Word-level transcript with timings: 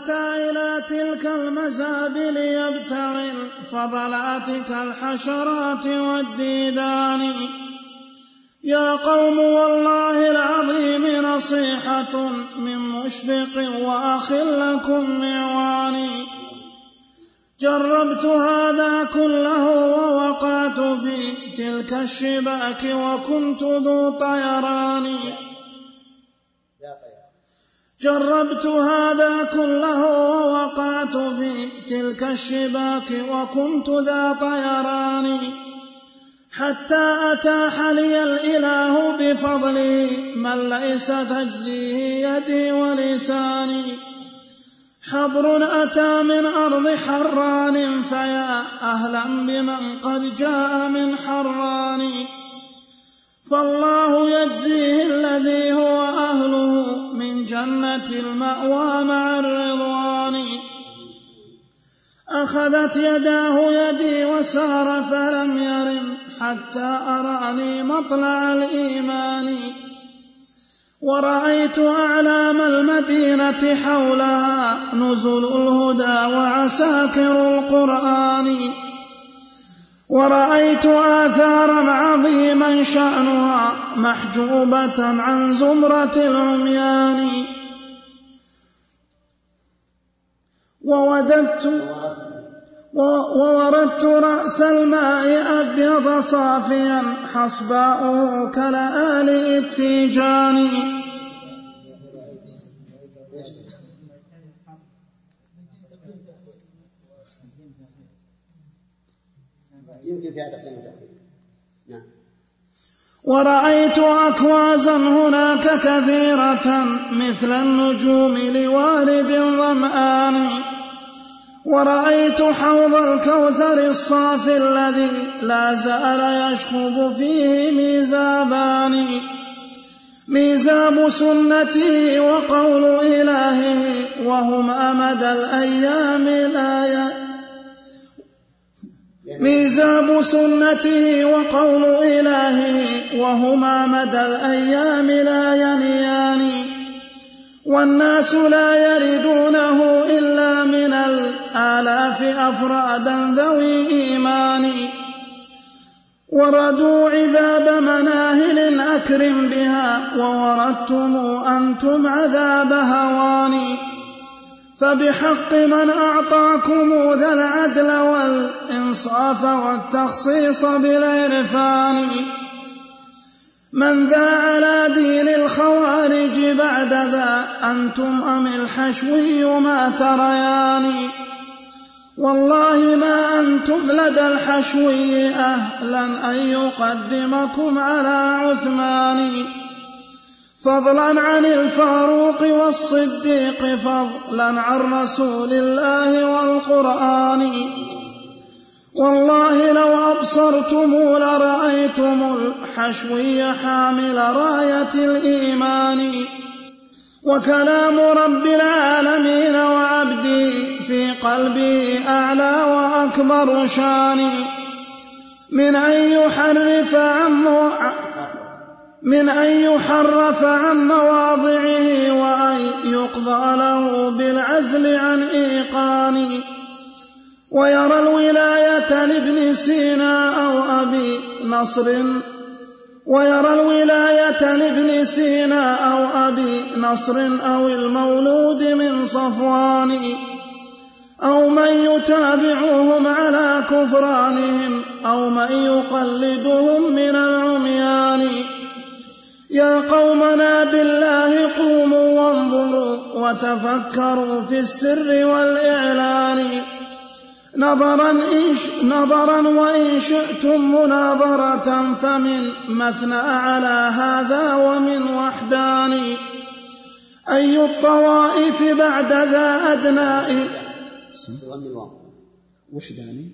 أتى 0.00 0.50
إلى 0.50 0.84
تلك 0.88 1.26
المزابل 1.26 2.36
يبتغي 2.36 3.30
الفضلات 3.30 4.46
كالحشرات 4.68 5.86
والديدان. 5.86 7.32
يا 8.64 8.96
قوم 8.96 9.38
والله 9.38 10.30
العظيم 10.30 11.06
نصيحة 11.24 12.28
من 12.58 12.78
مشفق 12.78 13.56
وأخ 13.82 14.32
لكم 14.32 15.20
معواني 15.20 16.10
جربت 17.60 18.24
هذا 18.24 19.04
كله 19.04 19.64
ووقعت 19.70 20.80
في 20.80 21.16
تلك 21.56 21.92
الشباك 21.92 22.84
وكنت 22.84 23.62
ذو 23.62 24.10
طيران. 24.10 25.06
جربت 28.02 28.66
هذا 28.66 29.44
كله 29.52 30.06
ووقعت 30.06 31.16
في 31.16 31.68
تلك 31.88 32.22
الشباك 32.22 33.10
وكنت 33.30 33.90
ذا 33.90 34.36
طيران 34.40 35.38
حتى 36.58 37.16
أتاح 37.32 37.80
لي 37.80 38.22
الإله 38.22 39.16
بفضله 39.16 40.10
من 40.36 40.68
ليس 40.68 41.06
تجزيه 41.06 42.28
يدي 42.28 42.72
ولساني. 42.72 43.82
حبر 45.10 45.82
أتى 45.82 46.22
من 46.22 46.46
أرض 46.46 46.88
حران 46.94 48.02
فيا 48.02 48.62
أهلا 48.82 49.24
بمن 49.24 49.98
قد 50.02 50.34
جاء 50.34 50.88
من 50.88 51.16
حران. 51.16 52.12
فالله 53.50 54.30
يجزيه 54.30 55.02
الذي 55.06 55.72
هو 55.72 56.02
أهله 56.02 56.96
من 57.12 57.44
جنة 57.44 58.10
المأوى 58.10 59.04
مع 59.04 59.38
الرضوان. 59.38 60.44
أخذت 62.28 62.96
يداه 62.96 63.58
يدي 63.70 64.24
وسار 64.24 65.04
فلم 65.10 65.58
يرم 65.58 66.16
حتى 66.40 66.98
أراني 67.08 67.82
مطلع 67.82 68.52
الإيمان. 68.52 69.56
ورأيت 71.02 71.78
أعلام 71.78 72.60
المدينة 72.60 73.74
حولها 73.74 74.94
نزل 74.94 75.44
الهدى 75.44 76.34
وعساكر 76.34 77.58
القرآن. 77.58 78.56
ورأيت 80.10 80.86
آثارا 80.86 81.90
عظيما 81.90 82.82
شأنها 82.82 83.72
محجوبة 83.96 85.06
عن 85.06 85.52
زمرة 85.52 86.16
العميان. 86.16 87.28
ووددت 90.84 91.72
ووردت 92.94 94.04
رأس 94.04 94.62
الماء 94.62 95.26
أبيض 95.60 96.20
صافيا 96.20 97.02
حصباؤه 97.34 98.50
كلآل 98.50 99.28
التيجان 99.28 100.68
يمكن 110.10 110.32
فيها 110.34 110.46
وتأخير 110.46 111.08
نعم. 111.88 112.02
ورأيت 113.24 113.98
أكوازا 113.98 114.96
هناك 114.96 115.80
كثيرة 115.80 116.84
مثل 117.12 117.52
النجوم 117.52 118.38
لوارد 118.38 119.32
ظمآن 119.32 120.48
ورأيت 121.66 122.42
حوض 122.42 122.94
الكوثر 122.94 123.86
الصافي 123.86 124.56
الذي 124.56 125.10
لا 125.42 125.74
زال 125.74 126.52
يشخب 126.52 127.14
فيه 127.18 127.70
ميزابان. 127.70 129.06
ميزاب 130.28 131.08
سنته 131.08 132.20
وقول 132.20 132.84
إلهه 132.84 133.74
وهما 134.24 134.92
مدى 134.92 135.32
الأيام 135.32 136.28
لا 136.28 136.80
ميزاب 139.38 140.22
سنته 140.22 141.24
وقول 141.24 141.84
إلهه 141.84 142.86
وهما 143.16 143.86
مدى 143.86 144.20
الأيام 144.20 145.06
لا 145.06 145.54
ينيان 145.54 146.50
والناس 147.66 148.34
لا 148.34 148.96
يردونه 148.96 150.04
إلا 150.18 150.64
من 150.64 150.92
الآلاف 150.92 152.22
أفرادا 152.22 153.34
ذوي 153.36 153.88
إيمان 153.88 154.70
وردوا 156.32 157.10
عذاب 157.10 157.82
مناهل 157.82 158.80
أكرم 158.80 159.48
بها 159.48 160.00
ووردتم 160.16 161.16
أنتم 161.46 162.06
عذاب 162.06 162.72
هواني 162.72 163.76
فبحق 164.80 165.54
من 165.54 165.90
أعطاكم 165.90 167.12
ذا 167.12 167.32
العدل 167.32 167.90
والإنصاف 167.90 169.44
والتخصيص 169.44 170.64
بالعرفان. 170.64 172.06
من 173.72 174.08
ذا 174.08 174.30
على 174.30 174.94
دين 174.94 175.28
الخوارج 175.28 176.56
بعد 176.58 176.92
ذا 176.92 177.48
أنتم 177.64 178.22
أم 178.22 178.46
الحشوي 178.46 179.44
ما 179.44 179.92
تريان. 179.98 180.92
والله 182.18 182.96
ما 182.96 183.40
أنتم 183.40 183.80
لدى 183.90 184.26
الحشوي 184.26 185.28
أهلا 185.28 186.30
أن 186.30 186.34
يقدمكم 186.34 187.78
على 187.78 188.36
عثمان. 188.42 189.44
فضلا 190.64 191.20
عن 191.20 191.44
الفاروق 191.44 192.42
والصديق 192.42 193.64
فضلا 193.64 194.60
عن 194.60 195.02
رسول 195.02 195.52
الله 195.52 196.26
والقرآن. 196.26 197.50
والله 198.94 199.72
لو 199.72 200.12
أبصرتم 200.12 200.94
لرأيتم 200.94 202.36
الحشوي 202.36 203.52
حامل 203.52 204.18
راية 204.36 204.94
الإيمان. 204.94 206.12
وكلام 207.22 208.00
رب 208.00 208.46
العالمين 208.46 209.56
وعبدي 209.56 210.78
في 210.86 211.10
قلبي 211.10 212.08
أعلى 212.08 212.64
وأكبر 212.68 213.66
شاني 213.66 214.30
من 215.52 215.76
أن 215.76 216.12
يحرف 216.12 216.94
عن 216.94 217.32
من 219.02 219.28
أن 219.28 219.50
يحرف 219.50 220.44
عن 220.44 220.88
مواضعه 220.88 222.12
وأن 222.12 222.58
يقضى 222.84 223.56
له 223.56 224.10
بالعزل 224.10 224.96
عن 224.96 225.22
إيقان 225.22 226.28
ويرى 227.50 227.98
الولاية 227.98 229.06
لابن 229.06 229.54
سينا 229.54 230.44
أو 230.46 230.82
أبي 230.82 231.20
نصر. 231.44 231.88
ويرى 233.06 233.52
الولاية 233.52 234.56
لابن 234.56 235.04
سينا 235.04 235.74
أو 235.74 236.28
أبي 236.28 236.64
نصر 236.76 237.28
أو 237.46 237.68
المولود 237.68 238.62
من 238.62 239.04
صفوان. 239.04 239.98
أو 241.22 241.48
من 241.48 241.68
يتابعهم 241.68 243.06
على 243.06 243.64
كفرانهم 243.70 244.82
أو 245.06 245.30
من 245.30 245.52
يقلدهم 245.52 246.92
من 246.92 247.16
العميان. 247.16 248.28
يا 249.50 249.80
قومنا 249.80 250.64
بالله 250.64 251.32
قوموا 251.58 252.20
وانظروا 252.20 252.96
وتفكروا 253.22 254.40
في 254.42 254.58
السر 254.60 255.26
والإعلان. 255.26 256.62
نظرا, 257.56 258.10
إن 258.10 258.54
نظرا 258.88 259.48
وإن 259.48 260.00
شئتم 260.00 260.74
مناظرة 260.74 261.94
فمن 261.94 262.50
مثنى 262.68 263.14
على 263.14 263.94
هذا 264.00 264.54
ومن 264.54 265.02
وحدان. 265.02 265.92
أي 267.28 267.64
الطوائف 267.64 268.62
بعد 268.78 269.12
ذا 269.12 269.72
أدنى. 269.72 270.44
بضم 271.42 271.66
الواو 271.66 271.90
وحداني 272.72 273.32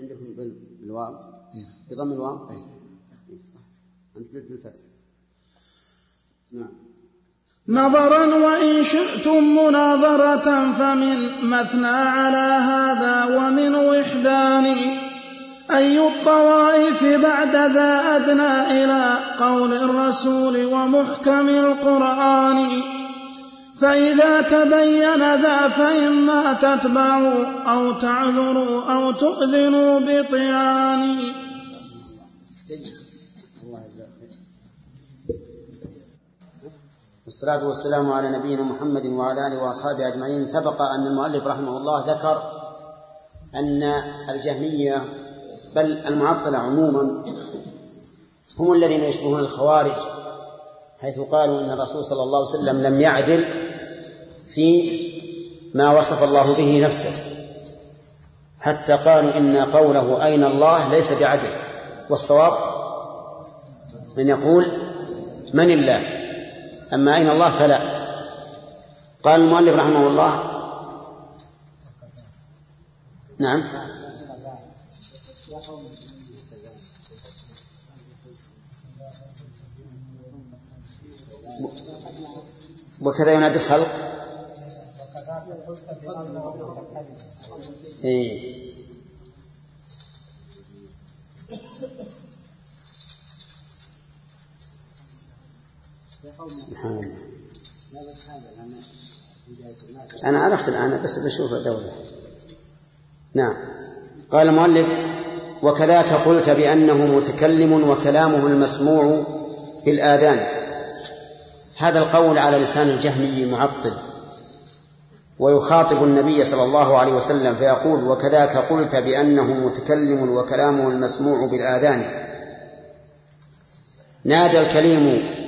عندكم 0.00 0.26
بالواو؟ 0.36 1.12
بضم 1.90 2.12
الواو؟ 2.12 2.50
أي 2.50 2.56
صح. 3.44 3.60
أنت 4.16 4.28
قلت 4.28 4.50
بالفتح. 4.50 4.97
نظرا 7.68 8.24
وإن 8.34 8.84
شئتم 8.84 9.56
مناظرة 9.56 10.72
فمن 10.78 11.28
مثنى 11.42 11.86
على 11.86 12.62
هذا 12.64 13.36
ومن 13.36 13.74
وحدان. 13.74 14.76
أي 15.70 16.08
الطوائف 16.08 17.04
بعد 17.04 17.56
ذا 17.56 18.16
أدنى 18.16 18.84
إلى 18.84 19.18
قول 19.38 19.72
الرسول 19.72 20.64
ومحكم 20.64 21.48
القرآن. 21.48 22.68
فإذا 23.80 24.40
تبين 24.40 25.34
ذا 25.34 25.68
فإما 25.68 26.52
تتبعوا 26.52 27.44
أو 27.66 27.92
تعذروا 27.92 28.92
أو 28.92 29.10
تؤذنوا 29.12 30.00
بطعان 30.00 31.18
والصلاة 37.28 37.66
والسلام 37.66 38.12
على 38.12 38.28
نبينا 38.30 38.62
محمد 38.62 39.06
وعلى 39.06 39.46
آله 39.46 39.62
وأصحابه 39.62 40.08
أجمعين. 40.08 40.46
سبق 40.46 40.82
أن 40.82 41.06
المؤلف 41.06 41.46
رحمه 41.46 41.76
الله 41.76 42.12
ذكر 42.12 42.42
أن 43.54 43.82
الجهمية 44.28 45.04
بل 45.76 45.98
المعطلة 46.06 46.58
عموما 46.58 47.24
هم 48.58 48.72
الذين 48.72 49.04
يشبهون 49.04 49.40
الخوارج 49.40 49.92
حيث 51.00 51.20
قالوا 51.20 51.60
إن 51.60 51.70
الرسول 51.70 52.04
صلى 52.04 52.22
الله 52.22 52.38
عليه 52.38 52.58
وسلم 52.58 52.82
لم 52.82 53.00
يعدل 53.00 53.44
في 54.54 55.00
ما 55.74 55.98
وصف 55.98 56.22
الله 56.22 56.56
به 56.56 56.86
نفسه. 56.86 57.12
حتى 58.60 58.92
قالوا 58.92 59.36
إن 59.36 59.56
قوله 59.56 60.24
أين 60.24 60.44
الله 60.44 60.88
ليس 60.88 61.12
بعدل. 61.12 61.50
والصواب 62.10 62.52
أن 64.18 64.28
يقول 64.28 64.66
من 65.54 65.70
الله؟ 65.70 66.17
أما 66.92 67.16
أين 67.16 67.30
الله 67.30 67.50
فلا. 67.50 67.78
قال 69.22 69.40
المؤلف 69.40 69.74
رحمه 69.74 70.06
الله. 70.06 70.58
نعم. 73.38 73.62
وكذا 83.02 83.32
ينادي 83.32 83.56
الخلق. 83.56 84.08
إيه. 88.04 88.58
سبحان 96.50 96.92
الله. 96.92 97.28
أنا 100.24 100.38
عرفت 100.38 100.68
الآن 100.68 101.02
بس 101.02 101.18
بشوف 101.18 101.50
دولة 101.50 101.92
نعم. 103.34 103.56
قال 104.30 104.48
المؤلف 104.48 104.86
وكذاك 105.62 106.12
قلت 106.12 106.50
بأنه 106.50 107.06
متكلم 107.06 107.90
وكلامه 107.90 108.46
المسموع 108.46 109.24
بالآذان. 109.84 110.46
هذا 111.76 111.98
القول 111.98 112.38
على 112.38 112.58
لسان 112.58 112.88
الجهمي 112.88 113.44
معطل. 113.46 113.94
ويخاطب 115.38 116.04
النبي 116.04 116.44
صلى 116.44 116.62
الله 116.62 116.98
عليه 116.98 117.12
وسلم 117.12 117.54
فيقول 117.54 118.04
وكذاك 118.04 118.56
قلت 118.56 118.96
بأنه 118.96 119.44
متكلم 119.44 120.30
وكلامه 120.30 120.88
المسموع 120.88 121.46
بالآذان. 121.46 122.28
نادى 124.24 124.60
الكليم 124.60 125.38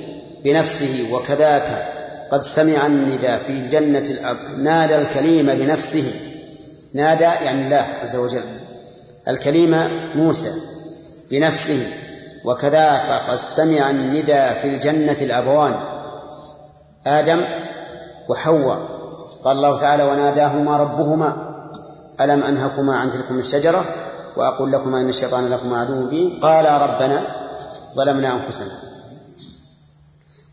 بنفسه 0.43 1.07
وكذاك 1.11 1.87
قد 2.31 2.41
سمع 2.41 2.85
النداء 2.85 3.37
في 3.37 3.49
الجنة 3.49 3.99
الأب 3.99 4.37
نادى 4.57 4.95
الكليم 4.95 5.45
بنفسه. 5.45 6.13
نادى 6.93 7.23
يعني 7.23 7.65
الله 7.65 7.87
عز 8.01 8.15
وجل. 8.15 8.43
الكليم 9.27 9.89
موسى 10.15 10.51
بنفسه. 11.31 11.87
وكذاك 12.45 13.21
قد 13.29 13.35
سمع 13.35 13.89
النداء 13.89 14.53
في 14.53 14.67
الجنة 14.67 15.17
الأبوان. 15.21 15.73
آدم 17.07 17.41
وحواء. 18.29 18.79
قال 19.43 19.57
الله 19.57 19.79
تعالى 19.79 20.03
وناداهما 20.03 20.77
ربهما. 20.77 21.51
ألم 22.21 22.43
أنهكما 22.43 22.95
عن 22.95 23.11
تلكم 23.11 23.39
الشجرة؟ 23.39 23.85
وأقول 24.35 24.71
لكما 24.71 25.01
إن 25.01 25.09
الشيطان 25.09 25.49
لكما 25.49 25.81
عدو 25.81 25.95
مبين 25.95 26.39
قالا 26.41 26.85
ربنا 26.85 27.21
ظلمنا 27.95 28.33
أنفسنا. 28.33 28.90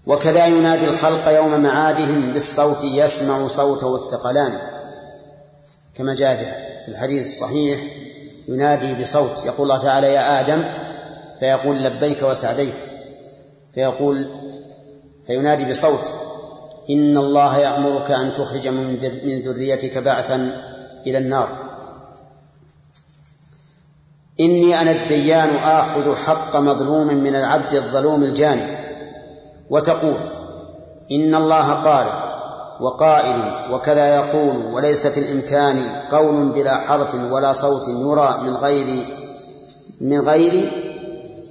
وكذا 0.08 0.46
ينادي 0.46 0.84
الخلق 0.84 1.28
يوم 1.28 1.60
معادهم 1.60 2.32
بالصوت 2.32 2.84
يسمع 2.84 3.48
صوته 3.48 3.94
الثقلان 3.94 4.58
كما 5.94 6.14
جاء 6.14 6.36
في 6.84 6.90
الحديث 6.90 7.26
الصحيح 7.26 7.80
ينادي 8.48 8.94
بصوت 8.94 9.44
يقول 9.46 9.70
الله 9.70 9.82
تعالى 9.82 10.06
يا 10.06 10.40
آدم 10.40 10.64
فيقول 11.40 11.84
لبيك 11.84 12.22
وسعديك. 12.22 12.74
فيقول 13.74 14.28
فينادي 15.26 15.64
بصوت 15.64 16.12
إن 16.90 17.16
الله 17.16 17.58
يأمرك 17.58 18.10
أن 18.10 18.34
تخرج 18.34 18.68
من 18.68 18.96
ذريتك 19.44 19.98
بعثا 19.98 20.62
إلى 21.06 21.18
النار. 21.18 21.48
إني 24.40 24.80
أنا 24.80 24.90
الديان 24.90 25.56
آخذ 25.56 26.16
حق 26.16 26.56
مظلوم 26.56 27.06
من 27.06 27.36
العبد 27.36 27.74
الظلوم 27.74 28.24
الجاني. 28.24 28.77
وتقول 29.70 30.16
إن 31.12 31.34
الله 31.34 31.72
قال 31.72 32.06
وقائل 32.80 33.72
وكذا 33.72 34.16
يقول 34.16 34.56
وليس 34.56 35.06
في 35.06 35.20
الإمكان 35.20 36.00
قول 36.10 36.48
بلا 36.48 36.76
حرف 36.76 37.14
ولا 37.14 37.52
صوت 37.52 37.88
يرى 37.88 38.38
من 38.42 38.56
غير 38.56 39.06
من 40.00 40.28
غير 40.28 40.72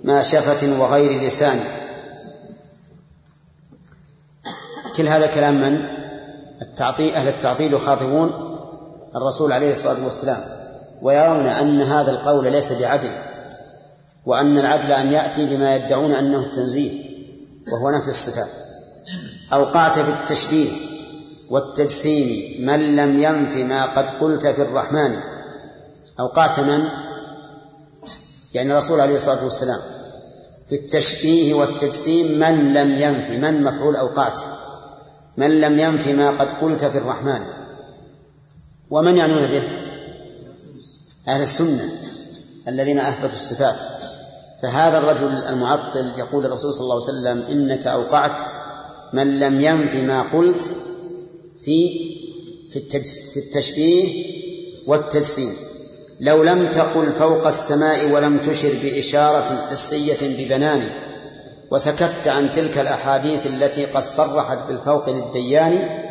ما 0.03 0.21
شفة 0.21 0.81
وغير 0.81 1.21
لسان 1.21 1.59
كل 4.97 5.07
هذا 5.07 5.27
كلام 5.27 5.61
من؟ 5.61 5.85
التعطيل 6.61 7.15
أهل 7.15 7.27
التعطيل 7.27 7.73
يخاطبون 7.73 8.31
الرسول 9.15 9.51
عليه 9.51 9.71
الصلاة 9.71 10.03
والسلام 10.03 10.39
ويرون 11.01 11.45
أن 11.45 11.81
هذا 11.81 12.11
القول 12.11 12.51
ليس 12.51 12.71
بعدل 12.71 13.11
وأن 14.25 14.57
العدل 14.57 14.91
أن 14.91 15.11
يأتي 15.11 15.45
بما 15.45 15.75
يدعون 15.75 16.11
أنه 16.11 16.39
التنزيه 16.39 17.06
وهو 17.71 17.89
نفي 17.89 18.07
الصفات. 18.07 18.49
أوقعت 19.53 19.99
في 19.99 20.09
التشبيه 20.09 20.71
والتجسيم 21.49 22.65
من 22.65 22.95
لم 22.95 23.23
ينف 23.23 23.55
ما 23.55 23.85
قد 23.85 24.09
قلت 24.09 24.47
في 24.47 24.61
الرحمن. 24.61 25.19
أوقعت 26.19 26.59
من؟ 26.59 26.87
يعني 28.53 28.71
الرسول 28.71 28.99
عليه 29.01 29.15
الصلاة 29.15 29.43
والسلام. 29.43 29.79
في 30.69 30.75
التشبيه 30.75 31.53
والتجسيم 31.53 32.39
من 32.39 32.73
لم 32.73 32.91
ينف 32.91 33.29
من 33.29 33.63
مفعول 33.63 33.95
أوقعت؟ 33.95 34.39
من 35.37 35.61
لم 35.61 35.79
ينف 35.79 36.07
ما 36.07 36.29
قد 36.29 36.51
قلت 36.51 36.85
في 36.85 36.97
الرحمن. 36.97 37.41
ومن 38.89 39.17
يعنون 39.17 39.47
به؟ 39.47 39.63
أهل 41.27 41.41
السنة 41.41 41.89
الذين 42.67 42.99
أثبتوا 42.99 43.35
الصفات. 43.35 43.75
فهذا 44.61 44.97
الرجل 44.97 45.27
المعطل 45.27 46.13
يقول 46.17 46.45
الرسول 46.45 46.73
صلى 46.73 46.83
الله 46.83 46.95
عليه 46.95 47.03
وسلم 47.03 47.43
إنك 47.51 47.87
أوقعت 47.87 48.41
من 49.13 49.39
لم 49.39 49.61
ينف 49.61 49.95
ما 49.95 50.21
قلت 50.21 50.61
في 51.63 52.07
في 52.69 53.37
التشبيه 53.37 54.25
والتجسيم. 54.87 55.53
لو 56.19 56.43
لم 56.43 56.71
تقل 56.71 57.11
فوق 57.11 57.47
السماء 57.47 58.11
ولم 58.11 58.37
تشر 58.37 58.73
بإشارة 58.83 59.67
حسية 59.71 60.17
ببنان 60.21 60.89
وسكت 61.71 62.27
عن 62.27 62.49
تلك 62.55 62.77
الأحاديث 62.77 63.47
التي 63.47 63.85
قد 63.85 64.03
صرحت 64.03 64.67
بالفوق 64.67 65.09
للديان 65.09 66.01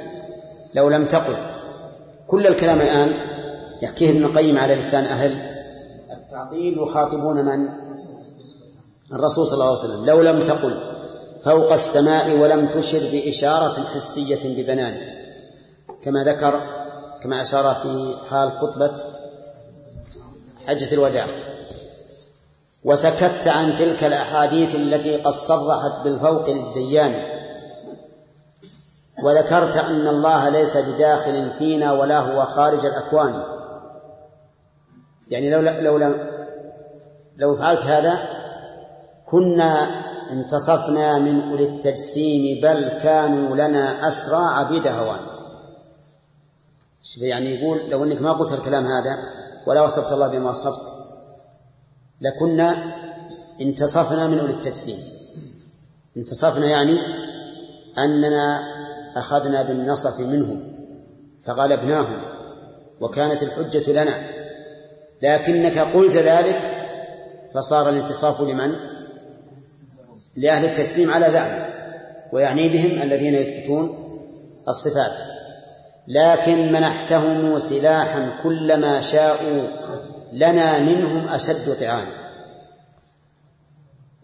لو 0.75 0.88
لم 0.88 1.05
تقل. 1.05 1.37
كل 2.26 2.47
الكلام 2.47 2.81
الآن 2.81 3.12
يحكيه 3.83 4.11
ابن 4.11 4.25
القيم 4.25 4.59
على 4.59 4.75
لسان 4.75 5.05
أهل 5.05 5.33
التعطيل 6.12 6.79
يخاطبون 6.79 7.45
من؟ 7.45 7.69
الرسول 9.13 9.47
صلى 9.47 9.55
الله 9.55 9.65
عليه 9.65 9.79
وسلم 9.79 10.07
لو 10.07 10.23
لم 10.23 10.45
تقل 10.45 10.79
فوق 11.43 11.73
السماء 11.73 12.39
ولم 12.39 12.67
تشر 12.67 12.99
بإشارة 13.13 13.85
حسية 13.95 14.63
ببنان. 14.63 15.01
كما 16.03 16.25
ذكر 16.25 16.61
كما 17.23 17.43
أشار 17.43 17.75
في 17.75 18.15
حال 18.31 18.53
خطبة 18.53 18.91
حجة 20.67 20.95
الوداع. 20.95 21.27
وسكت 22.85 23.49
عن 23.49 23.75
تلك 23.75 24.05
الأحاديث 24.05 24.75
التي 24.75 25.17
قد 25.17 25.33
صرحت 25.33 26.05
بالفوق 26.05 26.51
للديان 26.51 27.37
وذكرت 29.25 29.77
أن 29.77 30.09
الله 30.09 30.49
ليس 30.49 30.77
بداخل 30.77 31.51
فينا 31.59 31.93
ولا 31.93 32.19
هو 32.19 32.45
خارج 32.45 32.87
الأكوان. 32.87 33.43
يعني 35.29 35.51
لو 35.51 35.61
لو 35.61 35.99
لو, 35.99 36.15
لو 37.37 37.57
فعلت 37.57 37.81
هذا 37.81 38.36
كنا 39.26 40.04
انتصفنا 40.30 41.18
من 41.18 41.50
أولي 41.50 41.64
التجسيم 41.64 42.61
بل 42.62 42.88
كانوا 42.88 43.56
لنا 43.56 44.09
أسرى 44.09 44.45
عبيد 44.45 44.87
هوان. 44.87 45.21
يعني 47.18 47.54
يقول 47.54 47.90
لو 47.90 48.04
أنك 48.04 48.23
ما 48.23 48.33
قلت 48.33 48.52
الكلام 48.52 48.87
هذا 48.87 49.18
ولا 49.66 49.83
وصفت 49.83 50.12
الله 50.12 50.28
بما 50.28 50.50
وصفت 50.50 50.80
لكنا 52.21 52.95
انتصفنا 53.61 54.26
من 54.26 54.38
أولي 54.38 54.52
التجسيم. 54.52 54.99
انتصفنا 56.16 56.66
يعني 56.66 56.99
أننا 57.99 58.62
أخذنا 59.16 59.62
بالنصف 59.62 60.21
منهم 60.21 60.62
فغلبناهم 61.42 62.23
وكانت 63.00 63.42
الحجة 63.42 63.92
لنا. 63.92 64.30
لكنك 65.23 65.78
قلت 65.78 66.16
ذلك 66.16 66.73
فصار 67.54 67.88
الانتصاف 67.88 68.40
لمن؟ 68.40 68.96
لأهل 70.37 70.64
التسليم 70.64 71.11
على 71.11 71.31
زعم 71.31 71.59
ويعني 72.33 72.69
بهم 72.69 73.02
الذين 73.02 73.35
يثبتون 73.35 74.09
الصفات. 74.69 75.12
لكن 76.09 76.73
منحتهم 76.73 77.59
سلاحا 77.59 78.31
كلما 78.43 79.00
شاءوا 79.00 79.66
لنا 80.33 80.78
منهم 80.78 81.28
أشد 81.28 81.76
طعانا. 81.81 82.26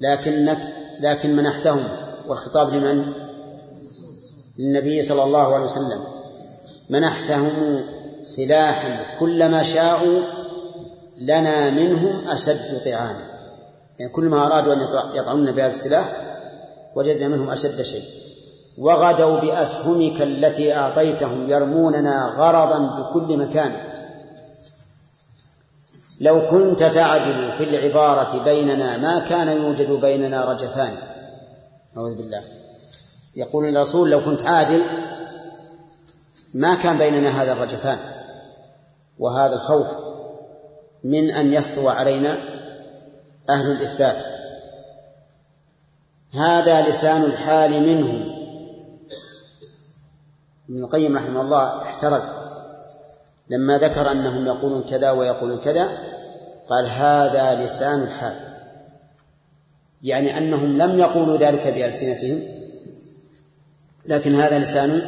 لكنك 0.00 0.58
لكن 1.00 1.36
منحتهم 1.36 1.88
والخطاب 2.28 2.74
لمن؟ 2.74 3.12
للنبي 4.58 5.02
صلى 5.02 5.22
الله 5.24 5.54
عليه 5.54 5.64
وسلم. 5.64 6.04
منحتهم 6.90 7.84
سلاحا 8.22 9.18
كلما 9.20 9.62
شاءوا 9.62 10.20
لنا 11.18 11.70
منهم 11.70 12.28
أشد 12.28 12.80
طعانا. 12.84 13.31
يعني 14.02 14.14
كل 14.14 14.24
ما 14.24 14.46
أرادوا 14.46 14.74
أن 14.74 14.80
يطعنون 15.14 15.52
بهذا 15.52 15.70
السلاح 15.70 16.12
وجدنا 16.94 17.28
منهم 17.28 17.50
أشد 17.50 17.82
شيء. 17.82 18.04
وغدوا 18.78 19.40
بأسهمك 19.40 20.22
التي 20.22 20.74
أعطيتهم 20.74 21.50
يرموننا 21.50 22.34
غرضا 22.36 22.78
بكل 22.78 23.36
مكان. 23.36 23.72
لو 26.20 26.48
كنت 26.50 26.78
تعدل 26.82 27.52
في 27.52 27.64
العبارة 27.64 28.44
بيننا 28.44 28.98
ما 28.98 29.18
كان 29.18 29.48
يوجد 29.48 29.90
بيننا 29.90 30.44
رجفان. 30.44 30.94
أعوذ 31.96 32.16
بالله. 32.16 32.42
يقول 33.36 33.76
الرسول 33.76 34.10
لو 34.10 34.24
كنت 34.24 34.46
عادل 34.46 34.82
ما 36.54 36.74
كان 36.74 36.98
بيننا 36.98 37.42
هذا 37.42 37.52
الرجفان. 37.52 37.98
وهذا 39.18 39.54
الخوف 39.54 39.88
من 41.04 41.30
أن 41.30 41.54
يسطو 41.54 41.88
علينا 41.88 42.38
أهل 43.50 43.70
الإثبات. 43.70 44.22
هذا 46.34 46.88
لسان 46.88 47.22
الحال 47.22 47.82
منهم. 47.82 48.42
ابن 50.68 50.84
القيم 50.84 51.16
رحمه 51.16 51.40
الله 51.40 51.82
احترز 51.82 52.24
لما 53.50 53.78
ذكر 53.78 54.10
أنهم 54.10 54.46
يقولون 54.46 54.82
كذا 54.82 55.10
ويقولون 55.10 55.58
كذا 55.58 55.88
قال 56.68 56.86
هذا 56.86 57.64
لسان 57.64 58.02
الحال. 58.02 58.36
يعني 60.02 60.38
أنهم 60.38 60.78
لم 60.78 60.98
يقولوا 60.98 61.36
ذلك 61.36 61.66
بألسنتهم 61.66 62.42
لكن 64.06 64.34
هذا 64.34 64.58
لسان 64.58 65.02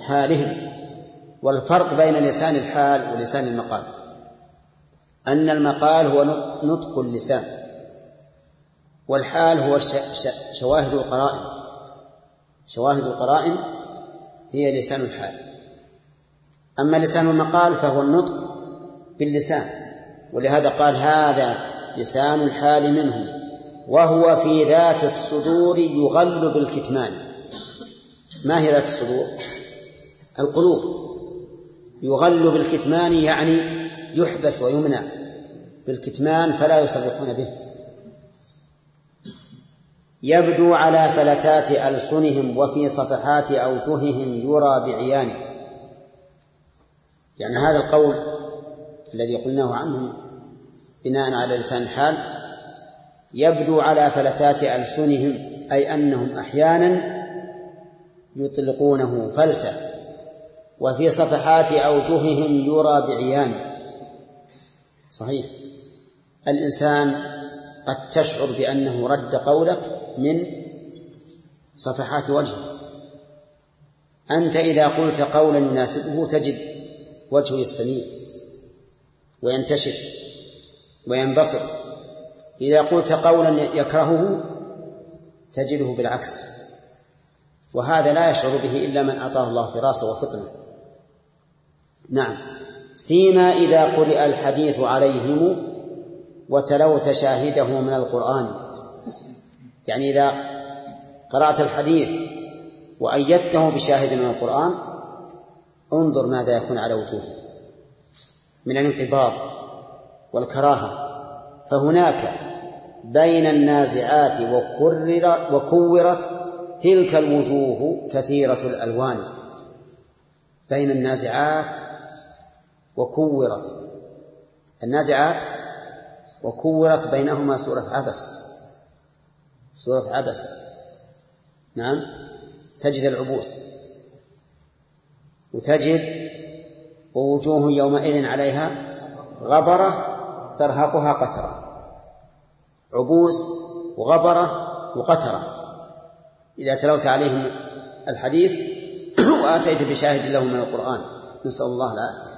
حالهم. 0.00 0.70
والفرق 1.42 1.94
بين 1.94 2.14
لسان 2.14 2.56
الحال 2.56 3.14
ولسان 3.14 3.48
المقال. 3.48 3.82
أن 5.28 5.50
المقال 5.50 6.06
هو 6.06 6.24
نطق 6.62 6.98
اللسان. 6.98 7.63
والحال 9.08 9.58
هو 9.58 9.78
شواهد 10.52 10.94
القرائن. 10.94 11.40
شواهد 12.66 13.04
القرائن 13.04 13.56
هي 14.50 14.78
لسان 14.78 15.00
الحال. 15.00 15.34
أما 16.80 16.96
لسان 16.96 17.30
المقال 17.30 17.74
فهو 17.74 18.02
النطق 18.02 18.34
باللسان 19.18 19.70
ولهذا 20.32 20.68
قال 20.68 20.96
هذا 20.96 21.56
لسان 21.96 22.40
الحال 22.40 22.92
منهم 22.92 23.26
وهو 23.88 24.36
في 24.36 24.64
ذات 24.64 25.04
الصدور 25.04 25.78
يغل 25.78 26.52
بالكتمان. 26.52 27.12
ما 28.44 28.60
هي 28.60 28.72
ذات 28.72 28.86
الصدور؟ 28.86 29.26
القلوب. 30.38 31.04
يغل 32.02 32.50
بالكتمان 32.50 33.12
يعني 33.12 33.60
يحبس 34.14 34.62
ويمنع. 34.62 35.02
بالكتمان 35.86 36.52
فلا 36.52 36.80
يصرحون 36.80 37.32
به. 37.32 37.63
يبدو 40.26 40.74
على 40.74 41.12
فلتات 41.12 41.70
ألسنهم 41.70 42.58
وفي 42.58 42.88
صفحات 42.88 43.52
أوجههم 43.52 44.40
يرى 44.40 44.80
بعيانه. 44.80 45.34
يعني 47.38 47.56
هذا 47.56 47.76
القول 47.76 48.14
الذي 49.14 49.36
قلناه 49.36 49.74
عنهم 49.74 50.12
بناء 51.04 51.32
على 51.32 51.56
لسان 51.56 51.82
الحال 51.82 52.14
يبدو 53.34 53.80
على 53.80 54.10
فلتات 54.10 54.62
ألسنهم 54.62 55.38
أي 55.72 55.94
أنهم 55.94 56.38
أحيانا 56.38 57.00
يطلقونه 58.36 59.30
فلتة 59.36 59.72
وفي 60.80 61.10
صفحات 61.10 61.72
أوجههم 61.72 62.54
يرى 62.54 63.00
بعيانه. 63.00 63.76
صحيح. 65.10 65.46
الإنسان 66.48 67.14
قد 67.86 68.10
تشعر 68.10 68.46
بأنه 68.58 69.08
رد 69.08 69.34
قولك 69.34 70.03
من 70.18 70.46
صفحات 71.76 72.30
وجهه 72.30 72.74
أنت 74.30 74.56
إذا 74.56 74.88
قلت 74.88 75.20
قولا 75.20 75.58
يناسبه 75.58 76.26
تجد 76.26 76.58
وجهه 77.30 77.56
يستنير 77.56 78.04
وينتشر 79.42 79.94
وينبسط 81.06 81.60
إذا 82.60 82.82
قلت 82.82 83.12
قولا 83.12 83.62
يكرهه 83.74 84.44
تجده 85.52 85.84
بالعكس. 85.84 86.40
وهذا 87.74 88.12
لا 88.12 88.30
يشعر 88.30 88.56
به 88.56 88.84
إلا 88.84 89.02
من 89.02 89.18
أعطاه 89.18 89.48
الله 89.48 89.70
فراسة 89.74 90.10
وفطنة. 90.10 90.44
نعم. 92.10 92.36
سيما 92.94 93.52
إذا 93.52 93.84
قرئ 93.84 94.26
الحديث 94.26 94.80
عليهم 94.80 95.68
وتلوت 96.48 97.10
شاهده 97.10 97.80
من 97.80 97.94
القرآن. 97.94 98.63
يعني 99.86 100.10
إذا 100.10 100.34
قرأت 101.30 101.60
الحديث 101.60 102.08
وأيدته 103.00 103.70
بشاهد 103.70 104.18
من 104.18 104.24
القرآن 104.24 104.74
انظر 105.92 106.26
ماذا 106.26 106.56
يكون 106.56 106.78
على 106.78 106.94
وجوهه. 106.94 107.34
من 108.66 108.76
الانقباض 108.76 109.32
والكراهة. 110.32 111.04
فهناك 111.70 112.32
بين 113.04 113.46
النازعات 113.46 114.40
وكرر 114.40 115.54
وكورت 115.54 116.30
تلك 116.80 117.14
الوجوه 117.14 118.08
كثيرة 118.12 118.60
الألوان. 118.60 119.18
بين 120.70 120.90
النازعات 120.90 121.80
وكورت. 122.96 123.74
النازعات 124.82 125.44
وكورت 126.42 127.08
بينهما 127.08 127.56
سورة 127.56 127.84
عبس. 127.90 128.43
سورة 129.74 130.04
عبس. 130.10 130.42
نعم. 131.74 132.02
تجد 132.80 133.04
العبوس. 133.04 133.54
وتجد 135.54 136.30
ووجوه 137.14 137.72
يومئذ 137.72 138.24
عليها 138.24 138.70
غبرة 139.42 140.16
ترهقها 140.58 141.12
قترة. 141.12 141.64
عبوس 142.94 143.34
وغبرة 143.96 144.72
وقترة. 144.98 145.42
إذا 146.58 146.74
تلوت 146.74 147.06
عليهم 147.06 147.50
الحديث 148.08 148.58
وآتيت 149.44 149.82
بشاهد 149.82 150.30
له 150.30 150.44
من 150.44 150.56
القرآن. 150.56 151.00
نسأل 151.46 151.66
الله 151.66 151.92
العافية. 151.92 152.34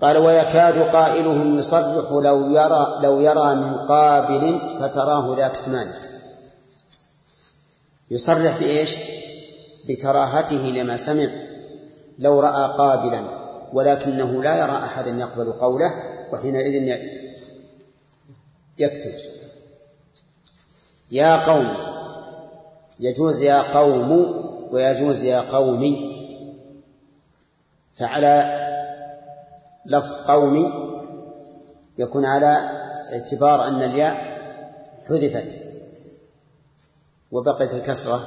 قال 0.00 0.18
ويكاد 0.18 0.78
قائلهم 0.78 1.58
يصرح 1.58 2.12
لو 2.12 2.50
يرى 2.50 2.98
لو 3.02 3.20
يرى 3.20 3.54
من 3.54 3.74
قابل 3.74 4.60
فتراه 4.80 5.36
ذا 5.36 5.48
كتمان 5.48 5.92
يصرح 8.10 8.58
بإيش؟ 8.58 8.96
بكراهته 9.88 10.56
لما 10.56 10.96
سمع. 10.96 11.28
لو 12.18 12.40
رأى 12.40 12.76
قابلا 12.78 13.24
ولكنه 13.72 14.42
لا 14.42 14.56
يرى 14.56 14.76
أحدا 14.76 15.10
يقبل 15.10 15.52
قوله 15.52 15.94
وحينئذ 16.32 16.98
يكتب. 18.78 19.14
يا 21.10 21.36
قوم 21.36 21.76
يجوز 23.00 23.42
يا 23.42 23.62
قوم 23.62 24.10
ويجوز 24.70 25.22
يا 25.22 25.40
قومي 25.40 26.16
فعلى 27.94 28.66
لفظ 29.86 30.18
قومي 30.18 30.72
يكون 31.98 32.24
على 32.24 32.70
اعتبار 33.12 33.66
أن 33.66 33.82
الياء 33.82 34.36
حذفت. 35.08 35.60
وبقيت 37.32 37.74
الكسرة 37.74 38.20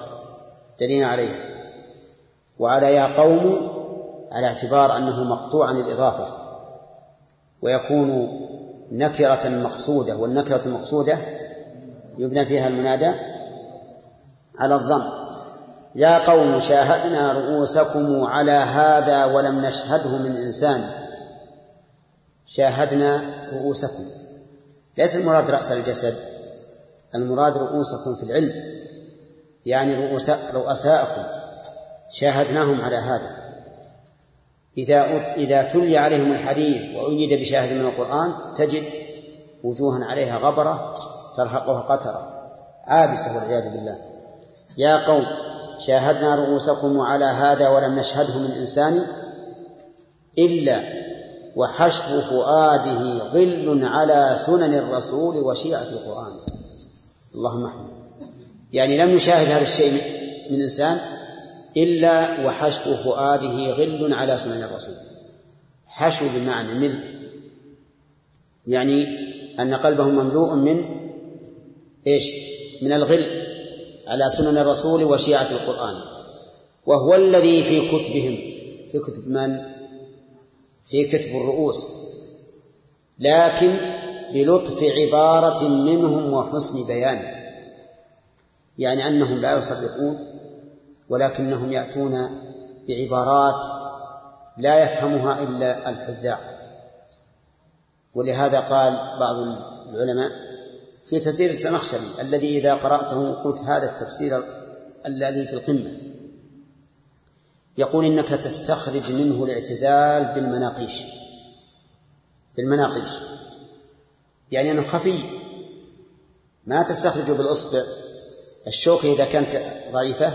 دليل 0.79 1.03
عليه. 1.03 1.59
وعلى 2.59 2.93
يا 2.95 3.21
قوم 3.21 3.69
على 4.31 4.47
اعتبار 4.47 4.97
أنه 4.97 5.23
مقطوع 5.23 5.67
عن 5.67 5.77
الإضافة 5.77 6.27
ويكون 7.61 8.39
نكرة 8.91 9.49
مقصودة 9.49 10.17
والنكرة 10.17 10.61
المقصودة 10.65 11.17
يبنى 12.17 12.45
فيها 12.45 12.67
المنادى 12.67 13.11
على 14.59 14.75
الضم. 14.75 15.03
يا 15.95 16.17
قوم 16.31 16.59
شاهدنا 16.59 17.31
رؤوسكم 17.31 18.23
على 18.23 18.51
هذا 18.51 19.25
ولم 19.25 19.65
نشهده 19.65 20.09
من 20.09 20.35
إنسان. 20.35 20.89
شاهدنا 22.45 23.21
رؤوسكم. 23.53 24.03
ليس 24.97 25.15
المراد 25.15 25.49
رأس 25.49 25.71
الجسد 25.71 26.15
المراد 27.15 27.57
رؤوسكم 27.57 28.15
في 28.15 28.23
العلم. 28.23 28.78
يعني 29.65 29.95
رؤوس 29.95 30.29
رؤساءكم. 30.53 31.21
شاهدناهم 32.11 32.81
على 32.81 32.95
هذا. 32.95 33.31
إذا 34.77 35.03
إذا 35.35 35.63
تلي 35.63 35.97
عليهم 35.97 36.31
الحديث 36.31 36.95
وأيد 36.95 37.39
بشاهد 37.39 37.73
من 37.73 37.85
القرآن 37.85 38.33
تجد 38.55 38.83
وجوها 39.63 40.05
عليها 40.05 40.37
غبرة 40.37 40.93
ترهقها 41.37 41.81
قترة. 41.81 42.51
عابسة 42.83 43.35
والعياذ 43.35 43.69
بالله. 43.69 43.97
يا 44.77 45.07
قوم 45.07 45.25
شاهدنا 45.79 46.35
رؤوسكم 46.35 46.99
على 46.99 47.25
هذا 47.25 47.69
ولم 47.69 47.99
نشهده 47.99 48.37
من 48.37 48.51
إنسان 48.51 49.05
إلا 50.37 50.83
وحشو 51.55 52.21
فؤاده 52.21 53.23
غل 53.23 53.85
على 53.85 54.35
سنن 54.45 54.73
الرسول 54.73 55.37
وشيعة 55.37 55.81
القرآن. 55.83 56.39
اللهم 57.35 57.65
احمد 57.65 57.88
يعني 58.73 58.97
لم 58.97 59.15
يشاهد 59.15 59.47
هذا 59.47 59.61
الشيء 59.61 60.01
من 60.49 60.61
إنسان 60.61 60.99
إلا 61.77 62.45
وحشو 62.45 62.95
فؤاده 62.95 63.71
غل 63.71 64.13
على 64.13 64.37
سنن 64.37 64.63
الرسول. 64.63 64.93
حشو 65.87 66.25
بمعنى 66.35 66.73
ملء 66.73 66.99
يعني 68.67 69.07
أن 69.59 69.73
قلبه 69.73 70.07
مملوء 70.07 70.55
من 70.55 70.85
إيش؟ 72.07 72.23
من 72.81 72.91
الغل 72.91 73.45
على 74.07 74.29
سنن 74.37 74.57
الرسول 74.57 75.03
وشيعة 75.03 75.51
القرآن. 75.51 75.95
وهو 76.85 77.15
الذي 77.15 77.63
في 77.63 77.87
كتبهم. 77.87 78.37
في 78.91 78.99
كتب 78.99 79.27
من؟ 79.27 79.59
في 80.85 81.05
كتب 81.05 81.29
الرؤوس. 81.29 81.87
لكن 83.19 83.77
بلطف 84.33 84.83
عبارة 84.83 85.67
منهم 85.67 86.33
وحسن 86.33 86.87
بيان 86.87 87.38
يعني 88.79 89.07
أنهم 89.07 89.37
لا 89.37 89.57
يصدقون 89.57 90.25
ولكنهم 91.09 91.71
يأتون 91.71 92.41
بعبارات 92.87 93.65
لا 94.57 94.83
يفهمها 94.83 95.43
إلا 95.43 95.89
الحذاء. 95.89 96.59
ولهذا 98.15 98.59
قال 98.59 99.19
بعض 99.19 99.35
العلماء 99.89 100.31
في 101.05 101.19
تفسير 101.19 101.49
الزمخشري 101.49 102.07
الذي 102.19 102.57
إذا 102.57 102.73
قرأته 102.73 103.33
قلت 103.33 103.59
هذا 103.59 103.85
التفسير 103.91 104.43
الذي 105.05 105.47
في 105.47 105.53
القمة. 105.53 105.97
يقول 107.77 108.05
إنك 108.05 108.27
تستخرج 108.27 109.11
منه 109.11 109.43
الاعتزال 109.43 110.33
بالمناقيش. 110.35 111.03
بالمناقيش. 112.57 113.11
يعني 114.51 114.71
أنه 114.71 114.81
خفي. 114.81 115.19
ما 116.65 116.83
تستخرجه 116.83 117.31
بالإصبع. 117.31 117.81
الشوكة 118.67 119.13
إذا 119.13 119.25
كانت 119.25 119.61
ضعيفة 119.91 120.33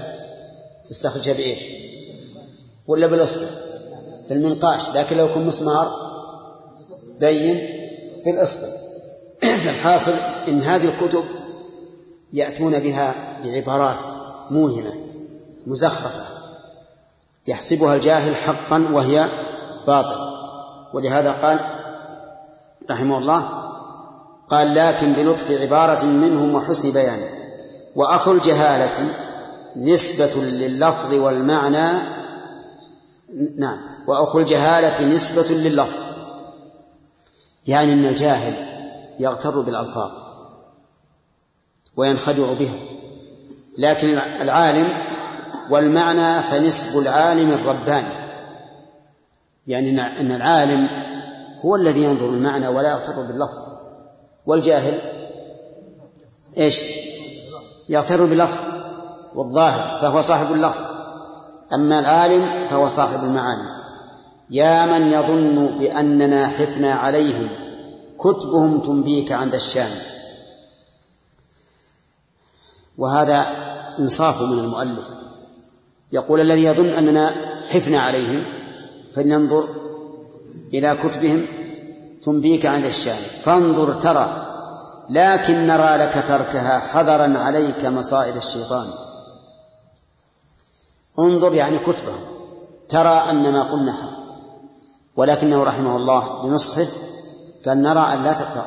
تستخرجها 0.88 1.35
بإيش؟ 1.35 1.61
ولا 2.87 3.07
بالإصبع؟ 3.07 3.47
بالمنقاش 4.28 4.88
لكن 4.88 5.16
لو 5.16 5.26
يكون 5.26 5.47
مسمار 5.47 5.93
بين 7.21 7.57
في 8.25 8.31
الإصبع. 8.31 8.69
الحاصل 9.45 10.12
إن 10.49 10.62
هذه 10.62 10.85
الكتب 10.85 11.25
يأتون 12.33 12.78
بها 12.78 13.14
بعبارات 13.45 14.09
موهمة 14.50 14.93
مزخرفة 15.66 16.25
يحسبها 17.47 17.95
الجاهل 17.95 18.37
حقا 18.37 18.88
وهي 18.93 19.28
باطل. 19.87 20.35
ولهذا 20.95 21.33
قال 21.33 21.61
رحمه 22.90 23.19
الله 23.19 23.49
قال 24.49 24.75
لكن 24.75 25.13
بلطف 25.13 25.50
عبارة 25.50 26.04
منهم 26.04 26.54
وحسن 26.54 26.91
بيان. 26.91 27.44
وأخو 27.97 28.33
الجهالة 28.33 29.15
نسبة 29.76 30.35
لللفظ 30.43 31.15
والمعنى 31.15 32.02
نعم 33.57 33.78
وأخو 34.07 34.39
الجهالة 34.39 35.15
نسبة 35.15 35.49
لللفظ 35.50 36.04
يعني 37.67 37.93
أن 37.93 38.07
الجاهل 38.07 38.54
يغتر 39.19 39.61
بالألفاظ 39.61 40.11
وينخدع 41.97 42.52
بها 42.52 42.75
لكن 43.78 44.19
العالم 44.19 44.89
والمعنى 45.71 46.43
فنسب 46.43 46.99
العالم 46.99 47.50
الرباني 47.50 48.25
يعني 49.67 49.91
أن 50.21 50.33
العالم 50.33 50.89
هو 51.65 51.76
الذي 51.76 52.02
ينظر 52.02 52.28
المعنى 52.28 52.69
ولا 52.69 52.91
يغتر 52.91 53.23
باللفظ 53.23 53.59
والجاهل 54.47 55.00
إيش؟ 56.59 56.85
يغتر 57.88 58.25
باللفظ 58.25 58.60
والظاهر 59.34 59.99
فهو 59.99 60.20
صاحب 60.20 60.52
اللفظ. 60.52 60.80
أما 61.75 62.00
العالم 62.00 62.66
فهو 62.70 62.88
صاحب 62.88 63.25
المعاني. 63.25 63.68
يا 64.50 64.86
من 64.86 65.12
يظن 65.12 65.78
بأننا 65.78 66.49
حفنا 66.49 66.94
عليهم 66.94 67.49
كتبهم 68.18 68.80
تنبيك 68.80 69.32
عن 69.32 69.50
ذا 69.50 69.56
الشام. 69.56 69.90
وهذا 72.99 73.47
إنصاف 73.99 74.42
من 74.42 74.58
المؤلف. 74.58 75.08
يقول 76.12 76.40
الذي 76.40 76.64
يظن 76.64 76.88
أننا 76.88 77.34
حفنا 77.68 78.00
عليهم 78.00 78.44
فلننظر 79.12 79.68
إلى 80.75 80.99
كتبهم 81.04 81.47
تنبيك 82.25 82.66
عن 82.66 82.82
ذا 82.82 82.88
الشام. 82.88 83.18
فانظر 83.42 83.92
ترى 83.92 84.53
لكن 85.10 85.67
نرى 85.67 85.97
لك 85.97 86.25
تركها 86.28 86.78
حذرا 86.78 87.38
عليك 87.38 87.84
مصائد 87.84 88.36
الشيطان. 88.36 88.90
انظر 91.19 91.54
يعني 91.54 91.78
كتبه 91.78 92.14
ترى 92.88 93.30
أن 93.30 93.52
ما 93.52 93.62
قلنا 93.62 93.93
حق. 93.93 94.25
ولكنه 95.17 95.64
رحمه 95.64 95.97
الله 95.97 96.47
لنصحه 96.47 96.86
قال 97.67 97.82
نرى 97.82 98.00
أن 98.00 98.25
لا 98.25 98.32
تقرأ 98.32 98.67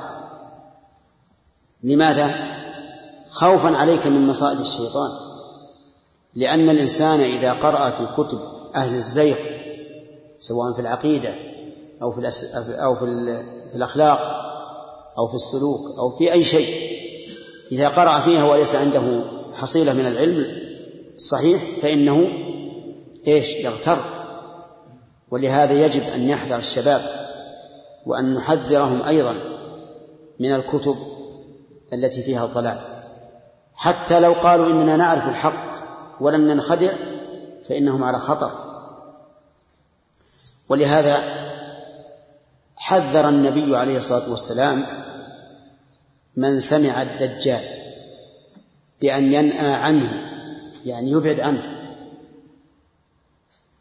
لماذا؟ 1.83 2.35
خوفا 3.29 3.77
عليك 3.77 4.07
من 4.07 4.27
مصائد 4.27 4.59
الشيطان. 4.59 5.11
لأن 6.35 6.69
الإنسان 6.69 7.19
إذا 7.19 7.53
قرأ 7.53 7.89
في 7.89 8.05
كتب 8.17 8.39
أهل 8.75 8.95
الزيغ 8.95 9.37
سواء 10.39 10.73
في 10.73 10.81
العقيدة 10.81 11.35
أو 12.01 12.11
في 12.11 12.31
أو 12.83 12.95
في, 12.95 13.05
الأخلاق 13.75 14.46
أو 15.17 15.27
في 15.27 15.33
السلوك 15.33 15.97
أو 15.99 16.09
في 16.09 16.31
أي 16.31 16.43
شيء. 16.43 16.97
إذا 17.71 17.89
قرأ 17.89 18.19
فيها 18.19 18.43
وليس 18.43 18.75
عنده 18.75 19.21
حصيلة 19.55 19.93
من 19.93 20.07
العلم 20.07 20.47
الصحيح 21.15 21.61
فإنه 21.81 22.29
إيش؟ 23.27 23.51
يغتر. 23.51 23.97
ولهذا 25.31 25.85
يجب 25.85 26.03
أن 26.15 26.29
يحذر 26.29 26.57
الشباب 26.57 27.01
وأن 28.05 28.33
نحذرهم 28.33 29.01
أيضا 29.03 29.35
من 30.39 30.55
الكتب 30.55 30.97
التي 31.93 32.23
فيها 32.23 32.45
ضلال. 32.45 32.79
حتى 33.75 34.19
لو 34.19 34.33
قالوا 34.33 34.67
إننا 34.67 34.95
نعرف 34.95 35.29
الحق 35.29 35.77
ولم 36.21 36.41
ننخدع 36.41 36.93
فإنهم 37.63 38.03
على 38.03 38.19
خطر. 38.19 38.51
ولهذا 40.69 41.23
حذر 42.77 43.29
النبي 43.29 43.77
عليه 43.77 43.97
الصلاة 43.97 44.29
والسلام 44.31 44.85
من 46.37 46.59
سمع 46.59 47.01
الدجال 47.01 47.63
بأن 49.01 49.33
ينأى 49.33 49.73
عنه 49.73 50.21
يعني 50.85 51.11
يبعد 51.11 51.39
عنه. 51.39 51.63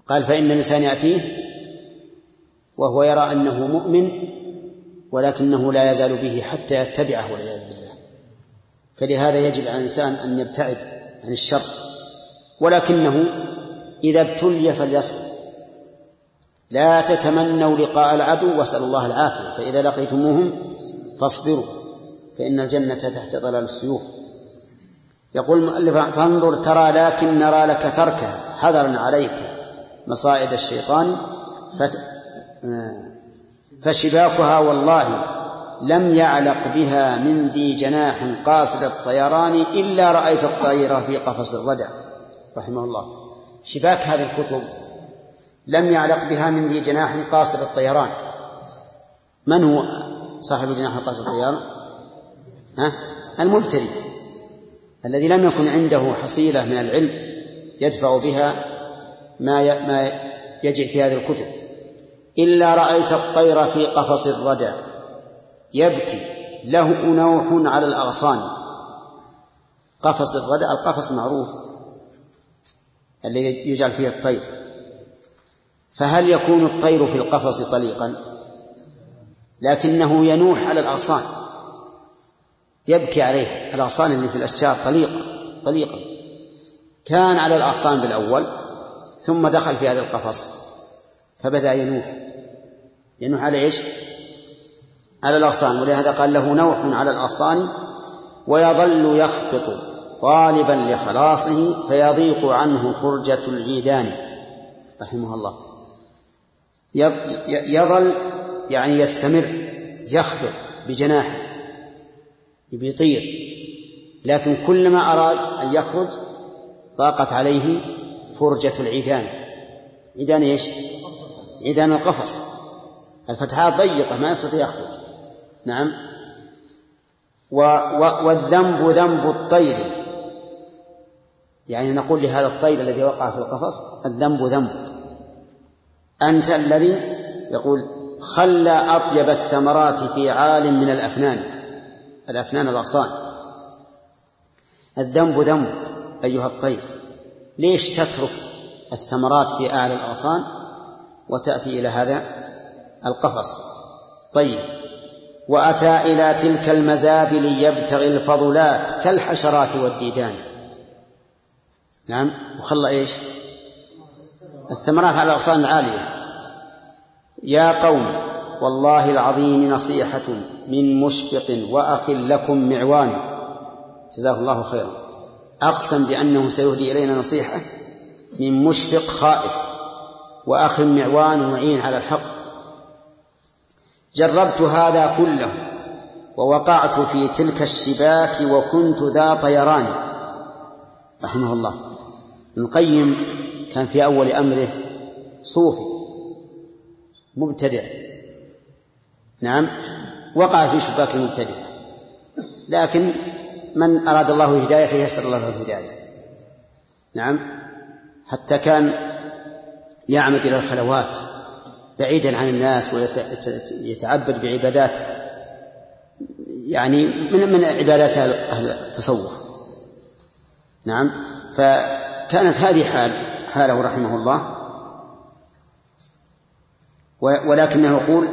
قال 0.09 0.23
فإن 0.23 0.45
الإنسان 0.45 0.83
يأتيه 0.83 1.21
وهو 2.77 3.03
يرى 3.03 3.33
أنه 3.33 3.67
مؤمن 3.67 4.29
ولكنه 5.13 5.73
لا 5.73 5.91
يزال 5.91 6.17
به 6.17 6.41
حتى 6.41 6.75
يتبعه 6.75 7.33
والعياذ 7.33 7.61
بالله. 7.61 7.93
فلهذا 8.95 9.39
يجب 9.39 9.69
على 9.69 9.77
الإنسان 9.77 10.13
أن 10.13 10.39
يبتعد 10.39 10.77
عن 11.25 11.33
الشر 11.33 11.63
ولكنه 12.61 13.25
إذا 14.05 14.21
ابتلي 14.21 14.73
فليصبر 14.73 15.27
لا 16.71 17.01
تتمنوا 17.01 17.79
لقاء 17.79 18.15
العدو 18.15 18.59
واسألوا 18.59 18.87
الله 18.87 19.07
العافية 19.07 19.57
فإذا 19.57 19.83
لقيتموهم 19.83 20.71
فاصبروا. 21.21 21.86
فإن 22.39 22.61
الجنة 22.61 22.95
تحت 22.95 23.37
ظلال 23.37 23.65
السيوف. 23.65 24.03
يقول 25.35 25.59
المؤلف 25.59 25.97
فانظر 25.97 26.57
ترى 26.57 26.91
لكن 26.91 27.39
نرى 27.39 27.67
لك 27.67 27.93
تركها 27.97 28.41
حذرا 28.59 28.99
عليك 28.99 29.35
مصائد 30.07 30.53
الشيطان 30.53 31.17
فت... 31.79 31.99
فشباكها 33.83 34.59
والله 34.59 35.25
لم 35.83 36.15
يعلق 36.15 36.75
بها 36.75 37.17
من 37.17 37.49
ذي 37.49 37.75
جناح 37.75 38.17
قاصد 38.47 38.83
الطيران 38.83 39.55
إلا 39.55 40.13
رأيت 40.13 40.45
الطير 40.45 41.01
في 41.01 41.17
قفص 41.17 41.55
الردى 41.55 41.87
رحمه 42.57 42.85
الله. 42.85 43.07
شباك 43.65 43.99
هذه 43.99 44.31
الكتب 44.31 44.63
لم 45.67 45.93
يعلق 45.93 46.25
بها 46.25 46.51
من 46.51 46.69
ذي 46.69 46.81
جناح 46.81 47.17
قاصر 47.33 47.59
الطيران. 47.59 48.09
من 49.47 49.65
هو 49.65 49.85
صاحب 50.41 50.77
جناح 50.77 50.97
قاصر 50.97 51.21
الطيران؟ 51.21 51.76
ها؟ 52.79 52.93
الذي 55.05 55.29
لم 55.29 55.45
يكن 55.45 55.69
عنده 55.69 56.15
حصيلة 56.23 56.65
من 56.65 56.73
العلم 56.73 57.11
يدفع 57.81 58.17
بها 58.17 58.65
ما 59.41 59.87
ما 59.87 60.13
يجئ 60.63 60.89
في 60.89 61.03
هذه 61.03 61.15
الكتب. 61.15 61.47
إلا 62.39 62.75
رأيت 62.75 63.13
الطير 63.13 63.65
في 63.65 63.87
قفص 63.87 64.27
الردى 64.27 64.71
يبكي 65.75 66.21
له 66.65 66.89
نوح 67.07 67.73
على 67.75 67.87
الأغصان. 67.87 68.41
قفص 70.03 70.37
الردى 70.37 70.65
القفص 70.65 71.13
معروف 71.13 71.49
الذي 73.25 73.71
يجعل 73.71 73.91
فيه 73.91 74.09
الطير. 74.09 74.43
فهل 75.91 76.31
يكون 76.31 76.67
الطير 76.67 77.07
في 77.07 77.15
القفص 77.15 77.63
طليقا؟ 77.63 78.15
لكنه 79.63 80.27
ينوح 80.27 80.69
على 80.69 80.81
الأغصان. 80.81 81.23
يبكي 82.89 83.23
عليه. 83.23 83.75
الأغصان 83.75 84.13
اللي 84.13 84.29
في 84.29 84.37
الأشجار 84.37 84.77
طليق 84.85 85.11
طليقا 85.65 85.99
كان 87.05 87.37
على 87.37 87.57
الأغصان 87.57 88.01
بالأول 88.01 88.47
ثم 89.21 89.49
دخل 89.49 89.77
في 89.77 89.89
هذا 89.89 90.01
القفص 90.01 90.51
فبدأ 91.39 91.73
ينوح. 91.73 92.17
ينوح 93.21 93.43
على 93.43 93.59
إيش؟ 93.59 93.83
على 95.23 95.37
الأغصان 95.37 95.79
ولهذا 95.79 96.11
قال 96.11 96.33
له 96.33 96.53
نوح 96.53 96.79
على 96.99 97.11
الأغصان 97.11 97.69
ويظل 98.47 99.19
يخبط 99.19 99.79
طالبا 100.21 100.73
لخلاصه 100.73 101.89
فيضيق 101.89 102.47
عنه 102.47 102.95
فرجة 103.03 103.49
العيدان 103.49 104.13
رحمه 105.03 105.35
الله. 105.35 105.59
يظل 107.49 108.15
يعني 108.71 108.99
يستمر 108.99 109.45
يخبط 110.11 110.53
بجناحه. 110.89 111.46
بيطير 112.73 113.47
لكن 114.25 114.57
كلما 114.67 115.13
أراد 115.13 115.39
أن 115.61 115.75
يخرج 115.75 116.09
ضاقت 116.97 117.33
عليه 117.33 117.81
فرجة 118.35 118.73
العيدان. 118.81 119.27
عيدان 120.17 120.43
إيش؟ 120.43 120.63
عيدان 121.65 121.93
القفص. 121.93 122.39
الفتحات 123.31 123.75
ضيقة 123.77 124.17
ما 124.17 124.31
يستطيع 124.31 124.61
يخرج. 124.61 124.87
نعم. 125.65 125.93
و 127.51 127.63
و 127.63 128.27
والذنب 128.27 128.91
ذنب 128.91 129.31
الطير. 129.31 129.77
يعني 131.69 131.93
نقول 131.93 132.23
لهذا 132.23 132.47
الطير 132.47 132.81
الذي 132.81 133.05
وقع 133.05 133.31
في 133.31 133.39
القفص 133.39 134.07
الذنب 134.07 134.43
ذنبك 134.43 134.95
أنت 136.23 136.51
الذي 136.51 137.01
يقول 137.51 137.89
خلى 138.21 138.71
أطيب 138.71 139.29
الثمرات 139.29 139.99
في 139.99 140.31
عال 140.31 140.75
من 140.75 140.91
الأفنان. 140.91 141.56
الأفنان 142.31 142.69
الأغصان. 142.69 143.11
الذنب 144.99 145.41
ذنبك 145.41 145.75
أيها 146.25 146.47
الطير. 146.47 146.81
ليش 147.59 147.91
تترك 147.91 148.31
الثمرات 148.93 149.49
في 149.49 149.75
أعلى 149.75 149.95
الأغصان 149.95 150.45
وتأتي 151.29 151.81
إلى 151.81 151.89
هذا؟ 151.89 152.23
القفص. 153.07 153.61
طيب. 154.33 154.59
وأتى 155.49 155.97
إلى 155.97 156.35
تلك 156.35 156.69
المزابل 156.69 157.45
يبتغي 157.45 158.17
الفضلات 158.17 159.03
كالحشرات 159.05 159.77
والديدان. 159.77 160.35
نعم. 162.09 162.33
وخلى 162.59 162.89
إيش؟ 162.89 163.11
الثمرات 164.71 165.15
على 165.15 165.23
الأغصان 165.23 165.61
العالية. 165.61 166.17
يا 167.43 167.87
قوم 167.87 168.36
والله 168.63 169.11
العظيم 169.11 169.71
نصيحة 169.71 170.29
من 170.69 171.01
مشفق 171.01 171.67
وأخ 171.71 172.11
لكم 172.11 172.69
معوان. 172.69 173.11
جزاه 174.19 174.39
الله 174.39 174.63
خيرا. 174.63 174.91
أقسم 175.63 176.05
بأنه 176.05 176.49
سيهدي 176.49 176.93
إلينا 176.93 177.15
نصيحة 177.15 177.61
من 178.41 178.65
مشفق 178.65 179.07
خائف 179.07 179.57
وأخ 180.47 180.81
معوان 180.81 181.51
معين 181.51 181.81
على 181.81 181.97
الحق. 181.97 182.23
جربت 184.15 184.63
هذا 184.63 185.15
كله 185.19 185.53
ووقعت 186.37 187.01
في 187.01 187.29
تلك 187.29 187.63
الشباك 187.63 188.41
وكنت 188.41 189.03
ذا 189.03 189.35
طيران. 189.35 189.87
رحمه 191.25 191.53
الله. 191.53 191.75
القيم 192.59 193.17
كان 193.73 193.87
في 193.87 194.05
أول 194.05 194.33
أمره 194.33 194.69
صوفي 195.43 195.81
مبتدع. 197.37 197.83
نعم 199.41 199.69
وقع 200.35 200.69
في 200.69 200.81
شباك 200.81 201.15
المبتدع 201.15 201.55
لكن 202.69 203.13
من 203.77 204.09
أراد 204.09 204.31
الله 204.31 204.63
هدايته 204.63 204.97
يسر 204.97 205.23
الله 205.23 205.39
له 205.39 205.49
الهداية. 205.49 205.91
نعم 207.15 207.51
حتى 208.27 208.59
كان 208.59 208.93
يعمد 210.09 210.47
إلى 210.47 210.59
الخلوات 210.59 211.17
بعيدا 211.99 212.37
عن 212.37 212.49
الناس 212.49 212.95
ويتعبد 212.95 214.41
بعبادات 214.41 214.99
يعني 216.67 217.07
من 217.07 217.53
من 217.53 217.65
عبادات 217.65 218.17
أهل 218.19 218.71
التصوف. 218.71 219.33
نعم 220.85 221.13
فكانت 221.55 222.57
هذه 222.57 222.85
حال 222.85 223.11
حاله 223.53 223.81
رحمه 223.81 224.15
الله. 224.17 224.57
ولكنه 227.21 227.89
يقول 227.89 228.29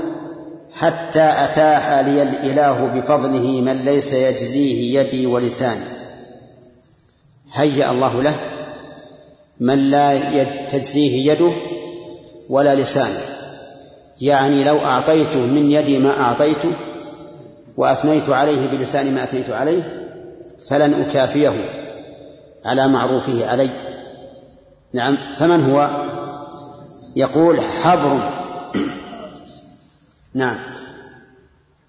حتى 0.76 1.24
أتاح 1.24 1.92
لي 1.94 2.22
الإله 2.22 2.86
بفضله 2.86 3.62
من 3.62 3.82
ليس 3.86 4.14
يجزيه 4.14 5.00
يدي 5.00 5.26
ولساني. 5.26 5.86
هيأ 7.54 7.92
الله 7.92 8.22
له 8.22 8.36
من 9.60 9.92
لا 9.92 10.44
تجزيه 10.44 11.32
يده 11.32 11.52
ولا 12.50 12.76
لسانه. 12.76 13.22
يعني 14.22 14.64
لو 14.64 14.78
أعطيته 14.78 15.40
من 15.40 15.72
يدي 15.72 16.00
ما 16.00 16.22
أعطيته 16.22 16.72
وأثنيت 17.78 18.30
عليه 18.30 18.68
بلساني 18.68 19.10
ما 19.10 19.24
أثنيت 19.24 19.50
عليه 19.50 20.10
فلن 20.70 20.94
أكافيه 20.94 21.54
على 22.66 22.88
معروفه 22.88 23.50
علي. 23.50 23.70
نعم. 24.94 25.18
فمن 25.38 25.72
هو؟ 25.72 25.90
يقول 27.16 27.60
حبر. 27.62 28.30
نعم. 30.34 30.58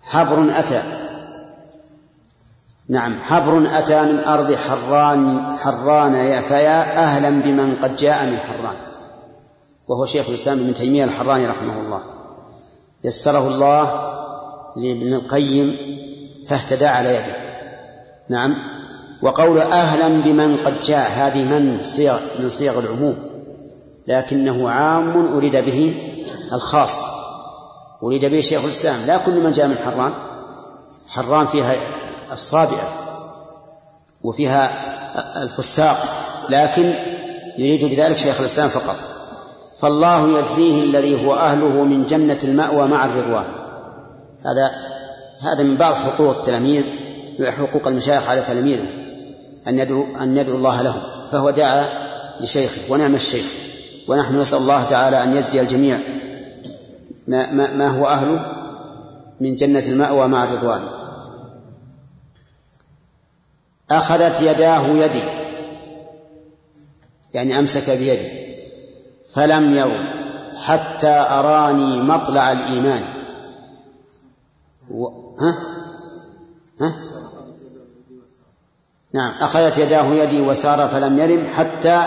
حبر 0.03 0.59
أتى. 0.59 0.83
نعم 2.89 3.19
حبر 3.21 3.79
أتى 3.79 4.03
من 4.03 4.19
أرض 4.19 4.55
حران 4.55 5.57
حران 5.59 6.15
يا 6.15 6.41
فيا 6.41 6.99
أهلا 7.03 7.31
بمن 7.31 7.77
قد 7.83 7.97
جاء 7.97 8.27
من 8.27 8.37
حران. 8.37 8.77
وهو 9.89 10.07
شيخ 10.07 10.29
الإسلام 10.29 10.59
ابن 10.59 10.75
تيمية 10.75 11.05
الحراني 11.05 11.47
رحمه 11.47 11.81
الله. 11.81 12.01
يسره 13.05 13.49
الله 13.49 13.85
لابن 14.77 15.15
القيم 15.15 15.77
فاهتدى 16.49 16.87
على 16.87 17.15
يده. 17.15 17.37
نعم. 18.29 18.57
وقول 19.23 19.59
أهلا 19.59 20.09
بمن 20.09 20.57
قد 20.57 20.81
جاء 20.81 21.11
هذه 21.11 21.45
من؟ 21.45 21.81
صيغ 21.83 22.19
من 22.39 22.51
صيغ 22.51 22.79
العموم. 22.79 23.17
لكنه 24.07 24.71
عام 24.71 25.35
أريد 25.35 25.57
به 25.57 25.95
الخاص. 26.53 27.14
أريد 28.03 28.25
به 28.25 28.41
شيخ 28.41 28.65
الإسلام. 28.65 29.07
لا 29.07 29.17
كل 29.17 29.33
من 29.33 29.53
جاء 29.53 29.67
من 29.67 29.77
حران. 29.77 30.13
حران 31.09 31.47
فيها 31.47 31.77
الصابئة 32.33 32.89
وفيها 34.23 34.71
الفساق 35.43 35.97
لكن 36.49 36.95
يريد 37.59 37.85
بذلك 37.85 38.19
شيخ 38.19 38.41
الإسلام 38.41 38.69
فقط. 38.69 38.97
فالله 39.79 40.39
يجزيه 40.39 40.85
الذي 40.85 41.27
هو 41.27 41.35
أهله 41.35 41.83
من 41.83 42.07
جنة 42.07 42.39
المأوى 42.45 42.89
مع 42.89 43.05
الرضوان. 43.05 43.45
هذا 44.45 44.71
هذا 45.41 45.63
من 45.63 45.77
بعض 45.77 45.95
حقوق 45.95 46.37
التلاميذ 46.37 46.85
حقوق 47.43 47.89
المشايخ 47.89 48.29
على 48.29 48.41
تلاميذه 48.41 48.87
أن 49.69 49.79
يدعو 49.79 50.07
أن 50.21 50.37
يدعو 50.37 50.57
الله 50.57 50.83
لهم. 50.83 51.03
فهو 51.33 51.51
دعا 51.51 51.89
لشيخه 52.41 52.81
ونعم 52.93 53.15
الشيخ. 53.15 53.47
ونحن 54.09 54.41
نسأل 54.41 54.59
الله 54.59 54.85
تعالى 54.85 55.23
أن 55.23 55.37
يجزي 55.37 55.61
الجميع. 55.61 55.99
ما, 57.29 57.53
ما, 57.53 57.73
ما 57.73 57.89
هو 57.89 58.07
أهله 58.07 58.53
من 59.41 59.55
جنة 59.55 59.87
المأوى 59.87 60.29
مع 60.29 60.45
الرضوان 60.45 60.83
أخذت 63.91 64.41
يداه 64.41 64.87
يدي 64.87 65.23
يعني 67.35 67.59
أمسك 67.59 67.91
بيدي 67.91 68.29
فلم 69.33 69.75
يرم 69.75 70.07
حتى 70.57 71.09
أراني 71.09 72.03
مطلع 72.03 72.53
الإيمان 72.53 73.03
و... 74.91 75.07
ها؟ 75.41 75.59
ها؟ 76.81 76.95
نعم 79.15 79.33
أخذت 79.41 79.79
يداه 79.79 80.07
يدي 80.15 80.41
وسار 80.41 80.89
فلم 80.89 81.19
يرم 81.19 81.47
حتى 81.47 82.07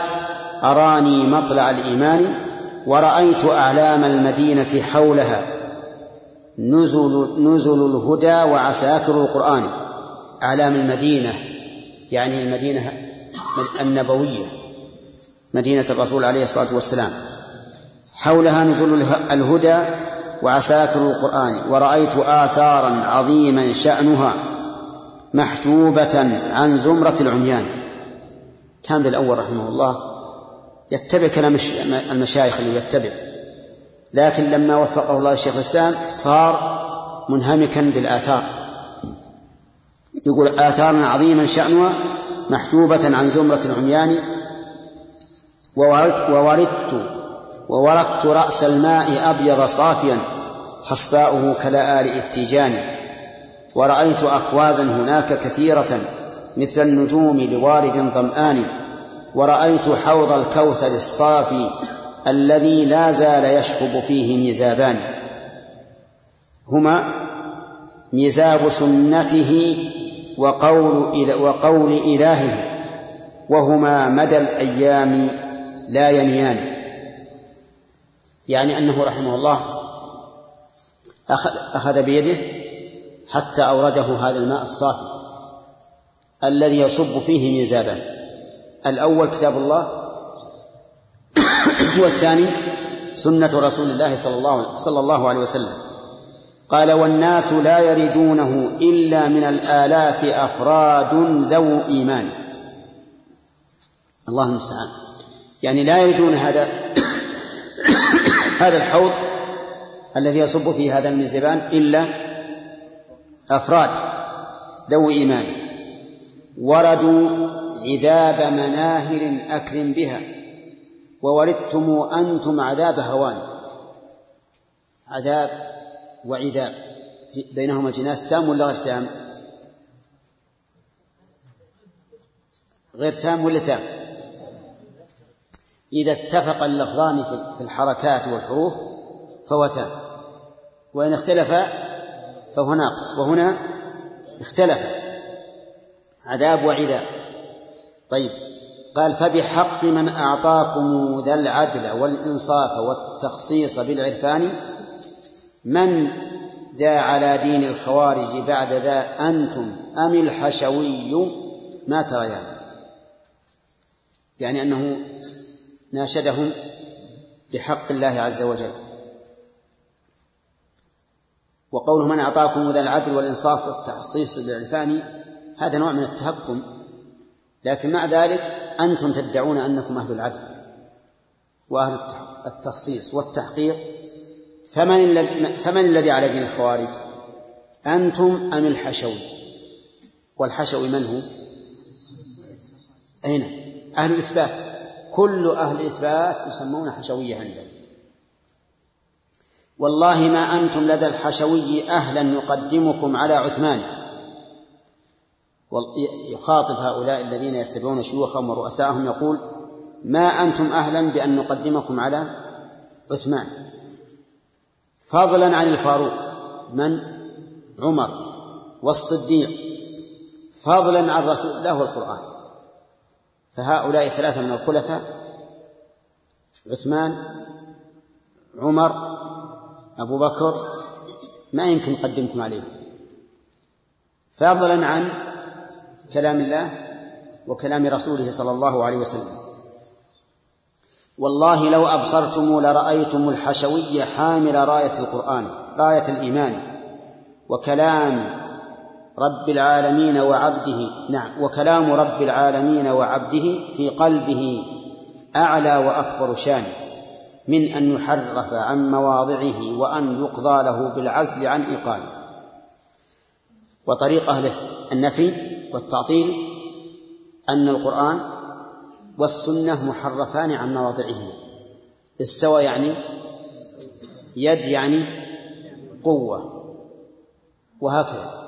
أراني 0.64 1.28
مطلع 1.28 1.70
الإيمان 1.70 2.47
ورأيت 2.88 3.46
أعلام 3.46 4.04
المدينة 4.04 4.82
حولها 4.82 5.42
نزل 6.60 7.36
نزل 7.40 7.86
الهدى 7.86 8.52
وعساكر 8.52 9.12
القرآن. 9.12 9.64
أعلام 10.44 10.76
المدينة 10.76 11.34
يعني 12.12 12.44
المدينة 12.44 12.92
النبوية 13.82 14.46
مدينة 15.54 15.86
الرسول 15.90 16.26
عليه 16.26 16.44
الصلاة 16.44 16.74
والسلام. 16.74 17.10
حولها 18.14 18.64
نزول 18.64 19.04
الهدى 19.32 19.78
وعساكر 20.42 21.00
القرآن. 21.00 21.60
ورأيت 21.70 22.18
آثارا 22.18 23.04
عظيما 23.06 23.74
شأنها 23.74 24.34
محجوبة 25.34 26.40
عن 26.54 26.78
زمرة 26.78 27.16
العميان. 27.22 27.66
كان 28.84 29.04
بالأول 29.04 29.40
رحمه 29.40 29.70
الله. 29.70 30.17
يتبع 30.92 31.28
كلام 31.28 31.58
المشايخ 32.12 32.60
اللي 32.60 32.76
يتبع. 32.76 33.10
لكن 34.14 34.44
لما 34.44 34.78
وفقه 34.78 35.18
الله 35.18 35.34
الشيخ 35.34 35.54
الإسلام 35.54 35.96
صار 36.10 36.78
منهمكا 37.30 37.82
بالآثار. 37.82 38.44
يقول 40.26 40.60
آثار 40.60 41.04
عظيما 41.04 41.46
شأنها 41.46 41.90
محجوبة 42.50 43.18
عن 43.18 43.30
زمرة 43.30 43.60
العميان 43.66 44.18
ووردت 45.76 46.30
ووردت 46.30 47.10
ووردت 47.70 48.26
رأس 48.26 48.64
الماء 48.64 49.30
أبيض 49.30 49.66
صافيا 49.66 50.18
حصباؤه 50.84 51.56
كلآل 51.64 52.18
التيجان 52.18 52.82
ورأيت 53.76 54.24
أكوازا 54.24 54.84
هناك 54.84 55.40
كثيرة 55.40 56.00
مثل 56.58 56.82
النجوم 56.82 57.42
لوارد 57.42 58.12
ظمآن 58.14 58.64
ورأيت 59.36 59.90
حوض 59.90 60.32
الكوثر 60.32 60.88
الصافي 60.88 61.70
الذي 62.28 62.86
لا 62.86 63.12
زال 63.12 63.46
يشكب 63.60 64.00
فيه 64.00 64.38
ميزابان. 64.38 65.00
هما 66.68 67.14
ميزاب 68.14 68.70
سنته 68.70 69.78
وقول 70.38 71.34
وقول 71.34 71.94
إلهه 71.94 72.80
وهما 73.50 74.10
مدى 74.10 74.38
الأيام 74.38 75.32
لا 75.90 76.10
ينيان. 76.10 76.58
يعني 78.48 78.78
أنه 78.78 79.04
رحمه 79.04 79.36
الله 79.36 79.60
أخذ, 81.30 81.52
أخذ 81.74 82.04
بيده 82.04 82.38
حتى 83.30 83.62
أورده 83.62 84.02
هذا 84.02 84.38
الماء 84.38 84.64
الصافي 84.64 85.18
الذي 86.44 86.80
يصب 86.80 87.20
فيه 87.20 87.58
ميزابان. 87.58 88.17
الأول 88.90 89.28
كتاب 89.28 89.58
الله 89.58 90.12
والثاني 92.00 92.46
سنة 93.16 93.52
رسول 93.54 93.92
الله 93.92 94.16
صلى 94.16 94.36
الله 94.36 94.78
صلى 94.78 95.00
الله 95.00 95.30
عليه 95.30 95.40
وسلم. 95.40 95.74
قال 96.70 96.92
والناس 96.92 97.54
لا 97.54 97.80
يردونه 97.80 98.72
إلا 98.82 99.28
من 99.28 99.44
الآلاف 99.44 100.24
أفراد 100.24 101.14
ذو 101.54 101.82
إيمان. 101.88 102.30
الله 104.30 104.44
المستعان. 104.44 104.88
يعني 105.64 105.84
لا 105.84 105.98
يردون 105.98 106.34
هذا 106.34 106.68
هذا 108.60 108.78
الحوض 108.78 109.12
الذي 110.18 110.40
يصب 110.40 110.72
فيه 110.72 110.98
هذا 110.98 111.10
الميزبان 111.10 111.70
إلا 111.72 112.06
أفراد 113.52 113.90
ذوي 114.92 115.14
إيمان. 115.14 115.46
وردوا 116.62 117.48
عذاب 117.80 118.54
مناهر 118.54 119.38
أكرم 119.50 119.94
بها 119.94 120.22
ووردتم 121.22 122.02
أنتم 122.02 122.60
عذاب 122.60 123.00
هوان. 123.00 123.38
عذاب 125.08 125.50
وعذاب. 126.26 126.76
بينهما 127.52 127.92
جناس 127.92 128.30
تام 128.30 128.50
ولا 128.50 128.66
غير 128.66 128.76
تام؟ 128.76 129.08
غير 132.96 133.14
تام 133.14 133.46
ولا 133.46 133.60
تام؟ 133.60 133.80
إذا 135.94 136.12
اتفق 136.12 136.64
اللفظان 136.64 137.24
في 137.58 137.64
الحركات 137.64 138.28
والحروف 138.28 138.74
فهو 139.48 139.68
تام. 139.68 139.90
وإن 140.94 141.14
اختلفا 141.14 141.68
فهو 142.56 142.74
ناقص 142.74 143.18
وهنا 143.18 143.58
اختلف. 144.42 144.80
عذاب 146.26 146.66
وعذاب. 146.66 147.27
طيب. 148.10 148.32
قال 148.96 149.14
فبحق 149.14 149.84
من 149.84 150.10
أعطاكم 150.10 151.20
ذا 151.26 151.34
العدل 151.34 151.92
والإنصاف 151.92 152.80
والتخصيص 152.80 153.80
بالعرفان 153.80 154.52
من 155.66 156.12
ذا 156.76 157.00
على 157.00 157.38
دين 157.38 157.64
الخوارج 157.64 158.44
بعد 158.48 158.74
ذا 158.74 159.30
أنتم 159.30 159.76
أم 159.98 160.14
الحشوي؟ 160.14 161.32
ما 161.88 162.02
تريان 162.02 162.58
يعني, 164.40 164.62
أنه 164.62 165.00
ناشدهم 165.92 166.52
بحق 167.54 167.92
الله 167.92 168.08
عز 168.22 168.42
وجل. 168.42 168.72
وقوله 171.72 172.08
من 172.08 172.20
أعطاكم 172.20 172.72
ذا 172.72 172.80
العدل 172.80 173.16
والإنصاف 173.16 173.68
والتخصيص 173.68 174.40
بالعرفان 174.40 175.02
هذا 175.58 175.78
نوع 175.78 175.92
من 175.92 176.04
التهكم 176.04 176.77
لكن 177.68 177.92
مع 177.92 178.06
ذلك 178.06 178.42
أنتم 178.80 179.14
تدعون 179.14 179.58
أنكم 179.58 179.98
أهل 179.98 180.12
العدل 180.12 180.40
وأهل 181.70 182.00
التخصيص 182.46 183.14
والتحقيق 183.14 183.76
فمن 184.72 185.04
الذي 185.04 185.46
فمن 185.46 185.86
الذي 185.86 186.12
على 186.12 186.30
دين 186.30 186.44
الخوارج؟ 186.44 186.90
أنتم 187.88 188.54
أم 188.54 188.66
الحشوي؟ 188.66 189.20
والحشوي 190.38 190.90
من 190.90 191.06
هو؟ 191.06 191.22
أين؟ 193.26 193.44
أهل 193.98 194.14
الإثبات 194.14 194.52
كل 195.12 195.50
أهل 195.50 195.76
الإثبات 195.76 196.48
يسمون 196.48 196.92
حشوية 196.92 197.36
عندهم 197.36 197.68
والله 199.80 200.20
ما 200.20 200.60
أنتم 200.60 200.84
لدى 200.84 201.08
الحشوي 201.08 201.90
أهلا 201.90 202.24
نقدمكم 202.24 203.16
على 203.16 203.34
عثمان 203.34 203.82
يخاطب 206.34 206.76
هؤلاء 206.76 207.22
الذين 207.22 207.56
يتبعون 207.56 208.04
شيوخهم 208.04 208.50
ورؤساءهم 208.50 209.06
يقول 209.06 209.40
ما 210.04 210.28
أنتم 210.44 210.72
أهلا 210.72 211.02
بأن 211.02 211.36
نقدمكم 211.36 212.00
على 212.00 212.36
عثمان؟ 213.12 213.48
فضلا 215.06 215.56
عن 215.56 215.68
الفاروق 215.68 216.14
من؟ 216.74 217.00
عمر 217.80 218.12
والصديق. 218.84 219.50
فضلا 220.62 221.12
عن 221.14 221.28
رسول 221.28 221.52
الله 221.52 221.80
والقرآن 221.80 222.20
فهؤلاء 223.52 224.08
ثلاثة 224.10 224.42
من 224.42 224.52
الخلفاء 224.52 225.02
عثمان 226.72 227.24
عمر 228.60 229.18
أبو 230.00 230.18
بكر 230.18 230.66
ما 231.54 231.68
يمكن 231.68 231.92
نقدمكم 231.92 232.42
عليهم. 232.42 232.64
فضلا 234.32 234.86
عن 234.86 235.27
كلام 236.14 236.40
الله 236.40 236.70
وكلام 237.48 237.88
رسوله 237.88 238.32
صلى 238.32 238.52
الله 238.52 238.84
عليه 238.84 238.98
وسلم. 238.98 239.48
والله 241.18 241.70
لو 241.70 241.88
أبصرتم 241.88 242.60
لرأيتم 242.60 243.30
الحشوي 243.30 244.04
حامل 244.04 244.68
راية 244.68 245.00
القرآن 245.00 245.48
راية 245.78 246.08
الإيمان 246.10 246.60
وكلام 247.50 248.38
رب 249.20 249.50
العالمين 249.50 250.18
وعبده 250.18 250.90
نعم 251.10 251.42
وكلام 251.42 251.92
رب 251.92 252.22
العالمين 252.22 252.88
وعبده 252.88 253.60
في 253.78 253.90
قلبه 253.90 254.64
أعلى 255.36 255.78
وأكبر 255.78 256.36
شان 256.36 256.64
من 257.48 257.74
أن 257.74 257.92
يحرف 257.92 258.54
عن 258.54 258.92
مواضعه 258.92 259.78
وأن 259.78 260.24
يقضى 260.24 260.64
له 260.64 260.88
بالعزل 260.96 261.48
عن 261.48 261.62
إيقانه 261.62 262.12
وطريق 263.88 264.30
أهل 264.30 264.52
النفي 264.92 265.57
والتعطيل 265.78 266.36
أن 267.50 267.68
القرآن 267.70 268.20
والسنة 269.20 269.86
محرفان 269.90 270.52
عن 270.52 270.74
مواضعهما 270.74 271.32
استوى 272.22 272.64
يعني 272.64 272.94
يد 274.36 274.66
يعني 274.66 275.06
قوة. 276.04 276.54
وهكذا. 277.82 278.48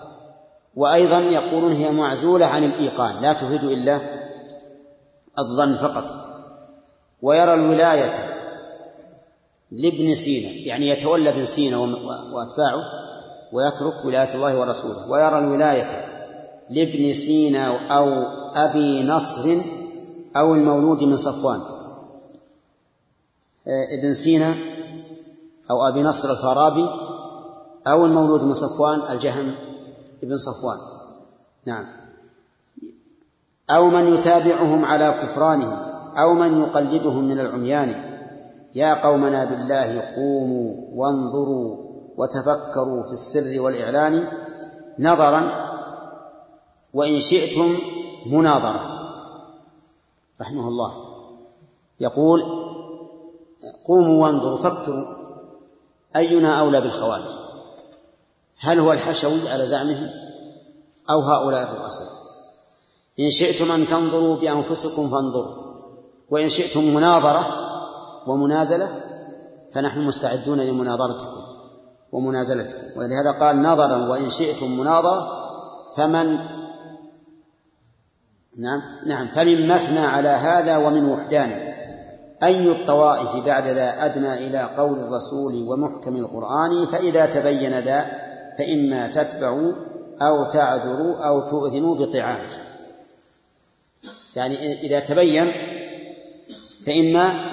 وأيضا 0.75 1.19
يقولون 1.19 1.71
هي 1.71 1.91
معزولة 1.91 2.45
عن 2.45 2.63
الإيقان 2.63 3.21
لا 3.21 3.33
تفيد 3.33 3.63
إلا 3.63 4.01
الظن 5.39 5.75
فقط. 5.75 6.13
ويرى 7.21 7.53
الولاية 7.53 8.13
لابن 9.71 10.15
سينا 10.15 10.67
يعني 10.67 10.89
يتولى 10.89 11.29
ابن 11.29 11.45
سينا 11.45 11.77
وأتباعه 12.33 12.83
ويترك 13.53 14.05
ولاية 14.05 14.35
الله 14.35 14.59
ورسوله. 14.59 15.11
ويرى 15.11 15.39
الولاية 15.39 16.18
لابن 16.69 17.13
سينا 17.13 17.67
أو 17.97 18.07
أبي 18.55 19.03
نصر 19.03 19.57
أو 20.35 20.55
المولود 20.55 21.03
من 21.03 21.17
صفوان. 21.17 21.59
آه، 23.67 23.99
ابن 23.99 24.13
سينا 24.13 24.53
أو 25.71 25.87
أبي 25.87 26.03
نصر 26.03 26.31
الفارابي 26.31 26.85
أو 27.87 28.05
المولود 28.05 28.43
من 28.43 28.53
صفوان 28.53 28.99
الجهم 29.09 29.55
ابن 30.23 30.37
صفوان. 30.37 30.77
نعم. 31.65 31.85
أو 33.69 33.89
من 33.89 34.13
يتابعهم 34.13 34.85
على 34.85 35.11
كفرانهم 35.11 35.77
أو 36.17 36.33
من 36.33 36.61
يقلدهم 36.61 37.23
من 37.23 37.39
العميان. 37.39 38.09
يا 38.75 38.93
قومنا 38.93 39.45
بالله 39.45 40.01
قوموا 40.15 40.75
وانظروا 40.93 41.77
وتفكروا 42.17 43.03
في 43.03 43.13
السر 43.13 43.61
والإعلان 43.61 44.27
نظرا 44.99 45.68
وإن 46.93 47.19
شئتم 47.19 47.77
مناظرة. 48.25 48.99
رحمه 50.41 50.67
الله. 50.67 51.05
يقول 51.99 52.43
قوموا 53.87 54.25
وانظروا 54.25 54.57
فكروا 54.57 55.05
أينا 56.15 56.59
أولى 56.59 56.81
بالخوارج. 56.81 57.23
هل 58.59 58.79
هو 58.79 58.91
الحشوي 58.91 59.49
على 59.49 59.65
زعمه 59.65 60.09
أو 61.09 61.19
هؤلاء 61.19 61.63
الرؤساء؟ 61.63 62.07
إن 63.19 63.31
شئتم 63.31 63.71
أن 63.71 63.87
تنظروا 63.87 64.35
بأنفسكم 64.35 65.09
فانظروا. 65.09 65.55
وإن 66.29 66.49
شئتم 66.49 66.83
مناظرة 66.83 67.45
ومنازلة 68.27 69.01
فنحن 69.71 69.99
مستعدون 69.99 70.59
لمناظرتكم 70.59 71.41
ومنازلتكم. 72.11 72.99
ولهذا 72.99 73.31
قال 73.39 73.61
نظرا 73.61 74.07
وإن 74.07 74.29
شئتم 74.29 74.79
مناظرة 74.79 75.39
فمن 75.95 76.39
نعم. 78.57 78.81
نعم. 79.05 79.27
فمن 79.27 79.67
مثنى 79.67 79.99
على 79.99 80.29
هذا 80.29 80.77
ومن 80.77 81.09
وحدان 81.09 81.49
أي 82.43 82.71
الطوائف 82.71 83.45
بعد 83.45 83.67
ذا 83.67 84.05
أدنى 84.05 84.47
إلى 84.47 84.69
قول 84.77 84.99
الرسول 84.99 85.53
ومحكم 85.67 86.15
القرآن 86.15 86.85
فإذا 86.85 87.25
تبين 87.25 87.79
ذا 87.79 88.05
فإما 88.57 89.07
تتبعوا 89.07 89.73
أو 90.21 90.43
تعذروا 90.43 91.15
أو 91.15 91.49
تؤذنوا 91.49 91.95
بطعام. 91.95 92.41
يعني 94.35 94.81
إذا 94.81 94.99
تبين 94.99 95.51
فإما 96.85 97.45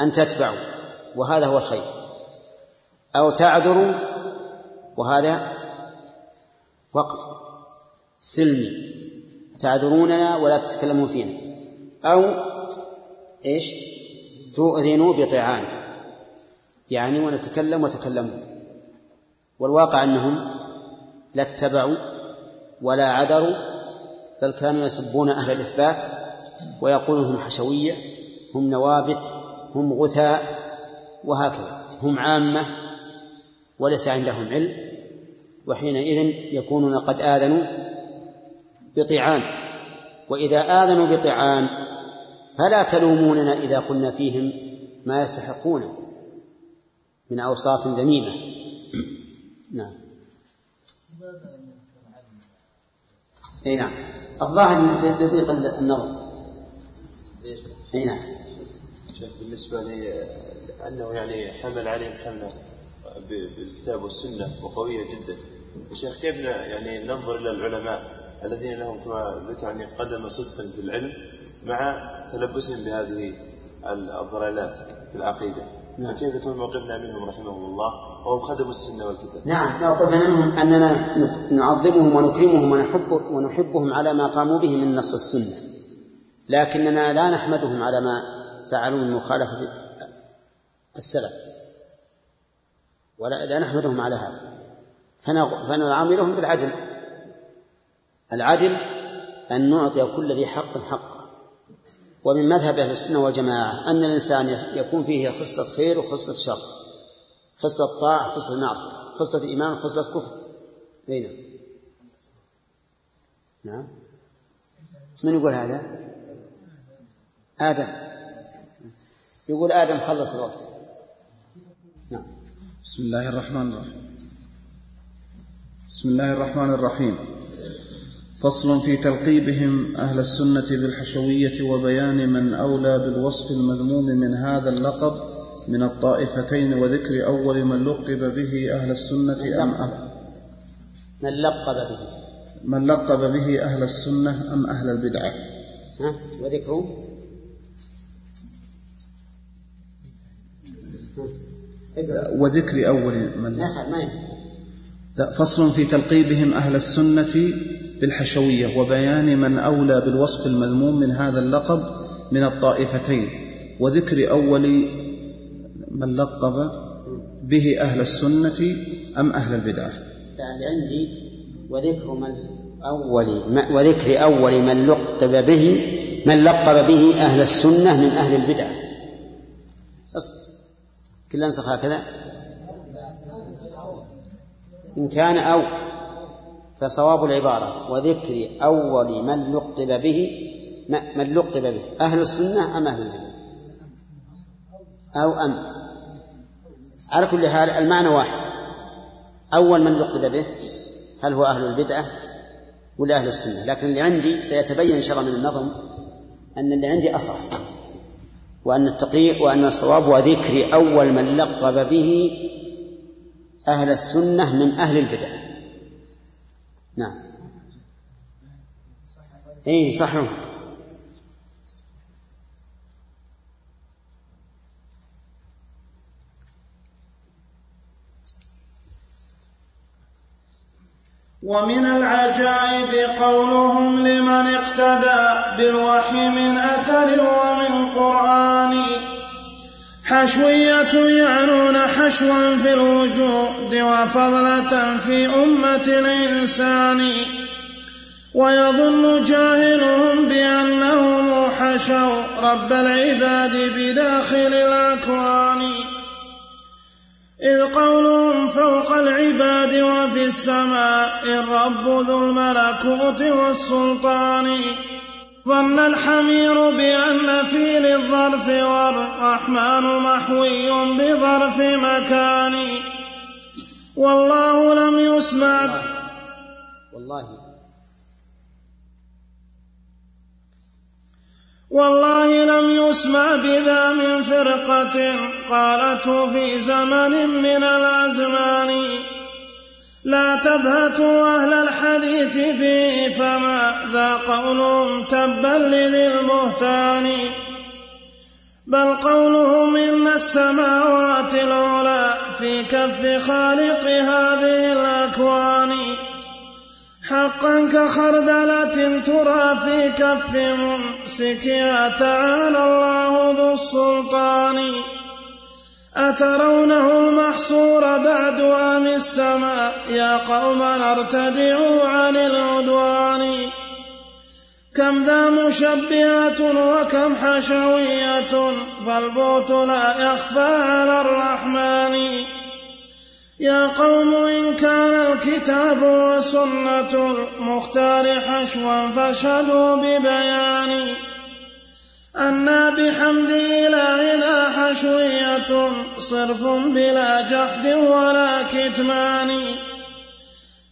أن 0.00 0.12
تتبعوا 0.12 0.58
وهذا 1.16 1.46
هو 1.46 1.58
الخير. 1.58 1.82
أو 3.16 3.30
تعذروا 3.30 3.92
وهذا 4.96 5.48
وقف. 6.94 7.18
سلمي. 8.18 8.99
تعذروننا 9.60 10.36
ولا 10.36 10.58
تتكلمون 10.58 11.08
فينا. 11.08 11.32
أو 12.04 12.24
إيش؟ 13.46 13.74
تؤذنوا 14.54 15.12
بطعان. 15.12 15.64
يعني 16.90 17.20
ونتكلم 17.20 17.84
وتكلمون 17.84 18.42
والواقع 19.58 20.04
أنهم 20.04 20.50
لا 21.34 21.42
اتبعوا 21.42 21.96
ولا 22.82 23.08
عذروا 23.08 23.56
بل 24.42 24.50
كانوا 24.50 24.86
يسبون 24.86 25.28
أهل 25.28 25.52
الإثبات 25.52 26.04
ويقولون 26.80 27.24
هم 27.24 27.38
حشوية 27.38 27.94
هم 28.54 28.70
نوابت 28.70 29.32
هم 29.74 29.92
غثاء 29.92 30.58
وهكذا. 31.24 31.82
هم 32.02 32.18
عامة 32.18 32.66
وليس 33.78 34.08
عندهم 34.08 34.48
علم 34.50 34.72
وحينئذ 35.66 36.34
يكونون 36.54 36.98
قد 36.98 37.20
آذنوا 37.20 37.89
بطعان. 38.96 39.42
وإذا 40.28 40.60
آذنوا 40.60 41.16
بطعان 41.16 41.68
فلا 42.58 42.82
تلوموننا 42.82 43.58
إذا 43.58 43.78
قلنا 43.78 44.10
فيهم 44.10 44.52
ما 45.06 45.22
يستحقونه 45.22 45.98
من 47.30 47.40
أوصاف 47.40 47.86
ذميمة. 47.86 48.34
نعم. 49.72 49.92
إي 53.66 53.76
نعم. 53.76 53.92
الظاهر 54.42 54.80
لضيق 55.20 55.50
النظر. 55.50 56.30
إي 57.94 58.04
نعم. 58.04 58.20
شيخ 59.18 59.30
بالنسبة 59.40 59.82
لي 59.82 60.24
أنه 60.88 61.12
يعني 61.12 61.52
حمل 61.52 61.88
عليهم 61.88 62.12
حملة 62.24 62.52
بالكتاب 63.28 64.02
والسنة 64.02 64.50
وقوية 64.62 65.04
جدا. 65.04 65.36
يا 65.90 65.94
شيخ 65.94 66.20
كيف 66.20 66.36
يعني 66.36 66.98
ننظر 66.98 67.36
إلى 67.36 67.50
العلماء؟ 67.50 68.19
الذين 68.44 68.78
لهم 68.78 68.98
كما 69.04 69.42
ذكر 69.48 69.66
يعني 69.66 69.84
قدم 69.84 70.28
صدق 70.28 70.66
في 70.74 70.80
العلم 70.80 71.12
مع 71.66 72.10
تلبسهم 72.32 72.84
بهذه 72.84 73.34
الضلالات 74.20 74.78
في 75.12 75.14
العقيدة. 75.14 75.62
نعم. 75.98 76.14
فكيف 76.14 76.34
يكون 76.34 76.56
موقفنا 76.56 76.98
منهم 76.98 77.28
رحمهم 77.28 77.64
الله؟ 77.64 77.94
وهم 78.26 78.40
خدموا 78.40 78.70
السنة 78.70 79.06
والكتاب 79.06 79.46
نعم 79.46 79.80
موقفنا 79.80 80.28
منهم 80.28 80.58
أننا 80.58 81.16
نعظمهم 81.50 82.16
ونكرمهم 82.16 82.72
ونحب 82.72 83.12
ونحبهم 83.12 83.92
على 83.92 84.12
ما 84.12 84.26
قاموا 84.26 84.58
به 84.58 84.76
من 84.76 84.96
نص 84.96 85.12
السنة. 85.14 85.56
لكننا 86.48 87.12
لا 87.12 87.30
نحمدهم 87.30 87.82
على 87.82 88.00
ما 88.00 88.22
فعلوا 88.70 88.98
من 88.98 89.12
مخالفة 89.12 89.68
السلف. 90.96 91.32
ولا 93.18 93.46
لا 93.46 93.58
نحمدهم 93.58 94.00
على 94.00 94.14
هذا. 94.14 94.40
فنعاملهم 95.68 96.34
بالعدل. 96.36 96.70
العدل 98.32 98.76
أن 99.50 99.70
نعطي 99.70 100.16
كل 100.16 100.32
ذي 100.32 100.46
حق 100.46 100.78
حقه. 100.78 101.20
ومن 102.24 102.48
مذهب 102.48 102.78
أهل 102.78 102.90
السنة 102.90 103.18
والجماعة 103.18 103.90
أن 103.90 104.04
الإنسان 104.04 104.48
يكون 104.74 105.04
فيه 105.04 105.30
خصلة 105.30 105.64
خير 105.64 105.98
وخصلة 105.98 106.34
شر 106.34 106.62
خصلة 107.58 108.00
طاعة 108.00 108.30
خصلة 108.30 108.60
معصية 108.60 108.88
خصلة 109.18 109.42
إيمان 109.42 109.76
خصلة 109.76 110.02
كفر. 110.02 110.40
أين؟ 111.08 111.58
نعم. 113.64 113.88
من 115.24 115.34
يقول 115.34 115.52
هذا؟ 115.52 115.82
آدم. 117.60 117.88
يقول 119.48 119.72
آدم 119.72 120.00
خلص 120.00 120.34
الوقت. 120.34 120.68
نعم. 122.10 122.26
بسم 122.84 123.02
الله 123.02 123.28
الرحمن 123.28 123.72
الرحيم. 123.72 124.18
بسم 125.88 126.08
الله 126.08 126.32
الرحمن 126.32 126.70
الرحيم. 126.74 127.39
فصل 128.40 128.80
في 128.80 128.96
تلقيبهم 128.96 129.96
أهل 129.96 130.18
السنة 130.18 130.68
بالحشوية 130.70 131.62
وبيان 131.62 132.28
من 132.28 132.54
أولى 132.54 132.98
بالوصف 132.98 133.50
المذموم 133.50 134.04
من 134.04 134.34
هذا 134.34 134.70
اللقب 134.70 135.12
من 135.68 135.82
الطائفتين 135.82 136.74
وذكر 136.74 137.26
أول 137.26 137.64
من 137.64 137.84
لقب 137.84 138.34
به 138.34 138.74
أهل 138.74 138.90
السنة 138.90 139.62
أم 139.62 139.70
أهل 139.70 140.10
من 141.22 141.30
لقب 141.30 141.74
به. 141.74 141.98
من 142.64 142.86
لقب 142.86 143.32
به 143.32 143.62
أهل 143.62 143.82
السنة 143.82 144.52
أم 144.52 144.66
أهل 144.66 144.88
البدعة. 144.90 145.34
ها؟ 146.00 146.14
وذكر 146.40 146.84
وذكر 152.32 152.88
أول 152.88 153.14
من 153.38 153.56
لا 153.56 153.88
ما 153.88 155.26
فصل 155.26 155.70
في 155.70 155.84
تلقيبهم 155.84 156.52
أهل 156.52 156.76
السنة 156.76 157.52
بالحشوية 158.00 158.78
وبيان 158.78 159.38
من 159.38 159.58
أولى 159.58 160.00
بالوصف 160.00 160.46
المذموم 160.46 161.00
من 161.00 161.10
هذا 161.10 161.38
اللقب 161.38 161.82
من 162.32 162.44
الطائفتين. 162.44 163.28
وذكر 163.80 164.30
أول 164.30 164.88
من 165.90 166.16
لقب 166.16 166.70
به 167.42 167.80
أهل 167.80 168.00
السنة 168.00 168.76
أم 169.18 169.32
أهل 169.32 169.54
البدعة 169.54 169.92
يعني 170.38 170.66
عندي 170.66 171.08
وذكر 171.70 172.14
من 172.14 172.34
أول 172.84 173.28
وذكر 173.70 174.22
أول 174.22 174.62
من 174.62 174.86
لقب 174.86 175.44
به 175.44 175.86
من 176.26 176.44
لقب 176.44 176.86
به 176.86 177.14
أهل 177.20 177.40
السنة 177.40 178.00
من 178.00 178.08
أهل 178.08 178.34
البدعة 178.34 178.70
كل 181.32 181.46
نسخ 181.46 181.68
هكذا. 181.68 181.98
إن 184.96 185.08
كان 185.08 185.36
أو 185.36 185.62
فصواب 186.80 187.24
العبارة. 187.24 187.92
وذكر 187.92 188.48
أول 188.62 189.22
من 189.22 189.52
لقب 189.52 190.02
به 190.02 190.46
من 191.16 191.34
لقب 191.34 191.62
به. 191.62 191.82
أهل 192.00 192.20
السنة 192.20 192.78
أم 192.78 192.86
أهل 192.86 193.02
البدعة 193.02 193.30
أو 195.16 195.32
أم. 195.32 195.54
على 197.10 197.26
كل 197.26 197.48
حال 197.48 197.70
المعنى 197.70 198.08
واحد. 198.08 198.50
أول 199.54 199.82
من 199.82 199.98
لقب 199.98 200.32
به 200.32 200.44
هل 201.22 201.32
هو 201.32 201.44
أهل 201.44 201.64
البدعة 201.64 202.06
ولا 202.98 203.16
أهل 203.16 203.28
السنة؟ 203.28 203.64
لكن 203.64 203.86
اللي 203.86 204.00
عندي 204.00 204.42
سيتبين 204.42 204.96
إن 204.96 205.02
شاء 205.02 205.20
الله 205.20 205.30
من 205.30 205.36
النظم 205.36 205.68
أن 206.58 206.72
اللي 206.72 206.86
عندي 206.86 207.16
أصح 207.16 207.36
وأن 208.64 208.86
التقرير 208.86 209.42
وأن 209.42 209.64
الصواب 209.64 210.08
وذكر 210.08 210.74
أول 210.74 211.12
من 211.12 211.36
لقب 211.36 211.88
به 211.88 212.30
أهل 213.68 213.90
السنة 213.90 214.56
من 214.56 214.70
أهل 214.70 214.98
البدعة. 214.98 215.49
نعم. 217.00 217.14
اي 219.66 219.92
صحيح. 219.92 220.30
ومن 231.42 231.86
العجائب 231.86 232.94
قولهم 233.22 234.06
لمن 234.06 234.46
اقتدى 234.46 235.56
بالوحي 235.56 236.28
من 236.28 236.58
أثر 236.58 237.20
ومن 237.20 237.90
قرآن 237.90 239.09
حشوية 240.10 240.94
يعنون 240.94 241.78
حشوا 241.78 242.56
في 242.62 242.72
الوجود 242.72 243.74
وفضلة 243.74 244.98
في 245.06 245.26
أمة 245.26 245.84
الإنسان. 245.86 247.12
ويظن 248.34 249.24
جاهلهم 249.24 250.28
بأنهم 250.28 251.50
حشوا 251.50 252.22
رب 252.42 252.72
العباد 252.72 253.56
بداخل 253.76 254.54
الأكوان. 254.54 255.70
إذ 257.42 257.62
قولهم 257.62 258.48
فوق 258.48 258.92
العباد 258.92 259.82
وفي 259.82 260.24
السماء 260.24 261.22
الرب 261.24 262.04
ذو 262.08 262.28
الملكوت 262.28 263.22
والسلطان. 263.22 264.60
ظن 265.48 265.78
الحمير 265.78 266.70
بأن 266.70 267.44
في 267.44 267.78
للظرف 267.78 268.48
والرحمن 268.48 269.82
محوي 269.82 270.70
بظرف 270.70 271.56
مكان. 271.56 272.54
والله 273.96 274.74
لم 274.74 275.16
يسمع. 275.16 275.68
والله. 276.92 277.38
والله 281.70 282.44
لم 282.44 282.70
يسمع 282.70 283.36
بذا 283.36 283.92
من 283.92 284.22
فرقة 284.22 285.14
قالته 285.50 286.32
في 286.32 286.60
زمن 286.60 287.26
من 287.42 287.62
الأزمان. 287.62 288.84
لا 290.04 290.36
تبهتوا 290.36 291.36
أهل 291.36 291.52
الحديث 291.52 292.36
به 292.36 293.14
فما 293.18 293.72
ذا 293.92 294.14
قول 294.14 294.60
تبا 295.06 295.58
لذي 295.58 296.06
البهتان. 296.06 297.10
بل 298.66 298.94
قولهم 298.94 299.76
إن 299.76 300.06
السماوات 300.06 301.34
العلى 301.34 302.14
في 302.38 302.62
كف 302.62 303.26
خالق 303.26 303.84
هذه 303.84 304.72
الأكوان. 304.72 305.72
حقا 307.08 307.68
كخردلة 307.72 308.98
ترى 309.06 309.58
في 309.64 309.92
كف 309.92 310.34
ممسكها 310.34 311.88
تعالى 311.88 312.58
الله 312.58 313.34
ذو 313.38 313.52
السلطان. 313.52 314.72
أترونه 315.96 317.00
المحصور 317.00 317.80
بعد 317.80 318.40
أم 318.40 318.86
السماء؟ 318.86 319.74
يا 319.88 320.16
قومنا 320.16 320.92
أرتدعوا 320.92 321.88
عن 321.88 322.16
العدوان. 322.16 323.32
كم 324.76 325.04
ذا 325.04 325.30
مشبهة 325.30 326.40
وكم 326.40 327.14
حشوية 327.16 328.52
فالبوت 328.86 329.50
لا 329.50 330.12
يخفى 330.12 330.54
على 330.62 331.00
الرحمن. 331.00 332.12
يا 333.40 333.66
قوم 333.66 334.14
إن 334.14 334.54
كان 334.54 335.12
الكتاب 335.12 335.82
وسنة 335.82 337.14
المختار 337.38 338.20
حشوا 338.20 338.88
فاشهدوا 338.96 339.76
ببيان 339.76 340.88
أنا 342.16 342.70
بحمد 342.70 343.30
إلهنا 343.30 344.50
حشوية 344.50 345.70
صرف 345.98 346.42
بلا 346.42 347.20
جحد 347.20 347.66
ولا 347.66 348.42
كتمان. 348.42 349.30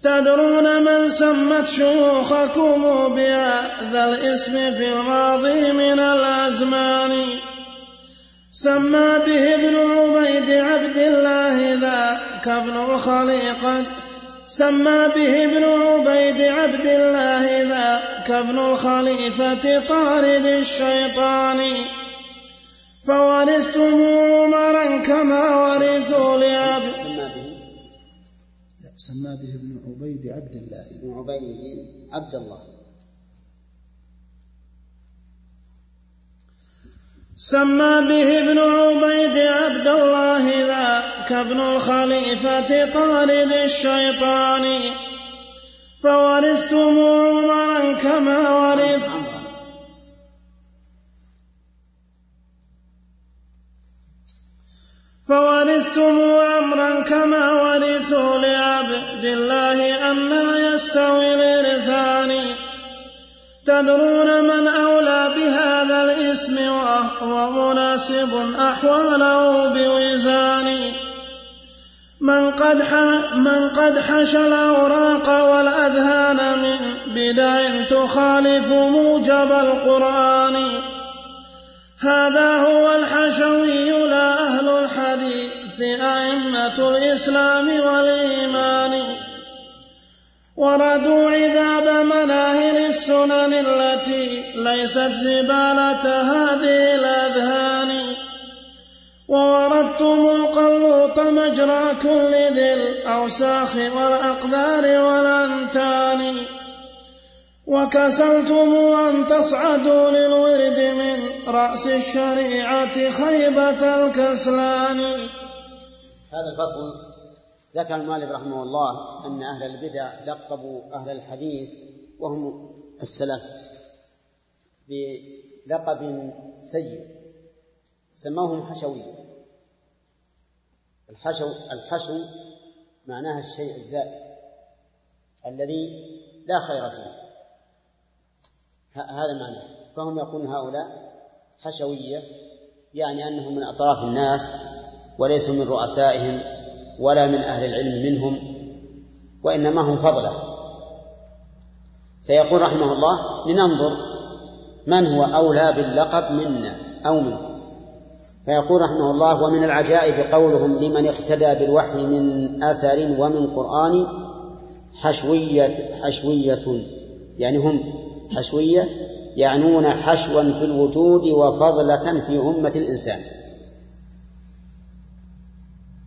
تدرون 0.02 0.82
من 0.82 1.08
سمت 1.08 1.68
شيوخكم 1.68 2.82
بهذا 3.14 4.04
الاسم 4.04 4.52
في 4.52 4.92
الماضي 4.92 5.72
من 5.72 5.98
الأزمان. 5.98 7.12
سمى 8.52 9.08
به 9.26 9.54
ابن 9.54 9.76
عبيد 9.76 10.50
عبد 10.50 10.96
الله 10.96 11.78
ذاك 11.80 12.48
ابن 12.48 12.94
الخليقة 12.94 13.84
سمى 14.48 15.08
به 15.14 15.44
ابن 15.44 15.64
عبيد 15.64 16.40
عبد 16.40 16.86
الله 16.86 17.62
ذاك 17.62 18.30
ابن 18.30 18.58
الخليفة 18.58 19.88
طارد 19.88 20.44
الشيطان. 20.44 21.58
فورثتم 23.06 24.02
عمرا 24.02 25.02
كما 25.02 25.44
ورثوا 25.56 26.36
لعبد 26.36 26.94
سمى 26.94 27.28
به؟ 27.34 27.48
سمى 28.96 29.32
به 29.42 29.54
ابن 29.54 29.70
عبيد 29.86 30.26
عبد 30.26 30.54
الله. 30.56 30.86
ابن 30.98 31.08
عبيد 31.18 31.58
عبد 32.12 32.34
الله. 32.34 32.77
سمى 37.40 38.00
به 38.08 38.38
ابن 38.38 38.58
عبيد 38.58 39.38
عبد 39.38 39.88
الله 39.88 40.44
ذاك 40.66 41.32
ابن 41.32 41.60
الخليفة 41.60 42.92
طارد 42.92 43.52
الشيطان. 43.52 44.80
فورثتم 46.02 46.98
عمرا 46.98 47.92
كما 47.92 48.50
ورث 48.50 49.08
فورثتم 55.28 56.20
أمرا 56.58 57.00
كما 57.00 57.52
ورثوا 57.52 58.38
لعبد 58.38 59.24
الله 59.24 60.10
أن 60.10 60.28
لا 60.28 60.74
يستوي 60.74 61.34
الإرثان. 61.34 62.67
تدرون 63.68 64.44
من 64.44 64.68
أولى 64.68 65.32
بهذا 65.36 66.02
الاسم 66.04 66.56
وهو 66.68 67.50
مناسب 67.50 68.54
أحواله 68.60 69.68
بوزان 69.68 70.80
من 72.20 72.50
قد 72.50 72.82
من 73.34 73.68
قد 73.68 73.98
حشى 73.98 74.46
الأوراق 74.46 75.28
والأذهان 75.44 76.58
من 76.58 76.78
بدع 77.06 77.84
تخالف 77.90 78.66
موجب 78.68 79.52
القرآن. 79.52 80.56
هذا 82.00 82.56
هو 82.56 82.94
الحشوي 82.94 84.08
لا 84.08 84.46
أهل 84.46 84.68
الحديث 84.68 85.80
أئمة 86.00 86.88
الإسلام 86.88 87.68
والإيمان. 87.68 89.00
وردوا 90.58 91.30
عذاب 91.30 92.06
مناهل 92.06 92.86
السنن 92.86 93.52
التي 93.54 94.44
ليست 94.54 95.10
زبالة 95.12 96.04
هذه 96.20 96.94
الأذهان. 96.94 97.90
ووردتم 99.28 100.26
القلوط 100.26 101.20
مجرى 101.20 101.94
كل 102.02 102.34
ذي 102.54 102.72
الأوساخ 102.72 103.76
والأقدار 103.76 104.84
والأنتان. 105.02 106.36
وكسلتم 107.66 108.74
أن 109.08 109.26
تصعدوا 109.26 110.10
للورد 110.10 110.78
من 110.78 111.18
رأس 111.48 111.86
الشريعة 111.86 113.10
خيبة 113.10 114.06
الكسلان. 114.06 115.00
هذا 116.32 116.50
الفصل 116.52 117.07
ذكر 117.78 117.94
المؤلف 117.94 118.30
رحمه 118.30 118.62
الله 118.62 119.26
أن 119.26 119.42
أهل 119.42 119.62
البدع 119.62 120.24
لقبوا 120.24 120.94
أهل 120.94 121.10
الحديث 121.10 121.70
وهم 122.18 122.70
السلف 123.02 123.42
بلقب 124.88 126.32
سيء 126.60 127.00
سموهم 128.12 128.62
حشوية 128.62 129.14
الحشو 131.10 131.48
الحشو 131.72 132.24
معناها 133.06 133.38
الشيء 133.38 133.74
الزائد 133.74 134.28
الذي 135.46 136.08
لا 136.46 136.60
خير 136.60 136.90
فيه. 136.90 137.28
هذا 138.92 139.32
معناه. 139.32 139.92
فهم 139.96 140.18
يقولون 140.18 140.46
هؤلاء 140.46 141.12
حشوية 141.58 142.22
يعني 142.94 143.28
أنهم 143.28 143.54
من 143.54 143.62
أطراف 143.62 143.98
الناس 144.04 144.50
وليسوا 145.18 145.54
من 145.54 145.62
رؤسائهم 145.62 146.57
ولا 146.98 147.26
من 147.26 147.38
أهل 147.38 147.64
العلم 147.64 148.02
منهم 148.02 148.38
وإنما 149.42 149.80
هم 149.80 149.96
فضلة. 149.96 150.32
فيقول 152.26 152.62
رحمه 152.62 152.92
الله 152.92 153.48
لننظر 153.48 153.96
من 154.86 155.06
هو 155.06 155.24
أولى 155.24 155.72
باللقب 155.76 156.32
منا 156.32 156.76
أو 157.06 157.20
منكم. 157.20 157.48
فيقول 158.44 158.80
رحمه 158.80 159.10
الله 159.10 159.42
ومن 159.42 159.64
العجائب 159.64 160.34
قولهم 160.34 160.78
لمن 160.78 161.06
اقتدى 161.06 161.54
بالوحي 161.54 162.06
من 162.06 162.62
أثر 162.62 163.14
ومن 163.18 163.46
قرآن 163.46 164.06
حشوية 164.94 165.74
حشوية 166.02 166.82
يعني 167.38 167.58
هم 167.58 167.80
حشوية 168.36 168.88
يعنون 169.36 169.86
حشوا 169.86 170.42
في 170.42 170.64
الوجود 170.64 171.24
وفضلة 171.24 172.20
في 172.20 172.38
أمة 172.38 172.72
الإنسان. 172.76 173.18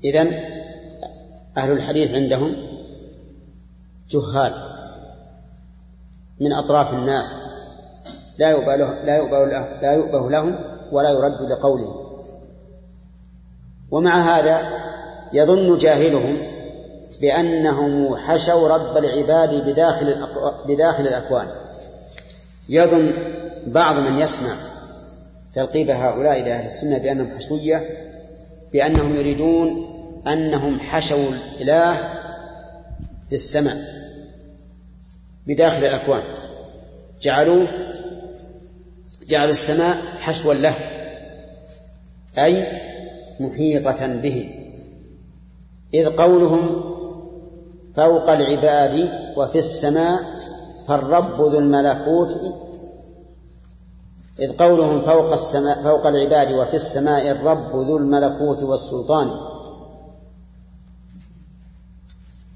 إذن 0.04 0.51
أهل 1.58 1.72
الحديث 1.72 2.14
عندهم 2.14 2.56
جهال 4.10 4.54
من 6.39 6.54
أطراف 6.54 6.93
الناس. 6.93 7.36
لا 8.38 8.49
يؤبه 8.49 8.76
لا 8.76 9.18
يؤبه 9.18 9.45
لا 9.82 9.93
يؤبه 9.93 10.30
لهم 10.30 10.56
ولا 10.91 11.10
يرد 11.10 11.52
لقولهم 11.52 11.95
ومع 13.91 14.39
هذا 14.39 14.70
يظن 15.34 15.78
جاهلهم 15.78 16.38
بأنهم 17.22 18.16
حشوا 18.16 18.68
رب 18.68 18.97
العباد 18.97 19.66
بداخل 19.70 20.28
بداخل 20.68 21.08
الأكوان. 21.08 21.47
يظن 22.70 23.14
بعض 23.68 23.95
من 23.95 24.20
يسمع 24.20 24.54
تلقيب 25.54 25.89
هؤلاء 25.89 26.41
لأهل 26.41 26.66
السنة 26.66 26.97
بأنهم 26.97 27.38
حشوية 27.38 27.89
بأنهم 28.74 29.16
يريدون 29.16 29.91
أنهم 30.28 30.80
حشوا 30.80 31.30
الإله 31.30 31.95
في 33.30 33.36
السماء 33.36 33.78
بداخل 35.47 35.78
الأكوان. 35.78 36.22
جعلوه 37.22 37.67
جعلوا 39.28 39.51
السماء 39.51 39.97
حشوا 40.19 40.53
له 40.53 40.76
أي 42.38 42.82
محيطة 43.39 44.07
به. 44.07 44.55
إذ 45.93 46.09
قولهم 46.09 46.84
فوق 47.95 48.30
العباد 48.30 49.09
وفي 49.38 49.59
السماء 49.59 50.19
فالرب 50.88 51.41
ذو 51.41 51.59
الملكوت. 51.59 52.38
إذ 54.39 54.51
قولهم 54.51 55.01
فوق 55.01 55.32
السماء 55.34 55.84
فوق 55.84 56.07
العباد 56.07 56.51
وفي 56.51 56.74
السماء 56.74 57.32
الرب 57.32 57.88
ذو 57.88 57.97
الملكوت 57.97 58.63
والسلطان. 58.63 59.51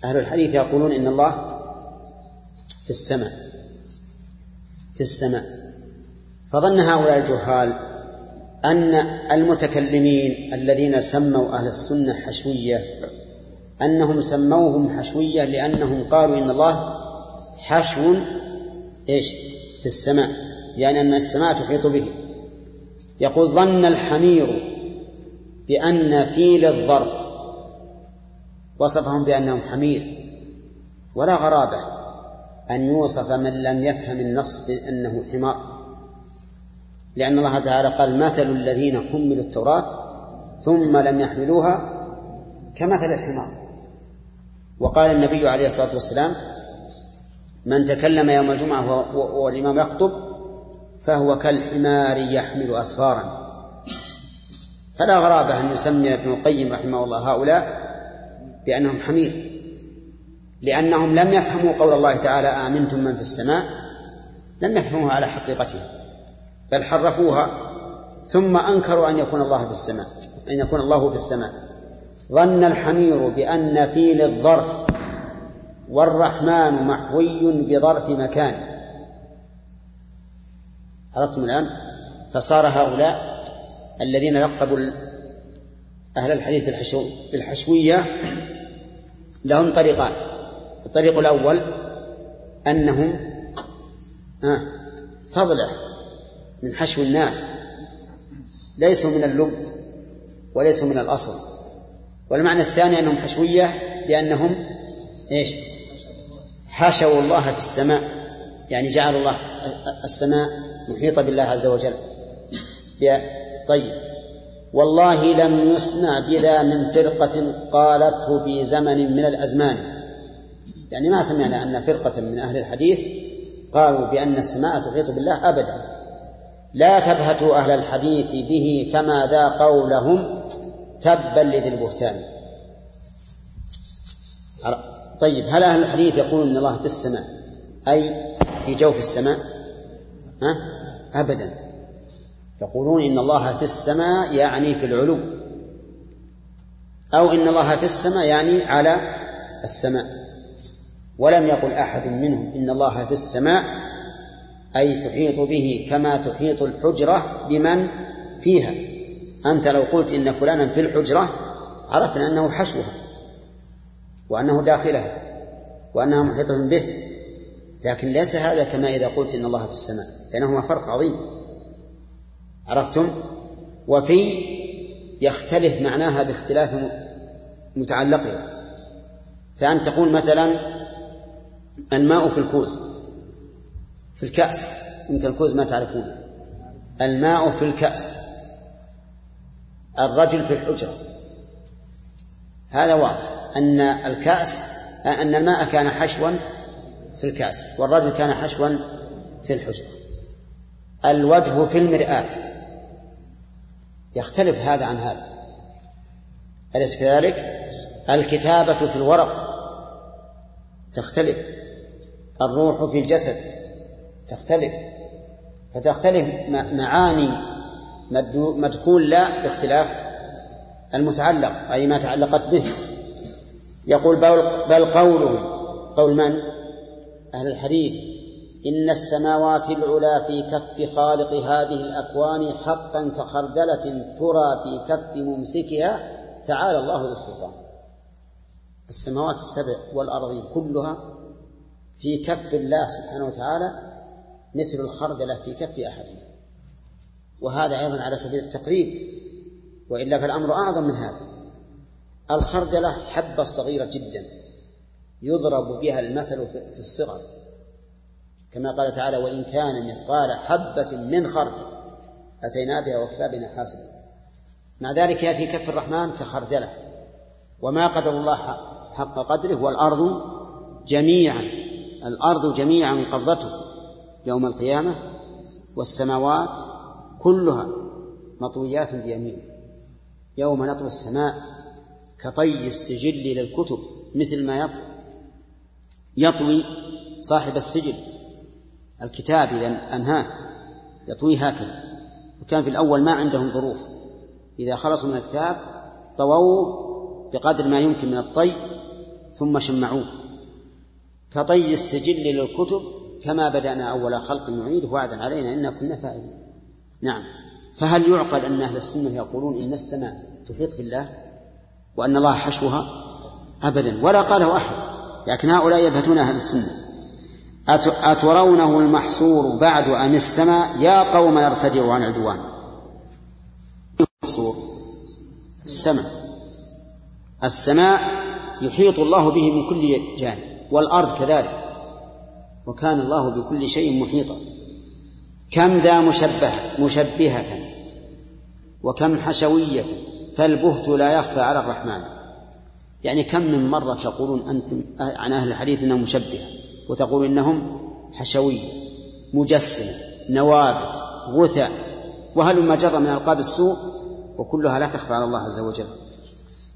أهل 0.05 0.17
الحديث 0.17 0.53
يقولون 0.53 0.91
إن 0.91 1.07
الله 1.07 1.31
في 2.83 2.89
السماء 2.89 3.31
في 4.95 5.01
السماء. 5.01 5.43
فظن 6.51 6.79
هؤلاء 6.79 7.17
الجهال 7.17 7.73
أن 8.65 8.93
المتكلمين 9.31 10.53
الذين 10.53 11.01
سموا 11.01 11.57
أهل 11.57 11.67
السنة 11.67 12.13
حشوية 12.13 12.83
أنهم 13.81 14.21
سموهم 14.21 14.99
حشوية 14.99 15.45
لأنهم 15.45 16.03
قالوا 16.11 16.37
إن 16.37 16.49
الله 16.49 16.99
حشو 17.57 18.15
إيش؟ 19.09 19.29
في 19.79 19.85
السماء 19.85 20.29
يعني 20.77 21.01
أن 21.01 21.13
السماء 21.13 21.53
تحيط 21.53 21.87
به. 21.87 22.05
يقول 23.19 23.51
ظن 23.51 23.85
الحمير 23.85 24.71
بأن 25.67 26.25
فيل 26.25 26.65
الظرف 26.65 27.24
وصفهم 28.79 29.23
بأنهم 29.23 29.59
حمير 29.71 30.31
ولا 31.15 31.35
غرابة 31.35 31.77
أن 32.71 32.81
يوصف 32.81 33.31
من 33.31 33.63
لم 33.63 33.83
يفهم 33.83 34.19
النص 34.19 34.67
بأنه 34.67 35.23
حمار. 35.31 35.57
لأن 37.15 37.37
الله 37.37 37.59
تعالى 37.59 37.87
قال 37.87 38.19
مثل 38.19 38.41
الذين 38.41 39.09
حملوا 39.09 39.43
التوراة 39.43 39.85
ثم 40.61 40.97
لم 40.97 41.19
يحملوها 41.19 41.89
كمثل 42.75 43.13
الحمار 43.13 43.47
وقال 44.79 45.11
النبي 45.11 45.47
عليه 45.47 45.67
الصلاة 45.67 45.93
والسلام 45.93 46.35
من 47.65 47.85
تكلم 47.85 48.29
يوم 48.29 48.51
الجمعة 48.51 49.15
والإمام 49.15 49.79
يخطب 49.79 50.11
فهو 51.01 51.37
كالحمار 51.37 52.17
يحمل 52.17 52.75
أسفارا 52.75 53.45
فلا 54.95 55.19
غرابة 55.19 55.59
أن 55.59 55.71
يسمي 55.71 56.13
ابن 56.13 56.33
القيم 56.33 56.73
رحمه 56.73 57.03
الله 57.03 57.31
هؤلاء 57.31 57.84
بأنهم 58.65 58.99
حمير. 58.99 59.51
لأنهم 60.61 61.15
لم 61.15 61.33
يفهموا 61.33 61.73
قول 61.73 61.93
الله 61.93 62.15
تعالى 62.15 62.47
آمنتم 62.47 62.99
من 62.99 63.15
في 63.15 63.21
السماء 63.21 63.63
لم 64.61 64.77
يفهموها 64.77 65.13
على 65.13 65.27
حقيقتها 65.27 65.89
بل 66.71 66.83
حرفوها. 66.83 67.49
ثم 68.25 68.57
أنكروا 68.57 69.09
أن 69.09 69.19
يكون 69.19 69.41
الله 69.41 69.65
في 69.65 69.71
السماء 69.71 70.05
أن 70.49 70.59
يكون 70.59 70.79
الله 70.79 71.09
في 71.09 71.15
السماء. 71.15 71.51
ظن 72.31 72.63
الحمير 72.63 73.27
بأن 73.27 73.87
فيل 73.93 74.21
الظرف 74.21 74.85
والرحمن 75.89 76.83
محوي 76.87 77.51
بظرف 77.51 78.09
مكان. 78.09 78.55
عرفتم 81.15 81.43
الآن؟ 81.43 81.69
فصار 82.31 82.67
هؤلاء 82.67 83.35
الذين 84.01 84.37
لقبوا 84.37 84.91
أهل 86.17 86.31
الحديث 86.31 86.63
بالحشو 86.63 87.03
بالحشوية 87.31 88.05
لهم 89.45 89.73
طريقان. 89.73 90.11
الطريق 90.85 91.17
الأول 91.19 91.61
أنهم 92.67 93.19
فضلة 95.31 95.69
من 96.63 96.73
حشو 96.73 97.01
الناس. 97.01 97.43
ليسوا 98.77 99.09
من 99.09 99.23
اللب 99.23 99.53
وليسوا 100.55 100.87
من 100.87 100.97
الأصل. 100.97 101.33
والمعنى 102.29 102.61
الثاني 102.61 102.99
أنهم 102.99 103.17
حشوية 103.17 103.73
لأنهم 104.09 104.65
إيش؟ 105.31 105.55
حشوا 106.67 107.19
الله 107.19 107.51
في 107.51 107.57
السماء. 107.57 108.01
يعني 108.69 108.89
جعل 108.89 109.15
الله 109.15 109.35
السماء 110.03 110.49
محيطة 110.89 111.21
بالله 111.21 111.43
عز 111.43 111.65
وجل. 111.65 111.93
طيب. 113.67 114.14
والله 114.75 115.33
لم 115.33 115.75
يسمع 115.75 116.19
بذا 116.19 116.61
من 116.61 116.91
فرقة 116.91 117.53
قالته 117.71 118.43
في 118.43 118.65
زمن 118.65 119.15
من 119.15 119.25
الأزمان. 119.25 119.77
يعني 120.91 121.09
ما 121.09 121.23
سمعنا 121.23 121.63
أن 121.63 121.81
فرقة 121.81 122.21
من 122.21 122.39
أهل 122.39 122.57
الحديث 122.57 122.99
قالوا 123.73 124.05
بأن 124.05 124.37
السماء 124.37 124.79
تحيط 124.79 125.11
بالله 125.11 125.49
أبدا. 125.49 125.81
لا 126.73 126.99
تبهتوا 126.99 127.55
أهل 127.55 127.71
الحديث 127.71 128.31
به 128.31 128.89
كما 128.93 129.27
ذا 129.27 129.47
قولهم 129.47 130.41
تبا 131.01 131.39
لذي 131.39 131.69
البهتان. 131.69 132.15
طيب 135.19 135.45
هل 135.49 135.63
أهل 135.63 135.79
الحديث 135.79 136.17
يقولون 136.17 136.49
أن 136.49 136.57
الله 136.57 136.77
في 136.77 136.85
السماء؟ 136.85 137.23
أي 137.87 138.33
في 138.65 138.75
جوف 138.75 138.99
السماء؟ 138.99 139.37
ها؟ 140.41 140.57
أبدا. 141.13 141.64
يقولون 142.61 143.01
إن 143.01 143.17
الله 143.17 143.57
في 143.57 143.63
السماء 143.63 144.33
يعني 144.33 144.75
في 144.75 144.85
العلو. 144.85 145.17
أو 147.13 147.31
إن 147.31 147.47
الله 147.47 147.75
في 147.75 147.83
السماء 147.83 148.25
يعني 148.25 148.63
على 148.63 149.15
السماء. 149.63 150.05
ولم 151.17 151.47
يقل 151.47 151.71
أحد 151.71 152.07
منهم 152.07 152.51
إن 152.55 152.69
الله 152.69 153.05
في 153.05 153.11
السماء 153.11 153.63
أي 154.75 155.03
تحيط 155.03 155.39
به 155.39 155.87
كما 155.89 156.17
تحيط 156.17 156.61
الحجرة 156.61 157.47
بمن 157.49 157.87
فيها. 158.39 158.73
أنت 159.45 159.67
لو 159.67 159.81
قلت 159.81 160.13
إن 160.13 160.31
فلانا 160.33 160.67
في 160.67 160.79
الحجرة 160.79 161.29
عرفنا 161.89 162.27
أنه 162.27 162.49
حشوها 162.49 162.93
وأنه 164.29 164.61
داخلها 164.61 165.17
وأنها 165.93 166.23
محيطة 166.23 166.69
به. 166.69 166.83
لكن 167.85 168.07
ليس 168.07 168.35
هذا 168.35 168.63
كما 168.63 168.95
إذا 168.95 169.07
قلت 169.07 169.35
إن 169.35 169.45
الله 169.45 169.65
في 169.65 169.73
السماء 169.73 170.05
بينهما 170.31 170.61
فرق 170.61 170.89
عظيم. 170.89 171.34
عرفتم؟ 172.67 173.21
وفي 173.87 174.45
يختلف 175.21 175.81
معناها 175.81 176.23
باختلاف 176.23 176.91
متعلقها. 177.75 178.47
فأن 179.55 179.83
تقول 179.83 180.11
مثلا 180.11 180.55
الماء 181.93 182.29
في 182.29 182.37
الكوز 182.37 182.79
في 184.15 184.23
الكأس. 184.23 184.69
يمكن 185.09 185.27
الكوز 185.27 185.55
ما 185.55 185.63
تعرفونه. 185.63 186.17
الماء 187.01 187.51
في 187.51 187.65
الكأس 187.65 188.13
الرجل 189.99 190.45
في 190.45 190.53
الحجرة. 190.53 190.93
هذا 192.69 192.93
واضح. 192.93 193.29
أن 193.55 193.81
الكأس 193.81 194.63
أن 195.05 195.35
الماء 195.35 195.65
كان 195.65 195.89
حشوا 195.89 196.31
في 197.17 197.23
الكأس 197.23 197.63
والرجل 197.77 198.09
كان 198.09 198.33
حشوا 198.33 198.69
في 199.43 199.53
الحجرة. 199.53 199.87
الوجه 201.05 201.65
في 201.65 201.77
المرآة. 201.77 202.54
يختلف 204.15 204.57
هذا 204.57 204.85
عن 204.85 204.97
هذا 204.97 205.27
أليس 206.75 206.95
كذلك؟ 206.95 207.61
الكتابة 208.09 208.73
في 208.73 208.95
الورق 208.95 209.55
تختلف 210.93 211.45
الروح 212.41 212.91
في 212.91 212.99
الجسد 212.99 213.35
تختلف 214.27 214.73
فتختلف 215.73 216.49
معاني 216.73 217.29
مدخول 218.35 219.09
لا 219.09 219.41
باختلاف 219.43 219.95
المتعلق 220.93 221.71
أي 221.71 221.87
ما 221.87 221.97
تعلقت 221.97 222.47
به 222.47 222.63
يقول 223.87 224.15
بل 224.69 224.85
قوله 224.85 225.39
قول 225.95 226.15
من؟ 226.15 226.41
أهل 227.33 227.47
الحديث 227.47 228.14
إن 228.65 228.89
السماوات 228.89 229.69
العلى 229.69 230.25
في 230.27 230.41
كف 230.41 230.95
خالق 230.95 231.33
هذه 231.33 231.73
الأكوان 231.73 232.51
حقا 232.51 233.09
كخردلة 233.09 234.15
ترى 234.19 234.63
في 234.63 234.85
كف 234.87 235.15
ممسكها 235.15 236.15
تعالى 236.47 236.79
الله 236.79 237.01
ذو 237.01 237.11
السلطان. 237.11 237.51
السماوات 238.89 239.35
السبع 239.35 239.75
والأرضين 239.93 240.43
كلها 240.53 240.97
في 241.97 242.17
كف 242.17 242.53
الله 242.53 242.87
سبحانه 242.87 243.25
وتعالى 243.25 243.95
مثل 244.55 244.79
الخردلة 244.79 245.35
في 245.35 245.53
كف 245.53 245.79
أحدنا 245.79 246.21
وهذا 247.41 247.79
أيضا 247.79 248.01
على 248.01 248.17
سبيل 248.17 248.43
التقريب 248.43 249.15
وإلا 249.89 250.19
فالأمر 250.19 250.53
أعظم 250.53 250.83
من 250.83 250.95
هذا. 250.95 251.21
الخردلة 252.31 252.91
حبة 252.91 253.43
صغيرة 253.43 253.85
جدا 253.85 254.25
يضرب 255.21 255.79
بها 255.79 255.99
المثل 255.99 256.47
في 256.47 256.79
الصغر. 256.79 257.34
كما 258.55 258.71
قال 258.71 258.95
تعالى 258.95 259.17
وإن 259.17 259.43
كان 259.43 259.87
مثقال 259.87 260.31
حبة 260.31 260.97
من 260.97 261.27
خردل 261.27 261.65
أتينا 262.43 262.81
بها 262.81 262.97
وكفى 262.97 263.37
بنا 263.37 263.47
حاسبا. 263.55 263.81
مع 264.81 264.91
ذلك 264.91 265.25
هي 265.25 265.35
في 265.35 265.57
كف 265.57 265.69
الرحمن 265.69 266.11
كخردلة. 266.11 266.73
وما 267.61 267.87
قدر 267.87 268.17
الله 268.17 268.35
حق 268.93 269.19
قدره 269.19 269.55
والأرض 269.55 270.21
جميعا 270.87 271.41
الأرض 272.05 272.53
جميعا 272.53 273.05
قبضته 273.11 273.49
يوم 274.25 274.45
القيامة 274.45 274.95
والسماوات 275.75 276.59
كلها 277.19 277.67
مطويات 278.41 278.95
بيمينه. 278.95 279.41
يوم 280.37 280.65
نطوي 280.65 280.87
السماء 280.87 281.33
كطي 282.19 282.67
السجل 282.67 283.33
للكتب 283.33 283.79
مثل 284.15 284.45
ما 284.45 284.57
يطوي 284.57 284.83
يطوي 286.17 286.65
صاحب 287.21 287.57
السجل. 287.57 287.93
الكتاب 289.01 289.49
إذا 289.53 289.95
أنهاه 289.95 290.25
يطويه 291.07 291.47
هكذا. 291.47 291.83
وكان 292.41 292.63
في 292.63 292.69
الأول 292.69 293.01
ما 293.01 293.11
عندهم 293.11 293.51
ظروف. 293.51 293.79
إذا 294.59 294.75
خلصوا 294.75 295.09
من 295.09 295.15
الكتاب 295.15 295.57
طووه 296.17 296.85
بقدر 297.33 297.67
ما 297.67 297.79
يمكن 297.79 298.11
من 298.11 298.17
الطي 298.17 298.51
ثم 299.33 299.59
شمعوه. 299.59 300.05
كطي 301.31 301.73
السجل 301.73 302.13
للكتب 302.13 302.81
كما 303.21 303.49
بدأنا 303.49 303.83
أول 303.83 304.21
خلق 304.21 304.49
نعيده 304.49 304.87
وعدا 304.87 305.23
علينا 305.23 305.53
إنا 305.53 305.71
كنا 305.71 305.95
فاعلين. 305.95 306.33
نعم. 307.01 307.23
فهل 307.73 308.09
يعقل 308.09 308.45
أن 308.45 308.61
أهل 308.61 308.77
السنة 308.77 309.15
يقولون 309.15 309.63
إن 309.63 309.73
السماء 309.73 310.23
تحيط 310.49 310.71
في 310.71 310.81
الله 310.81 311.09
وأن 311.97 312.17
الله 312.17 312.33
حشوها؟ 312.33 312.87
أبدا. 313.63 314.05
ولا 314.05 314.21
قاله 314.21 314.57
أحد. 314.57 314.75
لكن 315.27 315.49
هؤلاء 315.49 315.79
يبهتون 315.79 316.17
أهل 316.17 316.35
السنة. 316.35 316.84
أترونه 317.67 318.79
المحصور 318.79 319.57
بعد 319.57 319.89
أم 319.89 320.15
السماء 320.15 320.81
يا 320.81 321.13
قوم 321.17 321.37
يرتدع 321.37 321.93
عن 321.93 322.03
عدوان. 322.03 322.39
المحصور. 323.99 324.55
السماء 325.65 326.05
السماء 327.43 327.99
يحيط 328.61 328.99
الله 328.99 329.31
به 329.31 329.51
من 329.51 329.69
كل 329.69 330.15
جانب 330.17 330.43
والأرض 330.71 331.17
كذلك. 331.17 331.61
وكان 332.65 332.99
الله 332.99 333.29
بكل 333.29 333.69
شيء 333.69 334.03
محيطا. 334.03 334.35
كم 335.51 335.77
ذا 335.77 336.01
مشبه 336.01 336.51
مشبهة؟ 336.79 337.59
وكم 338.83 339.19
حشوية؟ 339.19 339.85
فالبهت 340.35 340.87
لا 340.87 341.13
يخفى 341.13 341.41
على 341.41 341.59
الرحمن. 341.59 342.01
يعني 343.03 343.23
كم 343.23 343.41
من 343.41 343.69
مرة 343.69 343.93
تقولون 343.93 344.49
أنتم 344.49 344.81
عن 344.99 345.33
أهل 345.33 345.47
الحديث 345.47 345.83
أنهم 345.83 346.01
مشبهة؟ 346.01 346.64
وتقول 346.89 347.25
إنهم 347.25 347.79
حشوية 348.13 348.69
مجسمة 349.33 349.91
نوابت 350.29 351.01
غثى 351.29 351.67
وهل 352.35 352.63
ما 352.63 352.75
جر 352.75 352.99
من 352.99 353.07
ألقاب 353.07 353.39
السوء؟ 353.39 353.75
وكلها 354.37 354.79
لا 354.79 354.87
تخفى 354.87 355.13
على 355.13 355.25
الله 355.25 355.39
عز 355.39 355.59
وجل. 355.59 355.85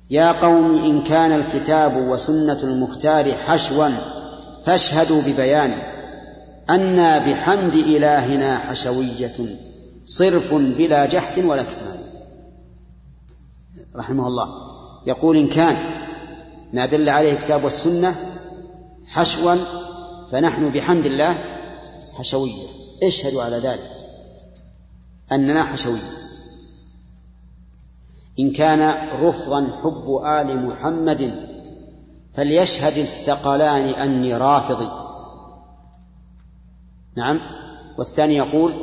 يا 0.09 0.31
قوم 0.31 0.83
إن 0.83 1.03
كان 1.03 1.31
الكتاب 1.31 2.07
وسنة 2.07 2.63
المختار 2.63 3.31
حشوا 3.31 3.89
فاشهدوا 4.65 5.21
ببيان 5.21 5.73
أنا 6.69 7.17
بحمد 7.17 7.75
إلهنا 7.75 8.57
حشوية 8.57 9.57
صرف 10.05 10.53
بلا 10.53 11.05
جحد 11.05 11.45
ولا 11.45 11.63
كتمان. 11.63 11.99
رحمه 13.95 14.27
الله. 14.27 14.47
يقول 15.05 15.37
إن 15.37 15.47
كان 15.47 15.77
ما 16.73 16.85
دل 16.85 17.09
عليه 17.09 17.33
الكتاب 17.33 17.63
والسنة 17.63 18.15
حشوا 19.07 19.55
فنحن 20.31 20.69
بحمد 20.69 21.05
الله 21.05 21.37
حشوية. 22.13 22.67
اشهدوا 23.03 23.43
على 23.43 23.57
ذلك 23.57 23.97
أننا 25.31 25.63
حشوية. 25.63 26.11
إن 28.39 28.51
كان 28.51 29.09
رفضا 29.21 29.79
حب 29.83 30.21
آل 30.25 30.65
محمد 30.67 31.49
فليشهد 32.33 32.97
الثقلان 32.97 33.89
أني 33.89 34.35
رافضي. 34.35 34.89
نعم. 37.15 37.41
والثاني 37.97 38.35
يقول 38.35 38.75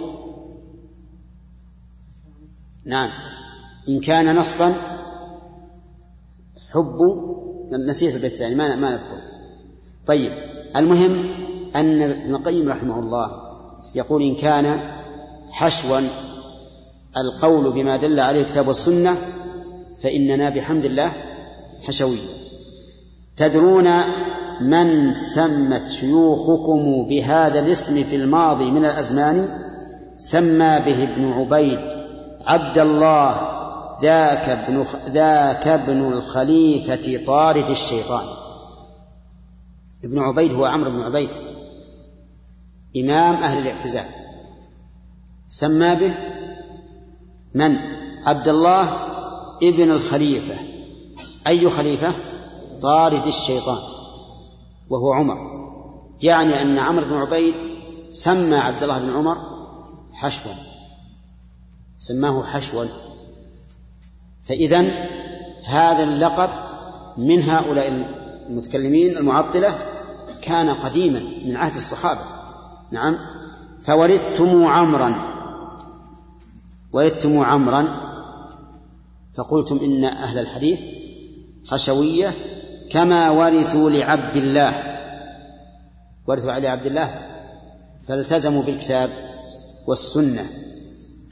نعم. 2.86 3.10
إن 3.88 4.00
كان 4.00 4.36
نصبا 4.36 4.74
حب 6.70 6.98
نسيت 7.88 8.14
البيت 8.14 8.32
الثاني 8.32 8.54
ما 8.54 8.76
ما 8.76 8.90
نذكر 8.90 9.18
طيب. 10.06 10.32
المهم 10.76 11.30
أن 11.76 12.02
ابن 12.02 12.34
القيم 12.34 12.68
رحمه 12.68 12.98
الله 12.98 13.30
يقول 13.94 14.22
إن 14.22 14.34
كان 14.34 14.80
حشوا 15.50 16.00
القول 17.16 17.72
بما 17.72 17.96
دل 17.96 18.20
عليه 18.20 18.40
الكتاب 18.40 18.68
والسنة 18.68 19.16
فإننا 20.02 20.50
بحمد 20.50 20.84
الله 20.84 21.12
حشوية 21.86 22.36
تدرون 23.36 23.88
من 24.60 25.12
سمت 25.12 25.82
شيوخكم 25.84 27.06
بهذا 27.08 27.60
الاسم 27.60 28.02
في 28.02 28.16
الماضي 28.16 28.70
من 28.70 28.84
الأزمان؟ 28.84 29.48
سمى 30.18 30.80
به 30.86 31.02
ابن 31.02 31.32
عبيد 31.32 31.80
عبد 32.46 32.78
الله 32.78 33.36
ذاك 34.02 34.48
ابن 34.48 34.84
ذاك 35.08 35.68
ابن 35.68 36.12
الخليفة 36.12 37.20
طارد 37.26 37.70
الشيطان. 37.70 38.24
ابن 40.06 40.18
عبيد 40.18 40.52
هو 40.54 40.64
عمرو 40.64 40.90
بن 40.90 41.00
عبيد 41.00 41.30
إمام 42.96 43.34
أهل 43.34 43.58
الاعتزال. 43.58 44.04
سمى 45.48 45.94
به 45.94 46.14
من؟ 47.54 47.76
عبد 48.24 48.48
الله 48.48 48.82
ابن 49.62 49.90
الخليفة. 49.90 50.54
أي 51.46 51.70
خليفة؟ 51.70 52.14
طارد 52.80 53.26
الشيطان 53.26 53.78
وهو 54.90 55.12
عمر. 55.12 55.66
يعني 56.22 56.62
أن 56.62 56.78
عمرو 56.78 57.04
بن 57.04 57.12
عبيد 57.12 57.54
سمى 58.10 58.56
عبد 58.56 58.82
الله 58.82 58.98
بن 58.98 59.16
عمر 59.16 59.36
حشوا. 60.12 60.52
سماه 61.98 62.42
حشوا. 62.42 62.84
فإذا 64.44 64.80
هذا 65.64 66.02
اللقب 66.02 66.50
من 67.16 67.42
هؤلاء 67.42 67.88
المتكلمين 68.48 69.16
المعطلة 69.16 69.95
كان 70.42 70.68
قديما 70.68 71.20
من 71.44 71.56
عهد 71.56 71.74
الصحابة. 71.74 72.20
نعم. 72.90 73.18
فورثتم 73.82 74.64
عمرا. 74.64 75.14
ورثتم 76.92 77.38
عمرا. 77.38 78.06
فقلتم 79.34 79.78
إن 79.84 80.04
أهل 80.04 80.38
الحديث 80.38 80.82
حشوية 81.70 82.34
كما 82.90 83.30
ورثوا 83.30 83.90
لعبد 83.90 84.36
الله. 84.36 84.98
ورثوا 86.26 86.52
علي 86.52 86.68
عبد 86.68 86.86
الله. 86.86 87.20
فالتزموا 88.08 88.62
بالكتاب 88.62 89.10
والسنة 89.86 90.46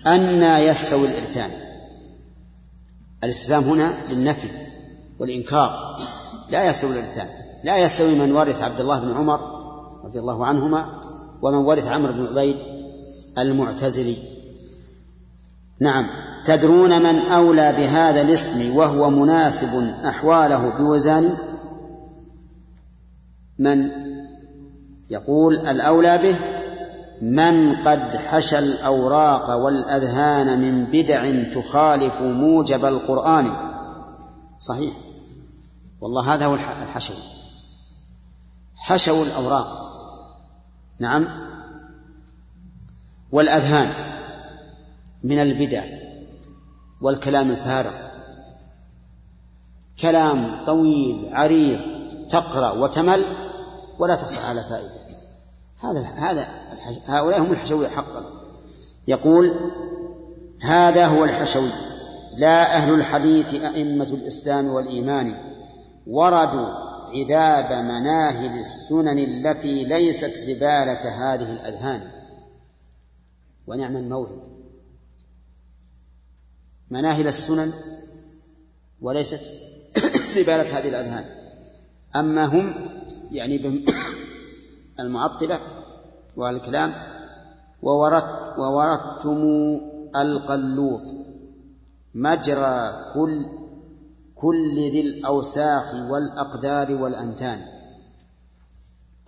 أنى 0.07 0.67
يستوي 0.67 1.09
الإرثان. 1.09 1.51
الاستفهام 3.25 3.63
هنا 3.63 3.95
للنفي 4.11 4.49
والإنكار. 5.19 5.99
لا 6.51 6.69
يستوي 6.69 6.91
الإرثان. 6.91 7.44
لا 7.65 7.79
يستوي 7.79 8.15
من 8.15 8.33
ورث 8.33 8.63
عبد 8.63 8.81
الله 8.81 8.99
بن 8.99 9.13
عمر 9.13 9.41
رضي 10.05 10.19
الله 10.19 10.47
عنهما 10.47 10.87
ومن 11.43 11.59
ورث 11.59 11.89
عمرو 11.89 12.13
بن 12.13 12.27
عبيد 12.27 12.57
المعتزلي. 13.39 14.17
نعم. 15.81 16.07
تدرون 16.45 17.03
من 17.03 17.19
أولى 17.19 17.73
بهذا 17.73 18.23
الاسم 18.23 18.77
وهو 18.77 19.11
مناسب 19.11 19.95
أحواله 20.05 20.69
بوزان 20.79 21.37
من 23.59 23.91
يقول 25.11 25.55
الأولى 25.59 26.19
به 26.19 26.37
من 27.23 27.77
قد 27.77 28.17
حشى 28.17 28.59
الأوراق 28.59 29.51
والأذهان 29.57 30.61
من 30.61 30.85
بدع 30.85 31.45
تخالف 31.55 32.21
موجب 32.23 32.85
القرآن. 32.85 33.53
صحيح. 34.61 34.93
والله 36.01 36.35
هذا 36.35 36.47
هو 36.47 36.55
الحشو. 36.55 37.15
حشوا 38.85 39.25
الأوراق. 39.25 39.67
نعم. 40.99 41.29
والأذهان 43.33 43.93
من 45.25 45.39
البدع 45.39 45.85
والكلام 47.01 47.51
الفارغ. 47.51 47.93
كلام 50.01 50.65
طويل 50.67 51.29
عريض 51.33 51.81
تقرأ 52.29 52.71
وتمل 52.71 53.25
ولا 53.99 54.17
تحصل 54.17 54.39
على 54.39 54.63
فائدة. 54.63 55.05
هذا 55.81 56.01
هذا 56.01 56.47
هؤلاء 57.09 57.41
هم 57.41 57.53
الحشوية 57.53 57.89
حقا. 57.89 58.25
يقول 59.09 59.55
هذا 60.61 61.07
هو 61.07 61.25
الحشوي. 61.25 61.71
لا 62.37 62.77
أهل 62.77 62.95
الحديث 62.95 63.55
أئمة 63.55 64.05
الإسلام 64.05 64.67
والإيمان 64.67 65.55
وردوا 66.07 66.84
عذاب 67.15 67.85
مناهل 67.85 68.59
السنن 68.59 69.19
التي 69.19 69.85
ليست 69.85 70.35
زبالة 70.35 71.33
هذه 71.35 71.53
الأذهان. 71.53 72.11
ونعم 73.67 73.97
المورد 73.97 74.43
مناهل 76.91 77.27
السنن 77.27 77.73
وليست 79.01 79.41
زبالة 80.37 80.79
هذه 80.79 80.89
الأذهان. 80.89 81.25
أما 82.17 82.45
هم 82.45 82.89
يعني 83.33 83.85
المعطلة 85.01 85.61
والكلام 86.37 86.95
وورد 87.83 88.59
ووردتم 88.59 89.41
القلوط 90.17 91.15
مجرى 92.15 93.05
كل 93.15 93.47
كل 94.45 94.91
ذي 94.91 95.01
الأوساخ 95.01 95.95
والأقدار 95.95 96.95
والأنتان 96.95 97.67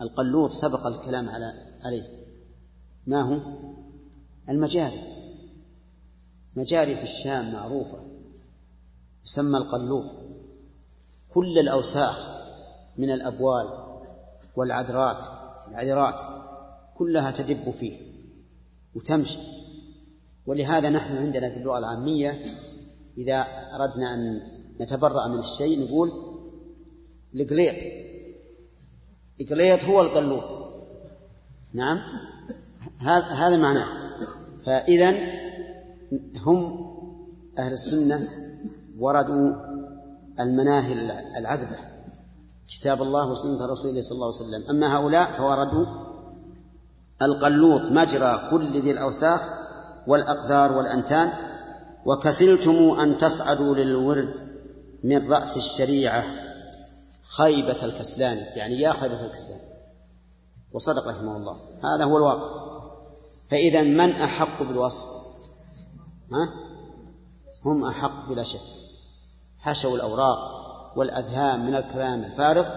القلوط 0.01 0.51
سبق 0.51 0.87
الكلام 0.87 1.29
على 1.29 1.53
عليه. 1.85 2.05
ما 3.07 3.23
هو؟ 3.23 3.41
المجاري. 4.49 5.01
مجاري 6.57 6.97
في 6.97 7.03
الشام 7.03 7.53
معروفة. 7.53 8.07
يسمى 9.25 9.59
القلوط. 9.59 10.15
كل 11.31 11.59
الأوساخ 11.59 12.29
من 12.97 13.11
الأبوال 13.11 13.69
والعذرات 14.57 15.27
العذرات 15.69 16.21
كلها 16.97 17.31
تدب 17.31 17.71
فيه 17.71 17.99
وتمشي. 18.95 19.39
ولهذا 20.47 20.91
نحن 20.91 21.17
عندنا 21.17 21.51
في 21.51 21.57
اللغة 21.57 21.79
العامية 21.79 22.45
إذا 23.19 23.41
أردنا 23.75 24.15
أن 24.15 24.56
نتبرأ 24.81 25.29
من 25.29 25.39
الشيء 25.39 25.85
نقول 25.85 26.13
القليط 27.35 27.77
القليط 29.41 29.85
هو 29.85 30.01
القلوط 30.01 30.67
نعم؟ 31.75 31.99
هذا 33.01 33.57
معناه. 33.57 33.87
فإذا 34.67 35.15
هم 36.37 36.87
أهل 37.59 37.73
السنة 37.73 38.29
وردوا 38.99 39.55
المناهل 40.41 41.11
العذبة. 41.37 41.77
كتاب 42.69 43.03
الله 43.03 43.31
وسنة 43.31 43.67
رسوله 43.67 44.01
صلى 44.01 44.17
الله 44.17 44.27
عليه 44.27 44.47
وسلم. 44.47 44.71
أما 44.71 44.97
هؤلاء 44.97 45.33
فوردوا 45.33 45.87
القلوط 47.23 47.83
مجرى 47.83 48.49
كل 48.51 48.81
ذي 48.81 48.91
الأوساخ 48.91 49.49
والأقذار 50.07 50.73
والأنتان 50.73 51.33
وكسلتم 52.07 53.01
أن 53.01 53.19
تصعدوا 53.19 53.75
للورد 53.75 54.46
من 55.07 55.33
رأس 55.33 55.57
الشريعة 55.57 56.25
خيبة 57.23 57.85
الكسلان 57.85 58.37
يعني 58.37 58.81
يا 58.81 58.93
خيبة 58.93 59.27
الكسلان. 59.27 59.61
وصدق 60.73 61.09
رحمه 61.09 61.37
الله. 61.37 61.57
هذا 61.83 62.05
هو 62.05 62.17
الواقع. 62.17 62.67
فإذا 63.51 63.83
من 63.83 64.11
أحق 64.11 64.63
بالوصف؟ 64.63 65.07
ها؟ 66.33 66.55
هم 67.65 67.85
أحق 67.85 68.29
بلا 68.29 68.43
شك. 68.43 68.61
حشوا 69.59 69.97
الأوراق 69.97 70.39
والأذهان 70.97 71.67
من 71.67 71.75
الكلام 71.75 72.25
الفارغ. 72.25 72.71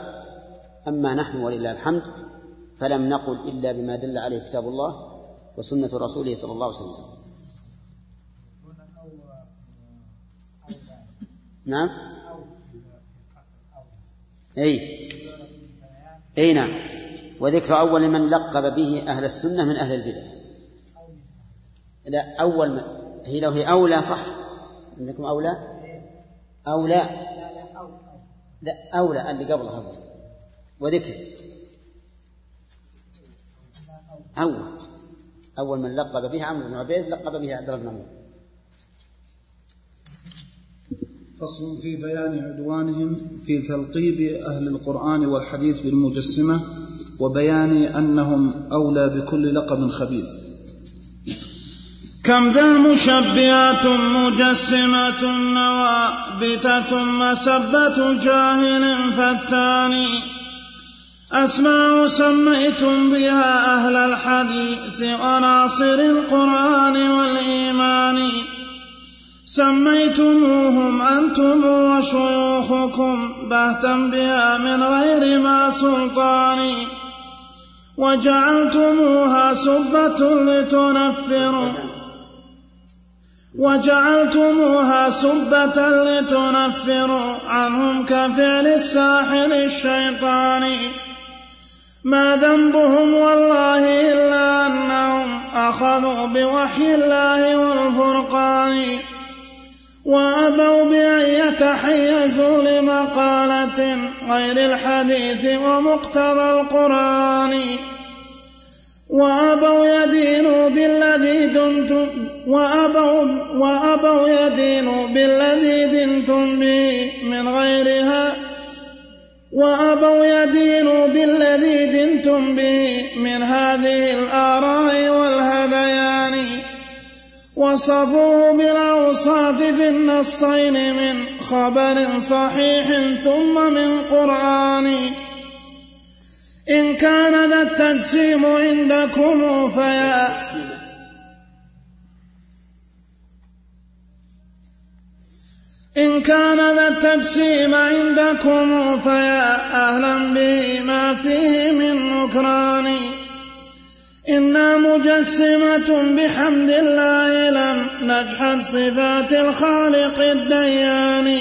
أما 0.88 1.14
نحن 1.14 1.38
ولله 1.38 1.72
الحمد 1.72 2.04
فلم 2.78 3.10
نقل 3.10 3.50
إلا 3.50 3.72
بما 3.72 3.96
دل 3.96 4.18
عليه 4.18 4.40
كتاب 4.40 4.68
الله 4.68 5.20
وسنة 5.58 5.90
رسوله 5.94 6.36
صلى 6.36 6.52
الله 6.52 6.66
عليه 6.66 6.76
وسلم. 6.76 7.20
نعم؟ 11.66 12.18
أي. 14.60 15.10
أي 16.38 16.53
نعم. 16.53 16.72
وذكر 17.39 17.80
أول 17.80 18.07
من 18.07 18.30
لقب 18.30 18.76
به 18.76 19.03
أهل 19.07 19.26
السنة 19.26 19.66
من 19.66 19.76
أهل 19.76 19.93
البدع. 19.93 20.22
لا 22.05 22.36
أول 22.41 22.70
من 22.70 22.82
هي 23.26 23.39
لو 23.39 23.51
هي 23.51 23.70
أولى 23.70 24.01
صح؟ 24.01 24.26
عندكم 24.99 25.26
أولى؟ 25.26 25.57
أولى. 26.68 27.10
لا 28.62 28.89
أولى 28.93 29.32
اللي 29.32 29.53
قبلها 29.53 29.91
وذكر. 30.80 31.16
أول. 34.38 34.80
أول 35.60 35.80
من 35.80 35.95
لقب 35.95 36.32
به 36.32 36.43
عمرو 36.43 36.68
بن 36.68 36.74
عبيد 36.74 37.07
لقب 37.10 37.41
به 37.41 37.55
عبد 37.55 37.70
الله 37.70 37.82
بن 37.82 37.88
عمرو. 37.88 38.18
فصل 41.42 41.82
في 41.82 41.96
بيان 41.96 42.40
عدوانهم 42.40 43.18
في 43.46 43.62
تلقيب 43.62 44.42
أهل 44.48 44.68
القرآن 44.68 45.26
والحديث 45.26 45.80
بالمجسمة 45.80 46.62
وبيان 47.20 47.84
أنهم 47.84 48.54
أولى 48.72 49.10
بكل 49.10 49.56
لقب 49.56 49.90
خبيث. 49.90 50.26
كم 52.24 52.50
ذا 52.50 52.74
مشبعة 52.74 53.88
مجسمة 53.98 55.22
نوابتة 55.54 57.04
مسبة 57.04 58.14
جاهل 58.14 59.14
فتان 59.14 60.06
أسماء 61.32 62.08
سميتم 62.08 63.12
بها 63.12 63.76
أهل 63.76 63.96
الحديث 63.96 65.02
وناصر 65.02 66.00
القرآن 66.00 67.12
والإيمان. 67.12 68.30
سميتموهم 69.56 71.02
أنتم 71.02 71.66
وشيوخكم 71.66 73.34
بهتا 73.50 73.95
بها 73.95 74.58
من 74.58 74.84
غير 74.84 75.39
ما 75.39 75.70
سلطان. 75.70 76.74
وجعلتموها 77.97 79.54
سبة 79.54 80.34
لتنفروا. 80.34 81.72
وجعلتموها 83.60 85.10
سبة 85.10 85.89
لتنفروا 85.89 87.36
عنهم 87.50 88.06
كفعل 88.06 88.68
الساحر 88.68 89.52
الشيطان. 89.52 90.78
ما 92.04 92.36
ذنبهم 92.36 93.14
والله 93.14 94.12
إلا 94.14 94.68
أنهم 94.68 95.28
أخذوا 95.56 96.26
بوحي 96.26 96.95
الله 96.95 97.58
والفرقان. 97.58 99.00
وأبوا 100.10 100.84
بأن 100.84 101.22
يتحيزوا 101.22 102.62
لمقالة 102.64 103.97
غير 104.30 104.72
الحديث 104.72 105.45
ومقتضى 105.45 106.62
القرآن. 106.62 107.53
وأبوا 109.10 109.86
يدينوا 109.86 110.70
بالذي 110.70 111.45
دنتم 111.45 112.07
وأبوا, 112.47 113.26
وأبوا 113.55 114.28
يدينوا 114.28 115.07
بالذي 115.07 115.86
دنتم 115.86 116.60
به 116.60 117.12
من 117.24 117.47
غيرها 117.47 118.36
وأبوا 119.51 120.26
يدينوا 120.26 121.07
بالذي 121.07 121.86
دنتم 121.86 122.55
به 122.55 123.05
من 123.18 123.43
هذه 123.43 124.14
الآراء 124.14 125.10
والهذيان. 125.10 126.59
وصفوه 127.60 128.57
بالأوصاف 128.57 129.57
في 129.57 129.88
النصين 129.88 130.95
من 130.95 131.26
خبر 131.41 132.20
صحيح 132.20 132.88
ثم 133.24 133.74
من 133.74 134.01
قرآن. 134.01 134.95
إن 136.70 136.95
كان 136.95 137.49
ذا 137.49 137.62
التجسيم 137.62 138.45
عندكم 138.45 139.72
فيا. 139.72 140.39
إن 145.97 146.22
كان 146.22 146.76
ذا 146.76 146.88
التجسيم 146.88 147.76
عندكم 147.76 148.99
فيا. 148.99 149.55
أهلا 149.76 150.34
به 150.34 150.80
ما 150.80 151.16
فيه 151.16 151.72
من 151.72 152.24
نكران. 152.24 152.95
إنا 154.30 154.78
مجسمة 154.78 156.04
بحمد 156.18 156.70
الله 156.70 157.50
لم 157.50 157.88
نجحد 158.04 158.62
صفات 158.62 159.34
الخالق 159.34 160.20
الديان. 160.20 161.38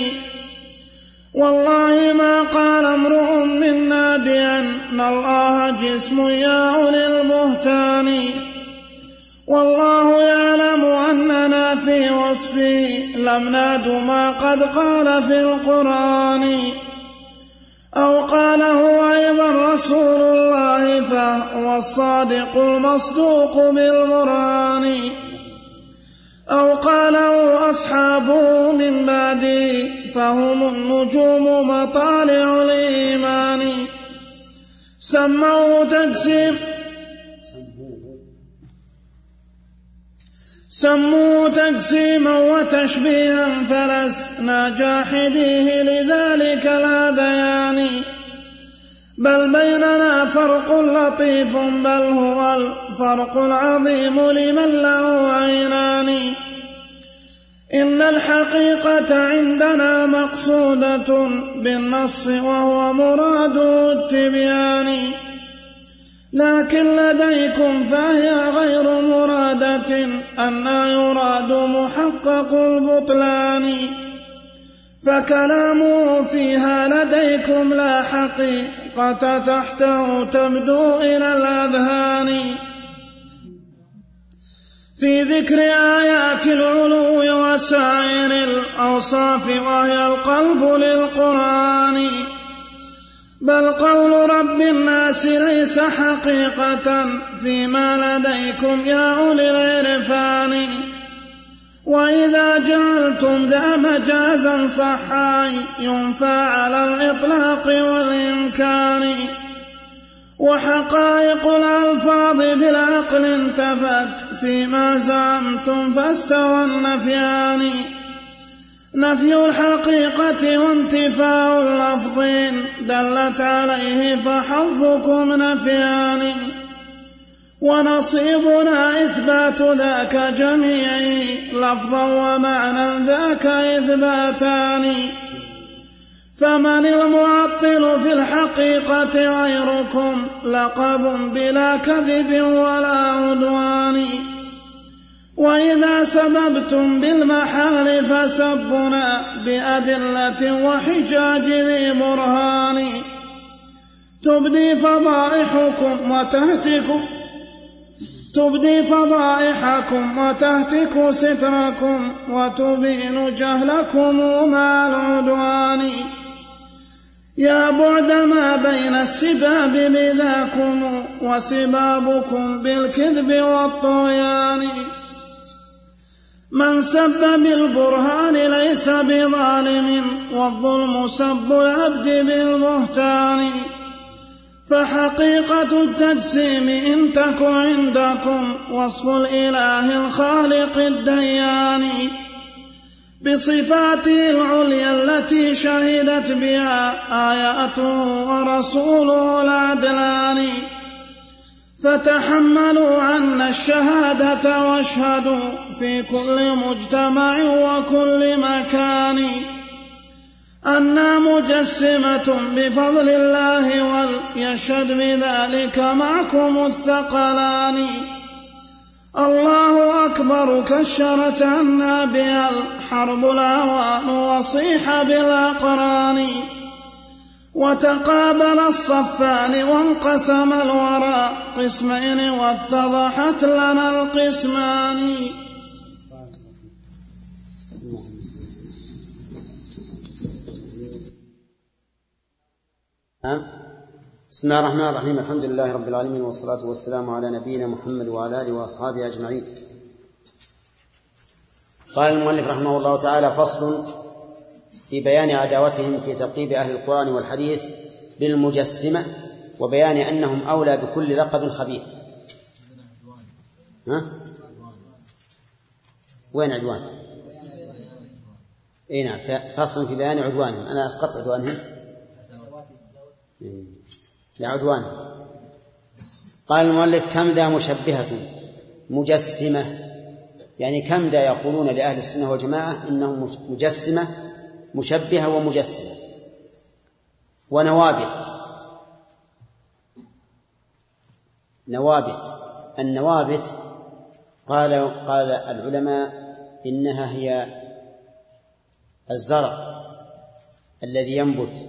والله 1.35 2.13
ما 2.13 2.43
قال 2.43 2.85
امرؤ 2.85 3.45
منا 3.45 4.17
بأن 4.17 5.01
الله 5.01 5.71
جسم 5.71 6.29
يا 6.29 6.75
أولي 6.75 7.21
البهتان. 7.21 8.21
والله 9.47 10.23
يعلم 10.23 10.85
أننا 10.85 11.75
في 11.75 12.11
وصفه 12.11 12.89
لم 13.17 13.49
نعد 13.49 13.89
ما 13.89 14.31
قد 14.31 14.63
قال 14.63 15.23
في 15.23 15.41
القرآن. 15.41 16.59
أو 17.97 18.21
قاله 18.21 19.13
أيضا 19.13 19.73
رسول 19.73 20.21
الله 20.21 21.01
فهو 21.01 21.77
الصادق 21.77 22.57
المصدوق 22.57 23.71
بالقرآن 23.71 24.99
أو 26.51 26.75
قاله 26.75 27.71
أصحابه 27.71 28.73
من 28.73 29.07
بعده 29.07 29.73
فهم 30.15 30.69
النجوم 30.69 31.69
مطالع 31.69 32.63
الإيمان. 32.63 33.73
سموه 35.01 35.85
تجسيم 35.85 36.57
سموه 40.81 41.49
تجسيما 41.49 42.39
وتشبيها 42.39 43.49
فلسنا 43.71 44.75
جاحديه 44.79 45.83
لذلك 45.83 46.67
لا 46.67 47.11
ديان. 47.11 47.89
بل 49.19 49.53
بيننا 49.53 50.25
فرق 50.25 50.81
لطيف 50.81 51.57
بل 51.57 52.03
هو 52.03 52.57
الفرق 52.57 53.37
العظيم 53.37 54.31
لمن 54.31 54.83
له 54.83 55.33
عينان. 55.33 56.19
إن 57.75 58.03
الحقيقة 58.03 59.15
عندنا 59.15 60.07
مقصودة 60.07 61.29
بالنص 61.57 62.27
وهو 62.27 62.93
مراد 62.93 63.57
التبيان. 63.59 64.97
لكن 66.33 66.97
لديكم 66.97 67.89
فهي 67.91 68.31
غير 68.31 69.01
مرادة 69.01 70.05
أن 70.39 70.67
يراد 70.67 71.53
محقق 71.53 72.55
البطلان. 72.55 73.75
فكلامه 75.07 76.25
فيها 76.25 76.89
لديكم 76.89 77.75
لا 77.75 78.03
حقيقة 78.03 79.39
تحته 79.39 80.25
تبدو 80.25 80.97
إلى 81.01 81.33
الأذهان. 81.37 82.41
في 85.01 85.23
ذكر 85.23 85.59
آيات 86.01 86.47
العلو 86.47 87.53
وسائر 87.53 88.31
الأوصاف 88.31 89.47
وهي 89.67 90.07
القلب 90.07 90.63
للقرآن. 90.63 92.09
بل 93.41 93.73
قول 93.73 94.31
رب 94.31 94.61
الناس 94.61 95.25
ليس 95.25 95.79
حقيقة 95.79 97.07
فيما 97.43 98.19
لديكم 98.19 98.87
يا 98.87 99.15
أولي 99.15 99.51
العرفان. 99.51 100.67
وإذا 101.87 102.59
جعلتم 102.59 103.47
ذا 103.51 103.77
مجازا 103.77 104.67
صحا 104.67 105.53
ينفى 105.79 106.25
على 106.25 106.85
الإطلاق 106.85 107.67
والإمكان. 107.67 109.15
وحقائق 110.39 111.47
الألفاظ 111.47 112.37
بالعقل 112.37 113.25
انتفت 113.25 114.35
فيما 114.41 114.99
زعمتم 114.99 115.95
فاستوى 115.95 116.65
النفيان 116.65 117.71
نفي 118.95 119.35
الحقيقة 119.35 120.59
وانتفاء 120.59 121.63
اللفظين 121.63 122.65
دلت 122.81 123.41
عليه 123.41 124.17
فحظكم 124.17 125.33
نفيان. 125.33 126.33
ونصيبنا 127.61 129.05
إثبات 129.05 129.63
ذاك 129.63 130.35
جميعي 130.39 131.25
لفظا 131.53 132.05
ومعنى 132.05 133.07
ذاك 133.07 133.47
إثباتان. 133.47 134.95
فمن 136.41 136.87
المعطل 136.87 138.01
في 138.03 138.13
الحقيقة 138.13 139.43
غيركم 139.43 140.27
لقب 140.45 141.35
بلا 141.35 141.77
كذب 141.77 142.43
ولا 142.43 142.89
عدوان. 142.89 144.05
وإذا 145.39 146.05
سببتم 146.05 147.01
بالمحال 147.01 148.05
فسبنا 148.05 149.23
بأدلة 149.45 150.67
وحجاج 150.67 151.51
ذي 151.51 151.93
برهان. 151.93 152.87
تبدي 154.23 154.77
فضائحكم 154.77 156.11
وتهتكم. 156.11 157.01
تبدي 158.35 158.83
فضائحكم 158.83 160.19
وتهتك 160.19 161.11
ستركم. 161.11 162.13
وتبين 162.31 163.35
جهلكم 163.35 164.49
مع 164.51 164.89
العدوان. 164.89 165.91
يا 167.39 167.71
بعد 167.71 168.13
ما 168.13 168.57
بين 168.57 168.95
السباب 168.95 169.73
بذاكم 169.73 171.05
وسبابكم 171.23 172.61
بالكذب 172.61 173.33
والطغيان. 173.33 174.69
من 176.53 176.83
سب 176.83 177.21
بالبرهان 177.21 178.35
ليس 178.35 178.89
بظالم 178.89 180.05
والظلم 180.33 181.09
سب 181.09 181.53
العبد 181.53 182.09
بالبهتان. 182.09 183.51
فحقيقة 184.71 185.83
التجسيم 185.83 186.69
إن 186.69 187.13
تك 187.13 187.43
عندكم 187.43 188.55
وصف 188.71 189.09
الإله 189.09 190.07
الخالق 190.07 190.77
الديان. 190.77 191.89
بصفاته 193.23 194.31
العليا 194.31 194.93
التي 195.05 195.55
شهدت 195.55 196.33
بها 196.33 196.95
آياته 197.33 197.99
ورسوله 198.29 199.43
العدلان. 199.43 200.49
فتحملوا 201.85 203.03
عنا 203.03 203.49
الشهادة 203.49 204.69
واشهدوا 204.69 205.51
في 205.79 206.03
كل 206.03 206.53
مجتمع 206.55 207.43
وكل 207.43 208.37
مكان. 208.41 209.27
أنا 210.67 211.19
مجسمة 211.19 212.37
بفضل 212.57 213.09
الله 213.09 213.83
وليشهد 213.83 214.87
بذلك 214.87 215.79
معكم 215.79 216.67
الثقلان. 216.67 217.87
الله 219.19 220.07
أكبر 220.07 220.65
كشرت 220.69 221.43
عنا 221.43 222.05
بها 222.05 222.51
الحرب 222.51 223.25
العوان 223.25 224.09
وصيح 224.09 225.03
بالأقران. 225.03 226.27
وتقابل 227.55 228.59
الصفان 228.59 229.65
وانقسم 229.69 230.53
الورى 230.53 231.23
قسمين 231.57 232.31
واتضحت 232.31 233.45
لنا 233.45 234.03
القسمان. 234.03 235.01
بسم 244.31 244.49
الله 244.49 244.61
الرحمن 244.61 244.89
الرحيم. 244.89 245.19
الحمد 245.19 245.45
لله 245.45 245.73
رب 245.73 245.89
العالمين 245.89 246.23
والصلاة 246.23 246.67
والسلام 246.67 247.11
على 247.11 247.31
نبينا 247.31 247.67
محمد 247.67 248.09
وعلى 248.09 248.43
آله 248.43 248.53
وأصحابه 248.53 249.07
أجمعين. 249.07 249.45
قال 251.97 252.13
المؤلف 252.13 252.49
رحمه 252.49 252.77
الله 252.77 252.97
تعالى 252.97 253.35
فصل 253.35 253.85
في 254.91 255.01
بيان 255.01 255.31
عداوتهم 255.31 256.01
في 256.01 256.15
ترقيب 256.15 256.53
أهل 256.53 256.71
القرآن 256.71 257.09
والحديث 257.09 257.65
بالمجسمة 258.21 259.05
وبيان 259.61 259.97
أنهم 259.97 260.43
أولى 260.43 260.77
بكل 260.77 261.17
لقب 261.17 261.49
خبيث 261.49 261.83
ها؟ 263.89 264.05
وين 266.33 266.53
عدوان؟ 266.53 266.81
إي 268.91 269.03
نعم 269.03 269.19
فصل 269.57 269.87
في 269.87 269.95
بيان 269.95 270.19
عدوانهم. 270.19 270.67
أنا 270.67 270.87
أسقطت 270.87 271.17
عدوانهم. 271.17 271.59
لعدوانهم 274.41 275.23
قال 276.49 276.67
المؤلف 276.67 277.05
كم 277.13 277.31
ذا 277.31 277.49
مشبهة؟ 277.49 278.07
مجسمة. 278.91 279.79
يعني 280.59 280.83
كم 280.83 281.09
ذا 281.09 281.21
يقولون 281.21 281.67
لأهل 281.67 281.99
السنة 281.99 282.31
والجماعة 282.31 282.89
إنهم 282.89 283.37
مجسمة 283.49 284.09
مشبهة 284.75 285.37
ومجسمة. 285.37 285.95
ونوابت. 287.51 288.25
نوابت. 291.69 292.37
النوابت 292.79 293.57
قال 294.47 294.73
قال 295.07 295.31
العلماء 295.31 296.13
إنها 296.67 297.13
هي 297.13 297.47
الزرع 299.11 299.79
الذي 300.83 301.17
ينبت 301.17 301.67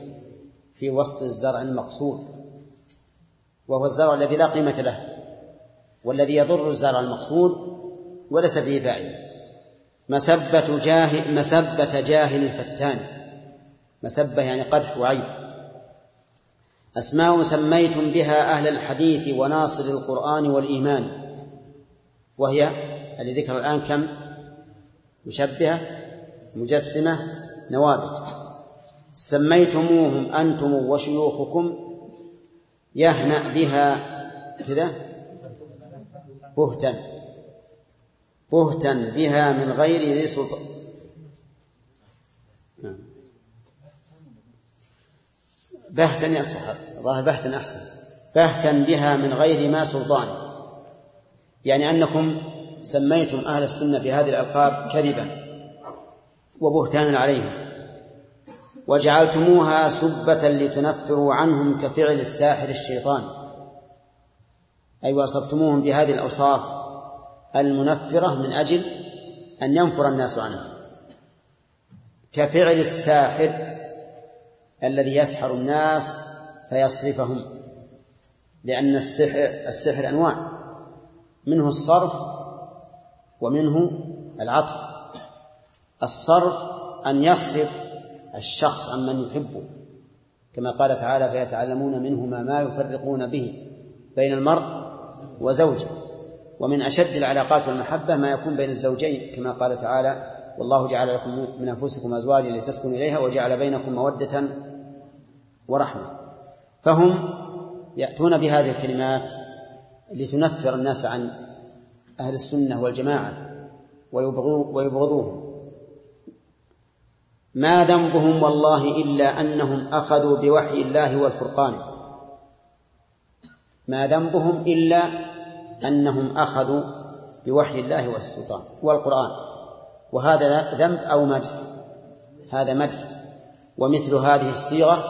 في 0.74 0.90
وسط 0.90 1.22
الزرع 1.22 1.62
المقصود 1.62 2.26
وهو 3.68 3.86
الزرع 3.86 4.14
الذي 4.14 4.36
لا 4.36 4.46
قيمة 4.46 4.82
له 4.82 5.08
والذي 6.04 6.36
يضر 6.36 6.68
الزرع 6.68 7.00
المقصود 7.00 7.80
وليس 8.32 8.58
فيه 8.58 8.80
فائدة. 8.80 9.29
مسبة 10.10 10.80
جاهل 10.80 11.36
مسبة 11.36 12.02
جاهل 12.02 12.50
فتان. 12.50 13.00
مسبة 14.04 14.42
يعني 14.42 14.62
قدح 14.62 14.98
وعيب. 14.98 15.24
أسماء 16.98 17.44
سميتم 17.44 18.12
بها 18.12 18.52
أهل 18.52 18.68
الحديث 18.68 19.28
وناصر 19.28 19.84
القرآن 19.86 20.46
والإيمان. 20.46 21.12
وهي 22.38 22.70
اللي 23.20 23.42
ذكر 23.42 23.58
الآن 23.58 23.82
كم؟ 23.82 24.08
مشبهة 25.26 25.80
مجسمة 26.56 27.20
نوابت. 27.72 28.24
سميتموهم 29.14 30.34
أنتم 30.34 30.74
وشيوخكم. 30.74 31.78
يهنأ 32.96 33.54
بها 33.54 34.00
كذا؟ 34.68 34.92
بهتا. 36.58 37.09
بهتا 38.52 38.94
بها 39.16 39.52
من 39.52 39.72
غير 39.72 40.18
ذي 40.18 40.28
سلطان. 40.28 40.60
نعم. 42.84 42.98
بهتا 45.92 46.28
يصح. 46.28 46.60
ظاهر 47.02 47.24
بهتا 47.24 47.58
أحسن. 47.58 47.80
بهتا 48.36 48.72
بها 48.72 49.16
من 49.16 49.34
غير 49.34 49.70
ما 49.70 49.84
سلطان. 49.84 50.28
يعني 51.66 51.90
أنكم 51.90 52.38
سميتم 52.82 53.38
أهل 53.38 53.64
السنة 53.64 54.00
في 54.00 54.12
هذه 54.12 54.30
الألقاب 54.30 54.92
كذبا 54.94 55.28
وبهتانا 56.62 57.20
عليهم. 57.20 57.70
وجعلتموها 58.88 59.90
سبة 59.90 60.48
لتنفروا 60.48 61.34
عنهم 61.34 61.78
كفعل 61.78 62.20
الساحر 62.20 62.70
الشيطان. 62.70 63.24
أي 65.04 65.14
وصفتموهم 65.14 65.82
بهذه 65.82 66.14
الأوصاف 66.14 66.89
المنفرة 67.56 68.36
من 68.36 68.52
أجل 68.52 68.84
أن 69.62 69.76
ينفر 69.76 70.08
الناس 70.08 70.38
عنهم 70.38 70.64
كفعل 72.34 72.80
الساحر 72.80 73.78
الذي 74.84 75.16
يسحر 75.16 75.54
الناس 75.54 76.18
فيصرفهم 76.70 77.42
لأن 78.64 78.96
السحر 78.96 79.68
السحر 79.68 80.10
أنواع 80.10 80.36
منه 81.48 81.68
الصرف 81.68 82.14
ومنه 83.42 83.92
العطف. 84.42 84.76
الصرف 86.04 86.56
أن 87.06 87.24
يصرف 87.24 87.84
الشخص 88.36 88.90
عمن 88.90 89.28
يحبه 89.28 89.64
كما 90.54 90.72
قال 90.72 90.98
تعالى 90.98 91.30
فيتعلمون 91.32 92.00
منهما 92.00 92.44
ما 92.44 92.62
يفرقون 92.62 93.28
به 93.28 93.68
بين 94.16 94.34
المرء 94.34 94.64
وزوجه. 95.40 95.88
ومن 96.60 96.82
أشد 96.82 97.16
العلاقات 97.16 97.68
والمحبة 97.68 98.16
ما 98.16 98.32
يكون 98.32 98.56
بين 98.56 98.70
الزوجين 98.70 99.36
كما 99.36 99.52
قال 99.52 99.78
تعالى 99.78 100.36
والله 100.58 100.88
جعل 100.88 101.14
لكم 101.14 101.48
من 101.60 101.70
أنفسكم 101.70 102.14
أزواجا 102.14 102.50
لتسكنوا 102.50 102.94
إليها 102.94 103.20
وجعل 103.20 103.58
بينكم 103.58 103.94
مودة 103.94 104.44
ورحمة. 105.68 106.20
فهم 106.82 107.30
يأتون 107.98 108.38
بهذه 108.38 108.72
الكلمات 108.72 109.32
لتنفر 110.12 110.76
الناس 110.76 111.06
عن 111.06 111.30
أهل 112.20 112.34
السنة 112.34 112.82
والجماعة 112.82 113.34
ويبغضوهم. 114.12 115.62
ما 117.56 117.86
ذنبهم 117.86 118.44
والله 118.44 118.84
إلا 118.84 119.42
أنهم 119.42 119.88
أخذوا 119.88 120.38
بوحي 120.38 120.82
الله 120.82 121.22
والفرقان. 121.22 121.74
ما 123.88 124.08
ذنبهم 124.08 124.62
إلا 124.68 125.02
أنهم 125.86 126.38
أخذوا 126.38 126.82
بوحي 127.46 127.80
الله 127.80 128.08
والسلطان 128.08 128.62
والقرآن. 128.82 129.32
وهذا 130.12 130.76
ذنب 130.76 131.00
أو 131.00 131.26
مدح؟ 131.26 131.52
هذا 132.52 132.74
مدح. 132.74 133.20
ومثل 133.78 134.16
هذه 134.16 134.50
الصيغة 134.52 135.04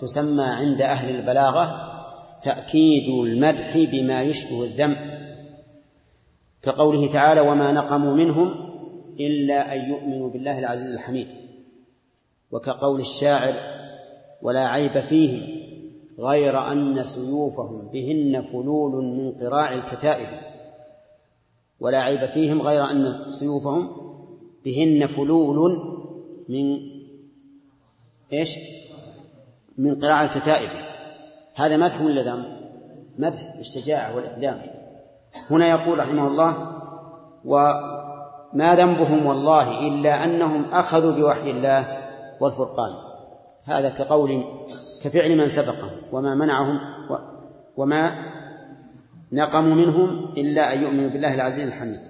تسمى 0.00 0.44
عند 0.44 0.82
أهل 0.82 1.16
البلاغة 1.16 1.88
تأكيد 2.42 3.08
المدح 3.26 3.78
بما 3.78 4.22
يشبه 4.22 4.64
الذم 4.64 4.96
كقوله 6.62 7.06
تعالى 7.06 7.40
وما 7.40 7.72
نقموا 7.72 8.14
منهم 8.14 8.54
إلا 9.20 9.74
أن 9.74 9.90
يؤمنوا 9.90 10.30
بالله 10.30 10.58
العزيز 10.58 10.92
الحميد 10.92 11.28
وكقول 12.50 13.00
الشاعر 13.00 13.54
ولا 14.42 14.68
عيب 14.68 15.00
فيهم 15.00 15.61
غير 16.18 16.58
أن 16.72 17.04
سيوفهم 17.04 17.88
بهن 17.92 18.42
فلول 18.42 19.04
من 19.04 19.32
قراع 19.32 19.74
الكتائب 19.74 20.28
ولا 21.80 22.02
عيب 22.02 22.26
فيهم 22.26 22.62
غير 22.62 22.84
أن 22.84 23.30
سيوفهم 23.30 23.88
بهن 24.64 25.06
فلول 25.06 25.80
من 26.48 26.78
إيش؟ 28.32 28.58
من 29.78 30.00
قراع 30.00 30.24
الكتائب 30.24 30.68
هذا 31.54 31.76
مدح 31.76 32.00
ولا 32.02 32.22
ذم؟ 32.22 32.62
مدح 33.18 33.56
بالشجاعة 33.56 34.16
والإقدام 34.16 34.62
هنا 35.50 35.68
يقول 35.68 35.98
رحمه 35.98 36.26
الله 36.26 36.72
وما 37.44 38.74
ذنبهم 38.74 39.26
والله 39.26 39.88
إلا 39.88 40.24
أنهم 40.24 40.64
أخذوا 40.64 41.12
بوحي 41.12 41.50
الله 41.50 41.98
والفرقان 42.40 42.92
هذا 43.64 43.88
كقول 43.88 44.44
كفعل 45.02 45.36
من 45.36 45.48
سبقهم 45.48 45.90
وما 46.12 46.34
منعهم 46.34 46.80
وما 47.76 48.32
نقموا 49.32 49.74
منهم 49.74 50.34
إلا 50.36 50.72
أن 50.72 50.82
يؤمنوا 50.82 51.08
بالله 51.08 51.34
العزيز 51.34 51.66
الحميد. 51.66 52.00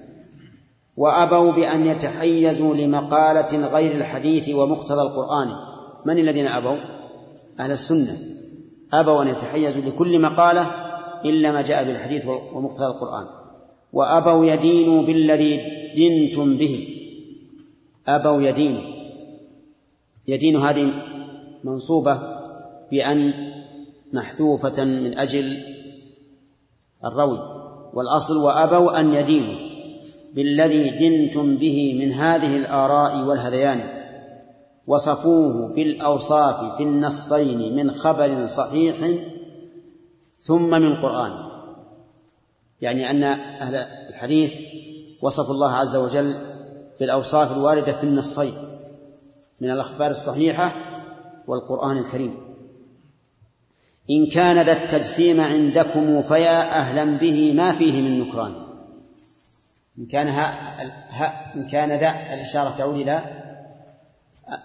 وأبوا 0.96 1.52
بأن 1.52 1.86
يتحيزوا 1.86 2.74
لمقالة 2.74 3.66
غير 3.66 3.96
الحديث 3.96 4.48
ومقتضى 4.48 5.02
القرآن. 5.02 5.48
من 6.06 6.18
الذين 6.18 6.46
أبوا؟ 6.46 6.76
أهل 7.60 7.70
السنة. 7.70 8.16
أبوا 8.92 9.22
أن 9.22 9.28
يتحيزوا 9.28 9.82
لكل 9.82 10.20
مقالة 10.20 10.70
إلا 11.24 11.52
ما 11.52 11.62
جاء 11.62 11.84
بالحديث 11.84 12.26
ومقتضى 12.26 12.86
القرآن. 12.86 13.26
وأبوا 13.92 14.46
يدينوا 14.46 15.02
بالذي 15.02 15.60
دنتم 15.96 16.56
به. 16.56 16.88
أبوا 18.08 18.42
يدينوا. 18.42 18.82
يدين 20.28 20.56
هذه 20.56 20.92
منصوبة 21.64 22.41
بأن 22.92 23.32
محذوفة 24.12 24.84
من 24.84 25.18
أجل 25.18 25.62
الروي 27.04 27.38
والأصل 27.94 28.36
وأبوا 28.36 29.00
أن 29.00 29.14
يدينوا 29.14 29.54
بالذي 30.34 30.90
دنتم 30.90 31.56
به 31.56 31.98
من 32.00 32.12
هذه 32.12 32.56
الآراء 32.56 33.24
والهذيان 33.24 34.02
وصفوه 34.86 35.74
بالأوصاف 35.74 36.76
في 36.76 36.82
النصين 36.82 37.76
من 37.76 37.90
خبر 37.90 38.46
صحيح 38.46 38.96
ثم 40.40 40.70
من 40.70 40.96
قرآن 40.96 41.32
يعني 42.80 43.10
أن 43.10 43.24
أهل 43.24 43.74
الحديث 44.08 44.60
وصفوا 45.22 45.54
الله 45.54 45.72
عز 45.72 45.96
وجل 45.96 46.36
بالأوصاف 47.00 47.52
الواردة 47.52 47.92
في 47.92 48.04
النصين 48.04 48.52
من 49.60 49.70
الأخبار 49.70 50.10
الصحيحة 50.10 50.72
والقرآن 51.46 51.98
الكريم. 51.98 52.51
إن 54.10 54.26
كان 54.26 54.62
ذا 54.62 54.72
التجسيم 54.72 55.40
عندكم 55.40 56.22
فيا 56.22 56.78
أهلا 56.78 57.04
به 57.04 57.52
ما 57.52 57.72
فيه 57.72 58.02
من 58.02 58.20
نكران. 58.20 58.52
إن 59.98 60.06
كان 60.06 60.28
ها, 60.28 60.54
ها 61.10 61.54
إن 61.56 61.66
كان 61.66 61.92
ذا 61.92 62.34
الإشارة 62.34 62.70
تعود 62.70 62.98
إلى 62.98 63.22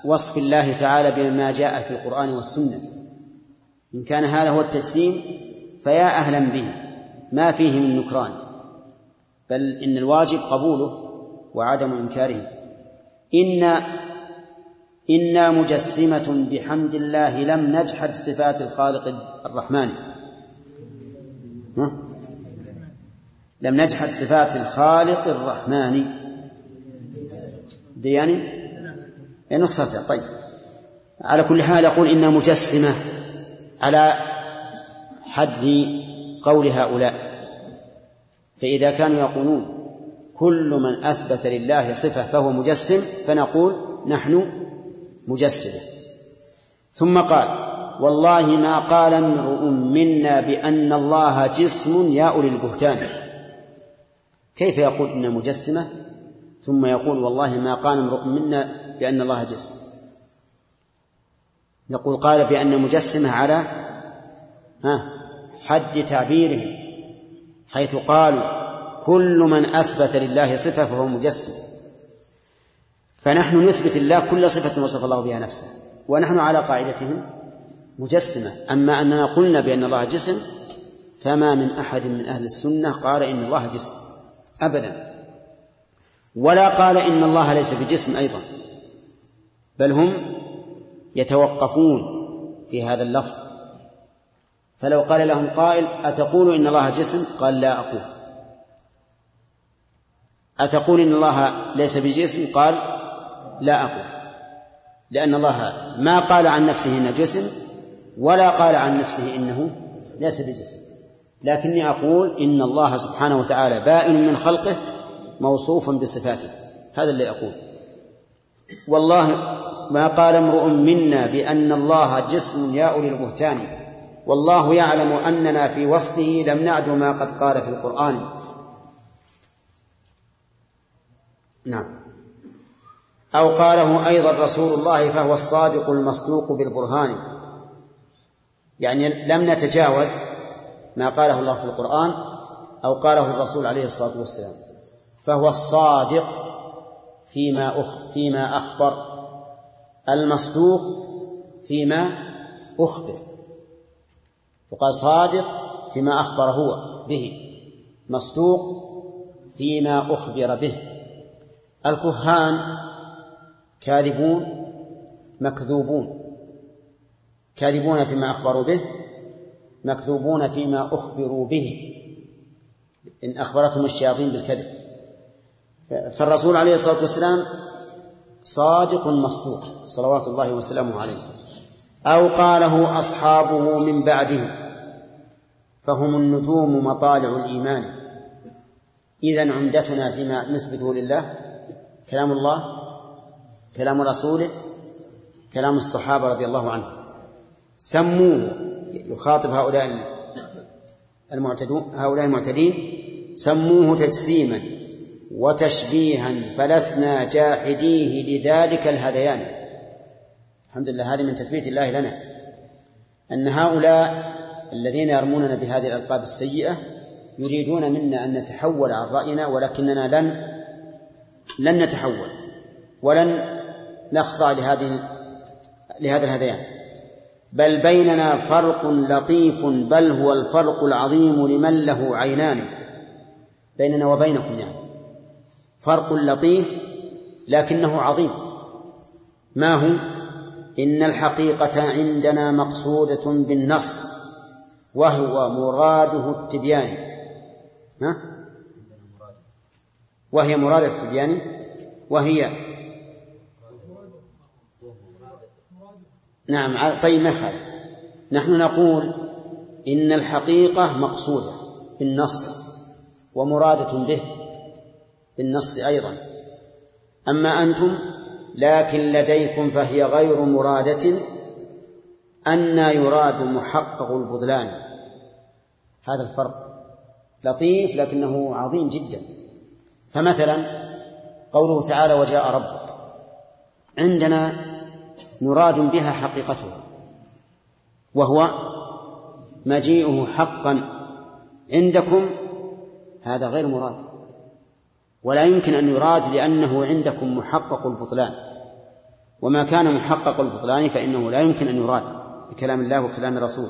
وصف 0.06 0.38
الله 0.38 0.74
تعالى 0.74 1.12
بما 1.12 1.52
جاء 1.52 1.82
في 1.82 1.92
القرآن 1.92 2.30
والسنة. 2.30 2.80
إن 3.96 4.04
كان 4.04 4.24
هذا 4.24 4.50
هو 4.50 4.62
التجسيم 4.62 5.22
فيا 5.84 6.08
أهلا 6.08 6.40
به 6.40 6.72
ما 7.32 7.52
فيه 7.52 7.80
من 7.80 7.96
نكران. 7.98 8.32
بل 9.50 9.78
إن 9.84 9.98
الواجب 9.98 10.40
قبوله 10.40 11.04
وعدم 11.54 11.94
إنكاره. 11.94 12.52
إن 13.34 13.84
إنا 15.10 15.52
مجسمة 15.52 16.48
بحمد 16.52 16.94
الله 16.94 17.44
لم 17.44 17.76
نجحد 17.76 18.14
صفات 18.14 18.62
الخالق 18.62 19.08
الرحمن؟ 19.46 19.90
لم 23.62 23.82
نجحد 23.82 24.12
صفات 24.12 24.56
الخالق 24.56 25.28
الرحمن. 25.28 26.06
دياني 27.98 28.68
نصرته 29.52 30.08
طيب. 30.08 30.22
على 31.22 31.44
كل 31.44 31.64
حال 31.64 31.84
يقول 31.84 32.08
إنا 32.10 32.30
مجسمة 32.30 32.90
على 33.82 34.14
حد 35.24 35.86
قول 36.44 36.68
هؤلاء. 36.68 37.14
فإذا 38.56 38.92
كانوا 38.92 39.20
يقولون 39.20 39.78
كل 40.36 40.70
من 40.70 41.04
أثبت 41.04 41.48
لله 41.48 41.94
صفة 41.94 42.24
فهو 42.24 42.52
مجسم 42.52 43.02
فنقول 43.28 43.76
نحن 44.08 44.67
مجسدة. 45.28 45.80
ثم 46.94 47.22
قال 47.22 47.48
والله 48.02 48.46
ما 48.46 48.80
قال 48.80 49.14
امرؤ 49.14 49.66
منا 49.70 50.42
بأن 50.42 50.94
الله 50.94 51.48
جسم 51.48 52.14
يا 52.14 52.24
أولي 52.24 52.48
البهتان. 52.48 53.00
كيف 54.56 54.78
يقول 54.78 55.10
إن 55.10 55.32
مجسمة؟ 55.32 55.88
ثم 56.64 56.86
يقول 56.86 57.18
والله 57.18 57.60
ما 57.60 57.74
قال 57.74 57.98
امرؤ 57.98 58.24
منا 58.26 58.96
بأن 59.00 59.22
الله 59.22 59.44
جسم. 59.44 59.72
نقول 61.90 62.18
قال 62.18 62.46
بأن 62.46 62.82
مجسمة 62.82 63.32
على 63.32 63.64
حد 65.66 66.06
تعبيره 66.06 66.62
حيث 67.74 67.96
قالوا 67.96 68.68
كل 69.04 69.38
من 69.40 69.66
أثبت 69.66 70.16
لله 70.16 70.56
صفة 70.56 70.86
فهو 70.86 71.08
مجسم. 71.08 71.77
فنحن 73.28 73.68
نثبت 73.68 73.98
الله 73.98 74.20
كل 74.20 74.50
صفة 74.50 74.84
وصف 74.84 75.06
الله 75.06 75.22
بها 75.22 75.40
نفسه. 75.40 75.68
ونحن 76.08 76.40
على 76.40 76.60
قاعدتهم 76.60 77.26
مجسمة. 78.00 78.52
أما 78.72 79.02
أننا 79.02 79.26
قلنا 79.26 79.60
بأن 79.60 79.84
الله 79.84 80.04
جسم 80.04 80.42
فما 81.22 81.56
من 81.56 81.72
أحد 81.72 82.08
من 82.08 82.26
أهل 82.26 82.44
السنة 82.44 82.92
قال 82.92 83.24
إن 83.24 83.44
الله 83.44 83.68
جسم. 83.68 83.94
أبدا. 84.62 85.14
ولا 86.36 86.78
قال 86.78 86.98
إن 86.98 87.24
الله 87.24 87.54
ليس 87.54 87.74
بجسم 87.74 88.16
أيضا. 88.16 88.40
بل 89.80 89.92
هم 89.92 90.14
يتوقفون 91.16 92.02
في 92.70 92.84
هذا 92.84 93.04
اللفظ. 93.04 93.32
فلو 94.78 95.02
قال 95.02 95.28
لهم 95.28 95.50
قائل 95.50 95.88
أتقول 95.88 96.56
إن 96.56 96.68
الله 96.68 96.90
جسم؟ 96.90 97.26
قال 97.40 97.62
لا 97.62 97.80
أقول. 97.80 98.02
أتقول 100.60 101.00
إن 101.00 101.14
الله 101.14 101.66
ليس 101.76 101.98
بجسم؟ 101.98 102.46
قال 102.54 102.76
لا 103.62 103.84
أقول. 103.84 104.06
لأن 105.12 105.36
الله 105.36 105.74
ما 105.98 106.20
قال 106.20 106.48
عن 106.48 106.66
نفسه 106.66 106.98
إنه 106.98 107.12
جسم 107.12 107.48
ولا 108.20 108.50
قال 108.50 108.76
عن 108.76 109.00
نفسه 109.00 109.36
إنه 109.36 109.70
ليس 110.20 110.42
بجسم. 110.42 110.78
لكني 111.44 111.90
أقول 111.90 112.38
إن 112.38 112.62
الله 112.62 112.98
سبحانه 112.98 113.40
وتعالى 113.40 113.80
بائن 113.80 114.28
من 114.28 114.38
خلقه 114.38 114.76
موصوف 115.40 115.90
بصفاته. 115.90 116.50
هذا 116.94 117.10
اللي 117.10 117.30
أقول. 117.30 117.54
والله 118.88 119.28
ما 119.92 120.08
قال 120.08 120.36
امرؤ 120.36 120.68
منا 120.68 121.28
بأن 121.28 121.72
الله 121.72 122.20
جسم 122.20 122.76
يا 122.76 122.86
أولي 122.86 123.10
البهتان. 123.10 123.60
والله 124.26 124.74
يعلم 124.74 125.12
أننا 125.12 125.68
في 125.68 125.86
وصفه 125.86 126.44
لم 126.48 126.64
نعد 126.64 126.90
ما 126.90 127.12
قد 127.12 127.32
قال 127.40 127.62
في 127.62 127.70
القرآن. 127.70 128.20
نعم. 131.66 131.97
أو 133.38 133.50
قاله 133.50 134.08
أيضا 134.08 134.32
رسول 134.32 134.74
الله 134.74 135.10
فهو 135.10 135.34
الصادق 135.34 135.90
المصدوق 135.90 136.52
بالبرهان. 136.58 137.16
يعني 138.80 139.28
لم 139.28 139.50
نتجاوز 139.50 140.08
ما 140.96 141.10
قاله 141.10 141.40
الله 141.40 141.54
في 141.54 141.64
القرآن 141.64 142.14
أو 142.86 142.94
قاله 142.94 143.30
الرسول 143.30 143.66
عليه 143.66 143.86
الصلاة 143.86 144.18
والسلام. 144.20 144.54
فهو 145.24 145.50
الصادق 145.50 146.26
فيما 147.28 147.82
أخ 147.82 148.00
فيما 148.14 148.58
أخبر. 148.58 148.98
المصدوق 150.10 150.82
فيما 151.68 152.10
أخبر. 152.80 153.20
وقال 154.72 154.94
صادق 154.94 155.46
فيما 155.94 156.20
أخبر 156.20 156.44
هو 156.44 156.78
به. 157.08 157.32
مصدوق 158.10 158.62
فيما 159.58 160.14
أخبر 160.14 160.56
به. 160.56 160.78
الكهان 161.86 162.78
كاذبون 163.82 164.66
مكذوبون. 165.42 166.24
كاذبون 167.56 168.06
فيما 168.06 168.32
أخبروا 168.32 168.64
به 168.64 168.82
مكذوبون 169.84 170.48
فيما 170.48 170.96
أخبروا 170.96 171.48
به. 171.48 171.94
إن 173.24 173.38
أخبرتهم 173.38 173.86
الشياطين 173.86 174.30
بالكذب. 174.30 174.66
فالرسول 176.12 176.56
عليه 176.56 176.74
الصلاة 176.74 177.02
والسلام 177.02 177.44
صادق 178.42 179.08
مصدوق 179.08 179.64
صلوات 179.88 180.28
الله 180.28 180.54
وسلامه 180.54 181.02
عليه. 181.02 181.18
أو 182.06 182.28
قاله 182.28 183.00
أصحابه 183.00 183.80
من 183.80 184.04
بعده 184.04 184.68
فهم 185.84 186.16
النجوم 186.16 186.86
مطالع 186.86 187.36
الإيمان. 187.36 187.84
إذا 189.24 189.52
عمدتنا 189.52 190.12
فيما 190.12 190.52
نثبته 190.52 190.94
لله 190.94 191.34
كلام 192.12 192.32
الله 192.32 192.77
كلام 193.78 194.02
رسوله 194.02 194.50
كلام 195.54 195.78
الصحابة 195.78 196.28
رضي 196.28 196.46
الله 196.46 196.72
عنهم. 196.72 197.06
سموه 197.78 198.52
يخاطب 198.94 199.50
هؤلاء 199.50 199.90
المعتدون 201.34 201.92
هؤلاء 201.96 202.26
المعتدين 202.26 202.74
سموه 203.36 203.98
تجسيما 203.98 204.60
وتشبيها 205.32 206.32
فلسنا 206.58 207.24
جاحديه 207.24 208.40
لذلك 208.40 208.88
الهذيان. 208.88 209.46
الحمد 210.70 210.90
لله 210.90 211.14
هذه 211.14 211.24
من 211.24 211.36
تثبيت 211.36 211.68
الله 211.68 211.92
لنا. 211.92 212.20
أن 213.32 213.48
هؤلاء 213.48 214.38
الذين 214.74 215.10
يرموننا 215.10 215.56
بهذه 215.56 215.88
الألقاب 215.88 216.22
السيئة 216.22 216.78
يريدون 217.40 217.92
منا 217.92 218.26
أن 218.26 218.34
نتحول 218.34 218.92
عن 218.92 219.08
رأينا 219.08 219.48
ولكننا 219.48 220.22
لن 220.22 220.48
لن 221.60 221.84
نتحول 221.84 222.28
ولن 223.02 223.57
نخضع 224.14 224.52
لهذه 224.52 225.10
لهذا 226.00 226.26
الهذيان. 226.26 226.60
بل 227.54 227.82
بيننا 227.82 228.46
فرق 228.46 228.86
لطيف 228.86 229.66
بل 229.66 230.12
هو 230.12 230.34
الفرق 230.34 230.84
العظيم 230.84 231.48
لمن 231.48 231.86
له 231.86 232.18
عينان. 232.18 232.66
بيننا 233.78 234.08
وبينكم 234.08 234.60
يعني. 234.60 234.76
فرق 235.82 236.14
لطيف 236.14 236.78
لكنه 237.48 238.02
عظيم. 238.02 238.30
ما 239.56 239.76
هو؟ 239.76 240.00
إن 240.80 241.04
الحقيقة 241.04 241.82
عندنا 241.82 242.52
مقصودة 242.52 243.26
بالنص 243.26 244.12
وهو 244.96 245.50
مراده 245.50 246.30
التبيان. 246.30 246.98
ها؟ 248.02 248.38
وهي 250.32 250.58
مراد 250.58 250.84
التبيان 250.84 251.42
وهي 252.10 252.52
نعم 256.50 257.00
طيب 257.00 257.26
يخالف 257.26 257.62
نحن 258.32 258.58
نقول 258.58 259.14
إن 259.88 260.12
الحقيقة 260.12 260.98
مقصودة 260.98 261.52
بالنص 262.00 262.58
ومرادة 263.36 263.98
به 263.98 264.22
بالنص 265.38 265.78
أيضا. 265.78 266.14
أما 267.28 267.64
أنتم 267.64 267.98
لكن 268.56 269.00
لديكم 269.00 269.72
فهي 269.72 270.04
غير 270.04 270.42
مرادة 270.42 271.14
أن 272.48 272.78
يراد 272.78 273.42
محقق 273.42 274.12
البطلان 274.12 274.68
هذا 276.04 276.24
الفرق 276.30 276.68
لطيف 277.46 277.96
لكنه 277.96 278.56
عظيم 278.56 278.90
جدا. 278.90 279.22
فمثلا 280.10 280.56
قوله 281.54 281.88
تعالى 281.88 282.14
وجاء 282.14 282.56
ربك. 282.56 282.96
عندنا 283.98 284.54
مراد 285.42 285.92
بها 285.92 286.12
حقيقته 286.12 286.68
وهو 288.16 288.50
مجيئه 289.66 290.26
حقا 290.26 290.82
عندكم 291.74 292.26
هذا 293.22 293.48
غير 293.48 293.68
مراد. 293.68 293.96
ولا 295.24 295.44
يمكن 295.44 295.74
أن 295.74 295.90
يراد 295.90 296.34
لأنه 296.34 296.86
عندكم 296.86 297.38
محقق 297.38 297.88
البطلان. 297.88 298.34
وما 299.42 299.64
كان 299.64 299.96
محقق 299.96 300.40
البطلان 300.40 300.88
فإنه 300.88 301.32
لا 301.32 301.40
يمكن 301.42 301.68
أن 301.68 301.78
يراد 301.78 302.04
بكلام 302.52 302.82
الله 302.82 303.02
وكلام 303.02 303.38
الرسول 303.38 303.70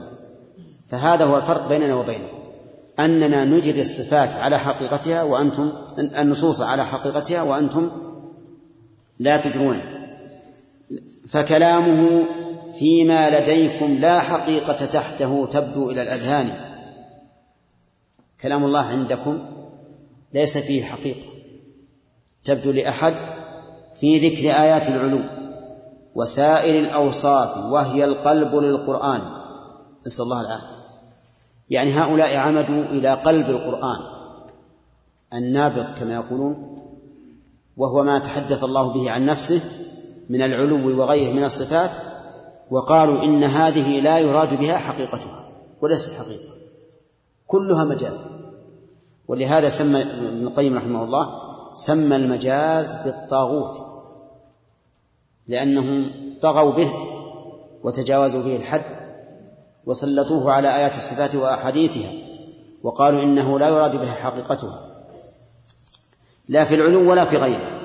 فهذا 0.90 1.26
هو 1.26 1.38
الفرق 1.38 1.68
بيننا 1.68 1.96
وبينكم 1.96 2.38
أننا 3.00 3.46
نجري 3.46 3.82
الصفات 3.82 4.36
على 4.36 4.60
حقيقتها 4.60 5.24
وأنتم 5.24 5.72
النصوص 6.00 6.62
على 6.62 6.86
حقيقتها 6.86 7.42
وأنتم 7.42 7.90
لا 9.20 9.38
تجرونها 9.38 9.97
فكلامه 11.28 12.24
فيما 12.80 13.40
لديكم 13.40 13.92
لا 13.96 14.20
حقيقة 14.20 14.86
تحته 14.86 15.46
تبدو 15.46 15.92
إلى 15.92 16.02
الأذهان. 16.02 16.52
كلام 18.42 18.66
الله 18.66 18.86
عندكم 18.86 19.40
ليس 20.34 20.58
فيه 20.58 20.84
حقيقة 20.84 21.28
تبدو 22.44 22.72
لأحد 22.72 23.14
في 24.00 24.30
ذكر 24.30 24.52
آيات 24.52 24.90
العلو 24.90 25.20
وسائر 26.16 26.80
الأوصاف 26.80 27.58
وهي 27.72 28.04
القلب 28.04 28.56
للقرآن. 28.56 29.22
نسأل 30.08 30.26
الله 30.26 30.42
العافية. 30.42 30.78
يعني 31.70 31.92
هؤلاء 31.92 32.36
عمدوا 32.36 32.84
إلى 32.84 33.14
قلب 33.14 33.50
القرآن 33.50 34.00
النابض 35.34 36.00
كما 36.00 36.14
يقولون 36.14 36.78
وهو 37.78 38.04
ما 38.04 38.20
تحدث 38.20 38.64
الله 38.64 38.94
به 38.94 39.12
عن 39.12 39.26
نفسه 39.26 39.62
من 40.30 40.42
العلو 40.42 41.00
وغيره 41.00 41.34
من 41.34 41.44
الصفات 41.44 41.92
وقالوا 42.72 43.24
إن 43.24 43.44
هذه 43.44 44.00
لا 44.00 44.20
يراد 44.20 44.60
بها 44.60 44.78
حقيقتها 44.78 45.50
وليست 45.82 46.12
حقيقة. 46.14 46.54
كلها 47.48 47.84
مجاز. 47.84 48.18
ولهذا 49.28 49.70
سمى 49.70 50.02
ابن 50.02 50.48
القيم 50.48 50.78
رحمه 50.78 51.04
الله 51.04 51.40
سمى 51.74 52.16
المجاز 52.16 52.96
بالطاغوت 52.96 53.78
لأنهم 55.48 56.06
طغوا 56.42 56.72
به 56.72 56.94
وتجاوزوا 57.84 58.42
به 58.42 58.56
الحد 58.56 58.82
وسلطوه 59.86 60.52
على 60.52 60.76
آيات 60.78 60.96
الصفات 60.96 61.36
وأحاديثها 61.36 62.12
وقالوا 62.84 63.24
إنه 63.24 63.60
لا 63.60 63.68
يراد 63.68 63.96
بها 63.96 64.14
حقيقتها 64.14 64.82
لا 66.50 66.66
في 66.66 66.76
العلو 66.76 67.12
ولا 67.12 67.26
في 67.26 67.38
غيره. 67.38 67.77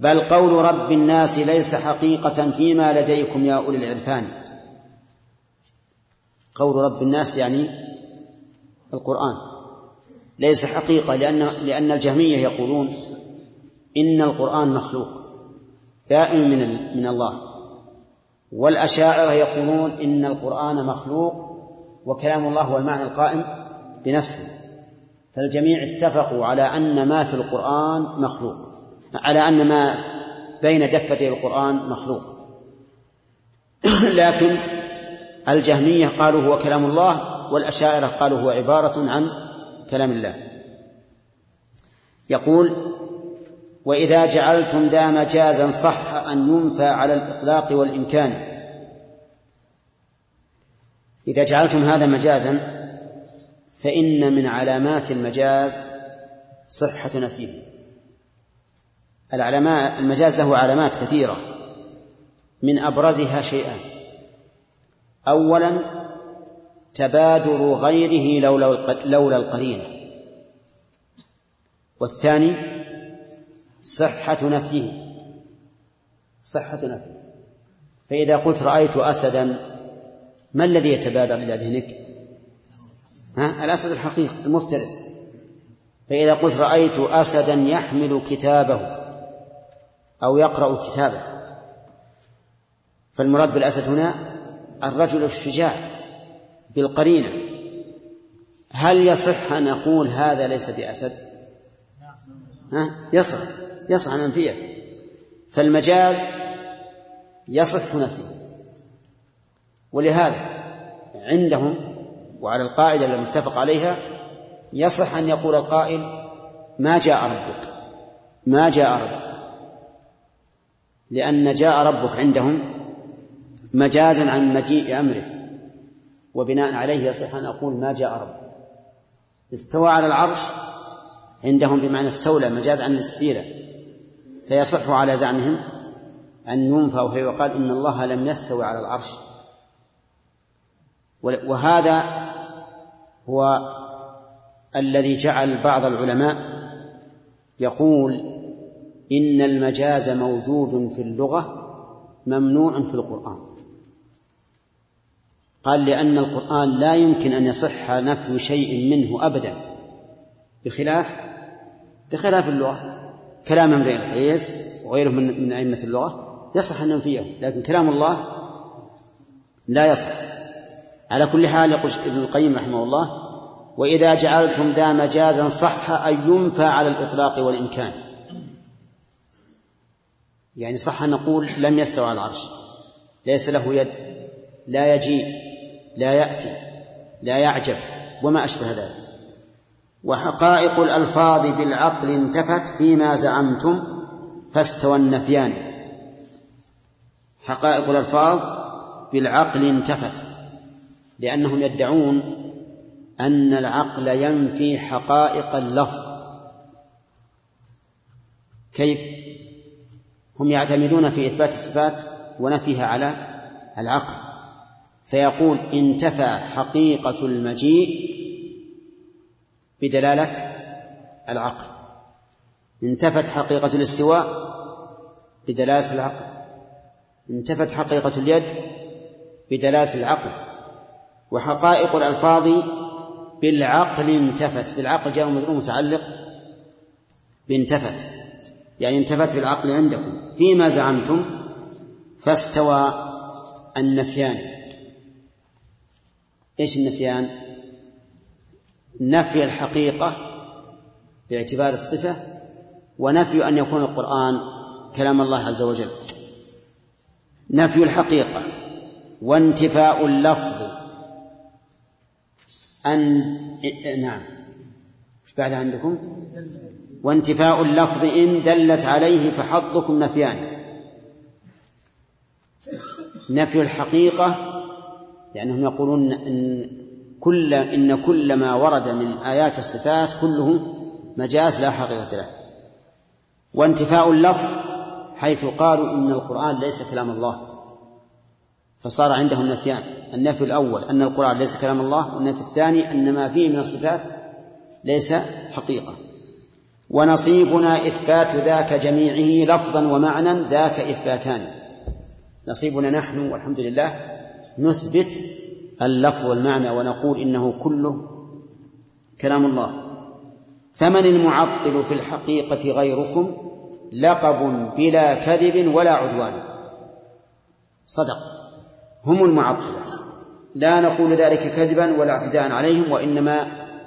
بل 0.00 0.20
قول 0.20 0.52
رب 0.52 0.92
الناس 0.92 1.38
ليس 1.38 1.74
حقيقة 1.74 2.50
فيما 2.50 3.00
لديكم 3.00 3.44
يا 3.44 3.54
أولي 3.54 3.76
العرفان. 3.76 4.24
قول 6.54 6.76
رب 6.76 7.02
الناس 7.02 7.36
يعني 7.36 7.66
القرآن. 8.94 9.34
ليس 10.38 10.64
حقيقة 10.64 11.14
لأن 11.14 11.38
لأن 11.38 11.90
الجهمية 11.90 12.38
يقولون 12.38 12.94
إن 13.96 14.22
القرآن 14.22 14.68
مخلوق 14.68 15.08
دائم 16.10 16.50
من 16.50 16.96
من 16.96 17.06
الله. 17.06 17.40
والأشاعرة 18.52 19.32
يقولون 19.32 19.90
إن 19.90 20.24
القرآن 20.24 20.86
مخلوق 20.86 21.34
وكلام 22.06 22.46
الله 22.46 22.62
هو 22.62 22.76
المعنى 22.76 23.02
القائم 23.02 23.44
بنفسه. 24.04 24.44
فالجميع 25.32 25.82
اتفقوا 25.82 26.46
على 26.46 26.62
أن 26.62 27.08
ما 27.08 27.24
في 27.24 27.34
القرآن 27.34 28.02
مخلوق. 28.02 28.69
على 29.14 29.48
أن 29.48 29.66
ما 29.68 29.94
بين 30.62 30.90
دفتي 30.90 31.28
القرآن 31.28 31.74
مخلوق. 31.74 32.34
لكن 34.20 34.56
الجهمية 35.48 36.08
قالوا 36.08 36.42
هو 36.42 36.58
كلام 36.58 36.84
الله 36.84 37.52
والأشاعرة 37.52 38.06
قالوا 38.06 38.40
هو 38.40 38.50
عبارة 38.50 39.10
عن 39.10 39.30
كلام 39.90 40.10
الله. 40.10 40.34
يقول 42.30 42.76
وإذا 43.84 44.26
جعلتم 44.26 44.86
ذا 44.86 45.10
مجازا 45.10 45.70
صح 45.70 46.14
أن 46.14 46.48
ينفى 46.48 46.86
على 46.86 47.14
الإطلاق 47.14 47.72
والإمكان. 47.72 48.50
إذا 51.28 51.44
جعلتم 51.44 51.84
هذا 51.84 52.06
مجازا 52.06 52.58
فإن 53.70 54.32
من 54.32 54.46
علامات 54.46 55.10
المجاز 55.10 55.80
صحة 56.68 57.10
نفيه. 57.14 57.69
العلماء 59.34 59.98
المجاز 59.98 60.38
له 60.40 60.56
علامات 60.56 60.94
كثيرة. 60.94 61.36
من 62.62 62.78
أبرزها 62.78 63.42
شيئان 63.42 63.78
أولا 65.28 65.70
تبادر 66.94 67.72
غيره 67.72 68.40
لولا 69.04 69.36
القرينة. 69.36 69.84
والثاني 72.00 72.54
صحة 73.82 74.48
نفيه. 74.48 74.90
صحة 76.44 76.86
نفيه. 76.86 77.20
فإذا 78.10 78.36
قلت 78.36 78.62
رأيت 78.62 78.96
أسدا 78.96 79.56
ما 80.54 80.64
الذي 80.64 80.92
يتبادر 80.92 81.34
إلى 81.34 81.56
ذهنك؟ 81.56 81.96
ها؟ 83.36 83.64
الأسد 83.64 83.90
الحقيقي 83.90 84.34
المفترس. 84.46 84.98
فإذا 86.08 86.34
قلت 86.34 86.56
رأيت 86.56 86.98
أسدا 86.98 87.54
يحمل 87.54 88.20
كتابه. 88.30 88.99
أو 90.22 90.38
يقرأ 90.38 90.90
كتابه. 90.90 91.22
فالمراد 93.12 93.54
بالأسد 93.54 93.88
هنا 93.88 94.14
الرجل 94.84 95.24
الشجاع 95.24 95.74
بالقرينة. 96.74 97.28
هل 98.72 99.06
يصح 99.06 99.52
أن 99.52 99.64
نقول 99.64 100.08
هذا 100.08 100.46
ليس 100.46 100.70
بأسد؟ 100.70 101.12
ها؟ 102.72 102.94
يصح. 103.12 103.38
يصح 103.88 104.12
أن 104.12 104.20
ننفيه. 104.20 104.54
فالمجاز 105.50 106.18
يصح 107.48 107.94
نفيه. 107.94 108.30
ولهذا 109.92 110.60
عندهم 111.14 111.96
وعلى 112.40 112.62
القاعدة 112.62 113.14
المتفق 113.14 113.58
عليها 113.58 113.96
يصح 114.72 115.16
أن 115.16 115.28
يقول 115.28 115.54
القائل 115.54 116.00
ما 116.78 116.98
جاء 116.98 117.24
ربك. 117.24 117.72
ما 118.46 118.70
جاء 118.70 118.92
ربك. 118.92 119.39
لأن 121.10 121.54
جاء 121.54 121.86
ربك 121.86 122.18
عندهم 122.18 122.58
مجازا 123.74 124.30
عن 124.30 124.54
مجيء 124.54 125.00
أمره 125.00 125.22
وبناء 126.34 126.74
عليه 126.74 127.08
يصح 127.08 127.34
أن 127.34 127.44
أقول 127.44 127.74
ما 127.74 127.92
جاء 127.92 128.12
ربك. 128.12 128.50
استوى 129.52 129.88
على 129.88 130.06
العرش 130.06 130.40
عندهم 131.44 131.80
بمعنى 131.80 132.08
استولى 132.08 132.50
مجاز 132.50 132.80
عن 132.80 132.94
الاستيلاء. 132.94 133.44
فيصح 134.44 134.90
على 134.90 135.16
زعمهم 135.16 135.56
أن 136.48 136.60
ينفى 136.60 137.00
ويقال 137.00 137.52
إن 137.52 137.70
الله 137.70 138.06
لم 138.06 138.26
يستوي 138.26 138.64
على 138.64 138.78
العرش. 138.78 139.10
وهذا 141.22 142.04
هو 143.28 143.70
الذي 144.76 145.16
جعل 145.16 145.62
بعض 145.62 145.84
العلماء 145.84 146.36
يقول 147.60 148.39
إن 149.12 149.40
المجاز 149.40 150.08
موجود 150.08 150.92
في 150.92 151.02
اللغة 151.02 151.66
ممنوع 152.26 152.82
في 152.82 152.94
القرآن. 152.94 153.40
قال 155.62 155.84
لأن 155.84 156.18
القرآن 156.18 156.68
لا 156.68 156.94
يمكن 156.94 157.32
أن 157.32 157.46
يصح 157.46 157.90
نفي 157.90 158.38
شيء 158.38 158.90
منه 158.90 159.26
أبدا. 159.26 159.54
بخلاف 160.64 161.16
بخلاف 162.12 162.48
اللغة. 162.48 162.96
كلام 163.48 163.72
امرئ 163.72 163.96
القيس 163.96 164.52
وغيره 164.84 165.10
من 165.10 165.42
من 165.42 165.52
أئمة 165.52 165.78
اللغة 165.84 166.26
يصح 166.54 166.82
أن 166.82 166.88
ننفيه 166.88 167.22
لكن 167.42 167.62
كلام 167.62 167.88
الله 167.88 168.24
لا 169.68 169.86
يصح. 169.86 170.10
على 171.10 171.26
كل 171.26 171.46
حال 171.46 171.72
يقول 171.72 171.90
ابن 172.06 172.18
القيم 172.18 172.56
رحمه 172.56 172.82
الله 172.82 173.30
وإذا 173.76 174.14
جعلتم 174.14 174.70
ذا 174.70 174.92
مجازا 174.92 175.48
صح 175.48 175.90
أن 175.90 176.32
ينفى 176.32 176.64
على 176.64 176.88
الإطلاق 176.88 177.38
والإمكان. 177.38 177.92
يعني 180.56 180.76
صح 180.76 181.02
أن 181.02 181.10
نقول 181.10 181.48
لم 181.58 181.78
يستوى 181.78 182.04
على 182.04 182.12
العرش. 182.12 182.48
ليس 183.26 183.48
له 183.48 183.74
يد. 183.74 183.88
لا 184.66 184.94
يجيء. 184.94 185.26
لا 185.96 186.12
يأتي. 186.12 186.56
لا 187.22 187.38
يعجب. 187.38 187.76
وما 188.22 188.44
أشبه 188.44 188.70
ذلك. 188.70 188.94
وحقائق 190.04 190.80
الألفاظ 190.80 191.46
بالعقل 191.58 192.10
انتفت 192.10 192.68
فيما 192.76 193.16
زعمتم 193.16 193.84
فاستوى 194.50 194.96
النفيان. 194.96 195.52
حقائق 197.44 197.88
الألفاظ 197.88 198.40
بالعقل 199.12 199.68
انتفت. 199.68 200.24
لأنهم 201.18 201.62
يدعون 201.62 202.22
أن 203.20 203.54
العقل 203.54 204.08
ينفي 204.08 204.78
حقائق 204.78 205.54
اللفظ. 205.54 206.10
كيف؟ 208.72 209.29
هم 210.40 210.50
يعتمدون 210.50 211.10
في 211.10 211.26
إثبات 211.26 211.52
الصفات 211.52 212.02
ونفيها 212.40 212.86
على 212.86 213.14
العقل. 213.78 214.14
فيقول 215.04 215.58
انتفى 215.58 216.38
حقيقة 216.54 217.26
المجيء 217.26 218.10
بدلالة 219.82 220.32
العقل. 221.28 221.64
انتفت 222.82 223.28
حقيقة 223.28 223.74
الاستواء 223.74 224.26
بدلالة 225.48 225.92
العقل. 225.92 226.24
انتفت 227.30 227.72
حقيقة 227.72 228.12
اليد 228.16 228.44
بدلالة 229.50 229.94
العقل. 229.94 230.30
وحقائق 231.30 231.96
الألفاظ 231.96 232.64
بالعقل 233.42 234.10
انتفت. 234.10 234.76
بالعقل 234.76 235.12
جاء 235.12 235.28
متعلق 235.28 236.02
بانتفت. 237.48 238.06
يعني 238.80 238.98
انتفت 238.98 239.34
بالعقل 239.34 239.70
عندكم. 239.70 240.34
فيما 240.36 240.68
زعمتم 240.68 241.24
فاستوى 242.18 242.94
النفيان. 243.76 244.38
إيش 246.60 246.76
النفيان؟ 246.76 247.30
نفي 249.00 249.44
الحقيقة 249.44 250.16
باعتبار 251.30 251.74
الصفة 251.74 252.16
ونفي 252.98 253.48
أن 253.48 253.58
يكون 253.58 253.82
القرآن 253.82 254.40
كلام 254.96 255.20
الله 255.20 255.46
عز 255.46 255.62
وجل. 255.62 255.88
نفي 257.50 257.82
الحقيقة 257.82 258.42
وانتفاء 259.22 260.06
اللفظ. 260.06 260.62
أن 262.86 263.18
نعم. 264.00 264.20
إيش 265.24 265.34
بعد 265.38 265.52
عندكم؟ 265.52 265.98
وانتفاء 267.02 267.62
اللفظ 267.62 268.04
إن 268.04 268.42
دلت 268.42 268.84
عليه 268.84 269.30
فحظكم 269.30 269.98
نفيان 269.98 270.36
نفي 273.30 273.60
الحقيقة 273.60 274.34
لأنهم 275.34 275.62
يقولون 275.62 276.12
إن 276.12 276.66
كل 277.20 277.54
إن 277.54 278.02
كل 278.02 278.34
ما 278.34 278.54
ورد 278.54 278.88
من 278.88 279.12
آيات 279.12 279.58
الصفات 279.58 280.08
كله 280.20 280.76
مجاز 281.16 281.60
لا 281.60 281.70
حقيقة 281.70 282.16
له. 282.16 282.26
وانتفاء 283.54 284.10
اللفظ 284.10 284.48
حيث 285.16 285.44
قالوا 285.44 285.90
إن 285.90 286.10
القرآن 286.10 286.60
ليس 286.60 286.82
كلام 286.82 287.10
الله 287.10 287.40
فصار 288.78 289.12
عندهم 289.12 289.46
نفيان. 289.46 289.82
النفي 290.14 290.44
الأول 290.44 290.84
أن 290.84 291.02
القرآن 291.02 291.38
ليس 291.38 291.56
كلام 291.56 291.80
الله 291.80 292.14
والنفي 292.14 292.40
الثاني 292.40 292.90
أن 292.90 293.12
ما 293.14 293.28
فيه 293.28 293.48
من 293.48 293.58
الصفات 293.58 294.00
ليس 294.84 295.12
حقيقة. 295.52 295.94
ونصيبنا 296.90 297.76
إثبات 297.76 298.36
ذاك 298.36 298.72
جميعه 298.72 299.54
لفظا 299.54 299.86
ومعنى 299.86 300.40
ذاك 300.42 300.80
إثباتان. 300.80 301.40
نصيبنا 302.48 302.90
نحن 302.90 303.30
والحمد 303.32 303.60
لله 303.60 303.94
نثبت 304.58 305.20
اللفظ 305.82 306.26
والمعنى 306.26 306.70
ونقول 306.70 307.20
إنه 307.20 307.54
كله 307.62 308.10
كلام 309.20 309.44
الله. 309.46 309.70
فمن 310.74 311.06
المعطل 311.06 311.84
في 311.84 311.94
الحقيقة 311.94 312.70
غيركم 312.70 313.34
لقب 313.92 314.70
بلا 314.76 315.14
كذب 315.14 315.74
ولا 315.74 315.92
عدوان. 315.92 316.32
صدق. 317.86 318.18
هم 319.04 319.24
المعطلة. 319.24 319.90
لا 320.54 320.80
نقول 320.80 321.12
ذلك 321.12 321.38
كذبا 321.38 322.00
ولا 322.00 322.12
اعتداء 322.12 322.52
عليهم 322.52 322.92
وإنما 322.92 323.46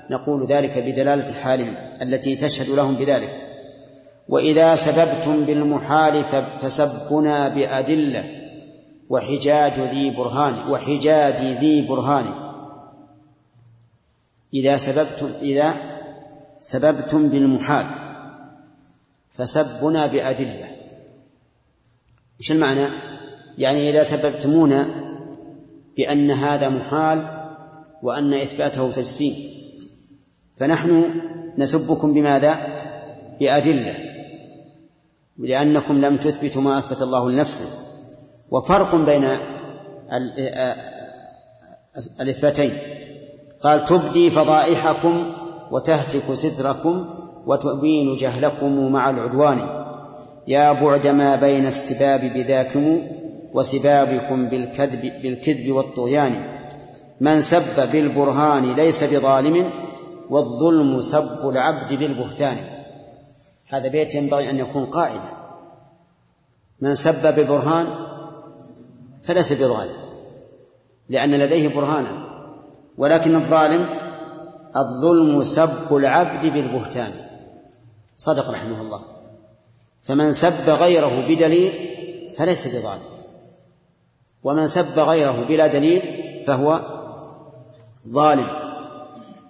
نقول 0.10 0.46
ذلك 0.46 0.78
بدلالة 0.78 1.34
حالهم 1.34 1.74
التي 2.02 2.36
تشهد 2.36 2.70
لهم 2.70 2.94
بذلك. 2.94 3.30
وإذا 4.30 4.76
سببتم 4.76 5.46
بالمحال 5.46 6.24
فسبنا 6.62 7.48
بأدلة. 7.48 8.24
وحجاج 9.10 9.80
ذي 9.80 10.10
برهان 10.10 10.72
وحجاج 10.72 11.36
ذي 11.36 11.82
برهان. 11.82 12.26
إذا 14.54 14.78
سببتم 14.78 15.30
إذا 15.42 15.74
سببتم 16.60 17.30
بالمحال 17.30 17.86
فسبنا 19.30 20.08
بأدلة. 20.08 20.68
وش 22.40 22.52
المعنى؟ 22.52 22.88
يعني 23.58 23.90
إذا 23.90 24.04
سببتمونا 24.04 24.86
بأن 25.98 26.32
هذا 26.32 26.70
محال 26.70 27.44
وأن 28.04 28.34
إثباته 28.34 28.92
تجسيم 28.92 29.62
فنحن 30.56 31.06
نسبكم 31.58 32.14
بماذا؟ 32.14 32.56
بأدلة. 33.40 33.96
لأنكم 35.38 36.06
لم 36.06 36.18
تثبتوا 36.18 36.62
ما 36.62 36.80
أثبت 36.80 37.02
الله 37.02 37.32
لنفسه. 37.32 37.66
وفرق 38.52 38.96
بين 38.96 39.30
الإثباتين. 42.22 42.78
قال 43.64 43.86
تبدي 43.86 44.30
فضائحكم 44.30 45.24
وتهتك 45.72 46.34
ستركم 46.34 47.06
وتبين 47.46 48.16
جهلكم 48.16 48.92
مع 48.92 49.10
العدوان. 49.10 49.84
يا 50.48 50.72
بعد 50.72 51.08
ما 51.08 51.36
بين 51.36 51.66
السباب 51.66 52.20
بذاكم 52.20 53.02
وسبابكم 53.54 54.46
بالكذب 54.46 55.02
بالكذب 55.22 55.72
والطغيان. 55.72 56.58
من 57.22 57.42
سب 57.42 57.92
بالبرهان 57.92 58.74
ليس 58.74 59.04
بظالم 59.04 59.70
والظلم 60.34 61.01
سب 61.01 61.49
العبد 61.49 61.93
بالبهتان. 61.93 62.57
هذا 63.68 63.88
بيت 63.88 64.15
ينبغي 64.15 64.49
أن 64.49 64.60
يكون 64.60 64.85
قائما. 64.85 65.31
من 66.81 66.95
سب 66.95 67.39
ببرهان 67.39 67.88
فليس 69.23 69.53
بظالم 69.53 69.95
لأن 71.10 71.35
لديه 71.35 71.68
برهانا. 71.68 72.11
ولكن 72.97 73.35
الظالم 73.35 73.85
الظلم 74.76 75.43
سب 75.43 75.97
العبد 75.97 76.45
بالبهتان. 76.45 77.11
صدق 78.15 78.51
رحمه 78.51 78.81
الله. 78.81 79.01
فمن 80.03 80.31
سب 80.31 80.69
غيره 80.69 81.26
بدليل 81.30 81.72
فليس 82.38 82.68
بظالم. 82.68 83.03
ومن 84.43 84.68
سب 84.68 84.99
غيره 84.99 85.45
بلا 85.49 85.68
دليل 85.68 86.01
فهو 86.45 86.80
ظالم. 88.10 88.62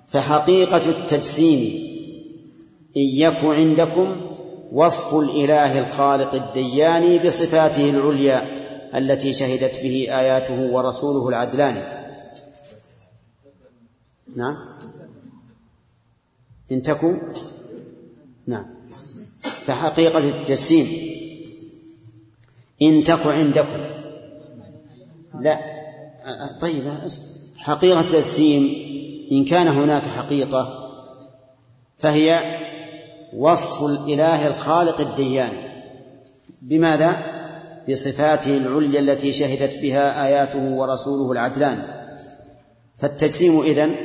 فحقيقة 0.08 0.90
التجسيم 0.90 1.60
إن 2.98 3.02
يك 3.02 3.44
عندكم 3.44 4.22
وصف 4.72 5.16
الإله 5.16 5.80
الخالق 5.80 6.34
الديان 6.34 7.18
بصفاته 7.18 7.90
العليا 7.90 8.64
التي 8.98 9.34
شهدت 9.34 9.80
به 9.80 10.20
آياته 10.20 10.72
ورسوله 10.74 11.30
العدلان. 11.30 11.84
نعم. 14.36 14.58
إن 16.72 16.84
تكن. 16.84 17.18
نعم. 18.48 18.66
فحقيقة 19.42 20.30
التجسيم. 20.30 20.88
إن 22.82 23.04
تك 23.04 23.28
عندكم. 23.28 23.84
لا. 25.40 25.60
طيب 26.62 26.84
حقيقة 27.58 28.00
التجسيم 28.00 28.93
إن 29.34 29.46
كان 29.46 29.68
هناك 29.68 30.04
حقيقة 30.04 30.90
فهي 31.98 32.58
وصف 33.38 33.84
الإله 33.84 34.48
الخالق 34.48 35.02
الديان. 35.02 35.52
بماذا؟ 36.62 37.18
بصفاته 37.90 38.58
العليا 38.58 39.00
التي 39.00 39.34
شهدت 39.34 39.78
بها 39.78 40.26
آياته 40.26 40.74
ورسوله 40.74 41.32
العدلان. 41.32 41.84
فالتجسيم 42.96 43.62
إذن 43.62 43.96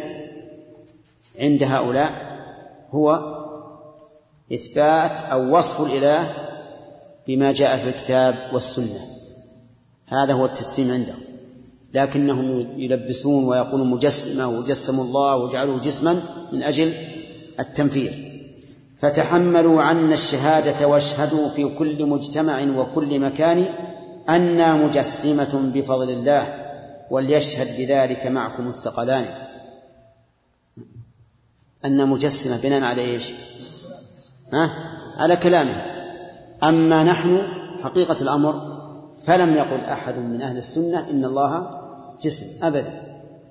عند 1.40 1.62
هؤلاء 1.62 2.10
هو 2.90 3.38
إثبات 4.52 5.20
أو 5.20 5.56
وصف 5.56 5.80
الإله 5.80 6.34
بما 7.26 7.52
جاء 7.52 7.76
في 7.76 7.88
الكتاب 7.88 8.34
والسنة. 8.52 9.00
هذا 10.06 10.32
هو 10.32 10.44
التجسيم 10.44 10.90
عندهم 10.90 11.27
لكنهم 11.94 12.80
يلبسون 12.80 13.44
ويقولون 13.44 13.90
مجسمة 13.90 14.48
وجسموا 14.48 15.04
الله 15.04 15.36
وجعلوه 15.36 15.80
جسما 15.80 16.20
من 16.52 16.62
أجل 16.62 16.94
التنفير. 17.60 18.42
فتحملوا 18.96 19.82
عنا 19.82 20.14
الشهادة 20.14 20.88
واشهدوا 20.88 21.48
في 21.48 21.68
كل 21.78 22.06
مجتمع 22.06 22.62
وكل 22.76 23.20
مكان 23.20 23.64
أنا 24.28 24.74
مجسمة 24.74 25.70
بفضل 25.74 26.10
الله 26.10 26.54
وليشهد 27.10 27.76
بذلك 27.78 28.26
معكم 28.26 28.68
الثقلان. 28.68 29.24
أن 31.84 32.08
مجسمة 32.08 32.62
بناء 32.62 32.82
على 32.82 33.02
إيش؟ 33.02 33.32
ها؟ 34.52 34.70
على 35.18 35.36
كلامه. 35.36 35.82
أما 36.62 37.04
نحن 37.04 37.42
حقيقة 37.82 38.22
الأمر 38.22 38.78
فلم 39.26 39.54
يقل 39.54 39.80
أحد 39.80 40.18
من 40.18 40.42
أهل 40.42 40.56
السنة 40.56 41.10
إن 41.10 41.24
الله 41.24 41.77
جسم 42.22 42.46
أبدا 42.62 43.02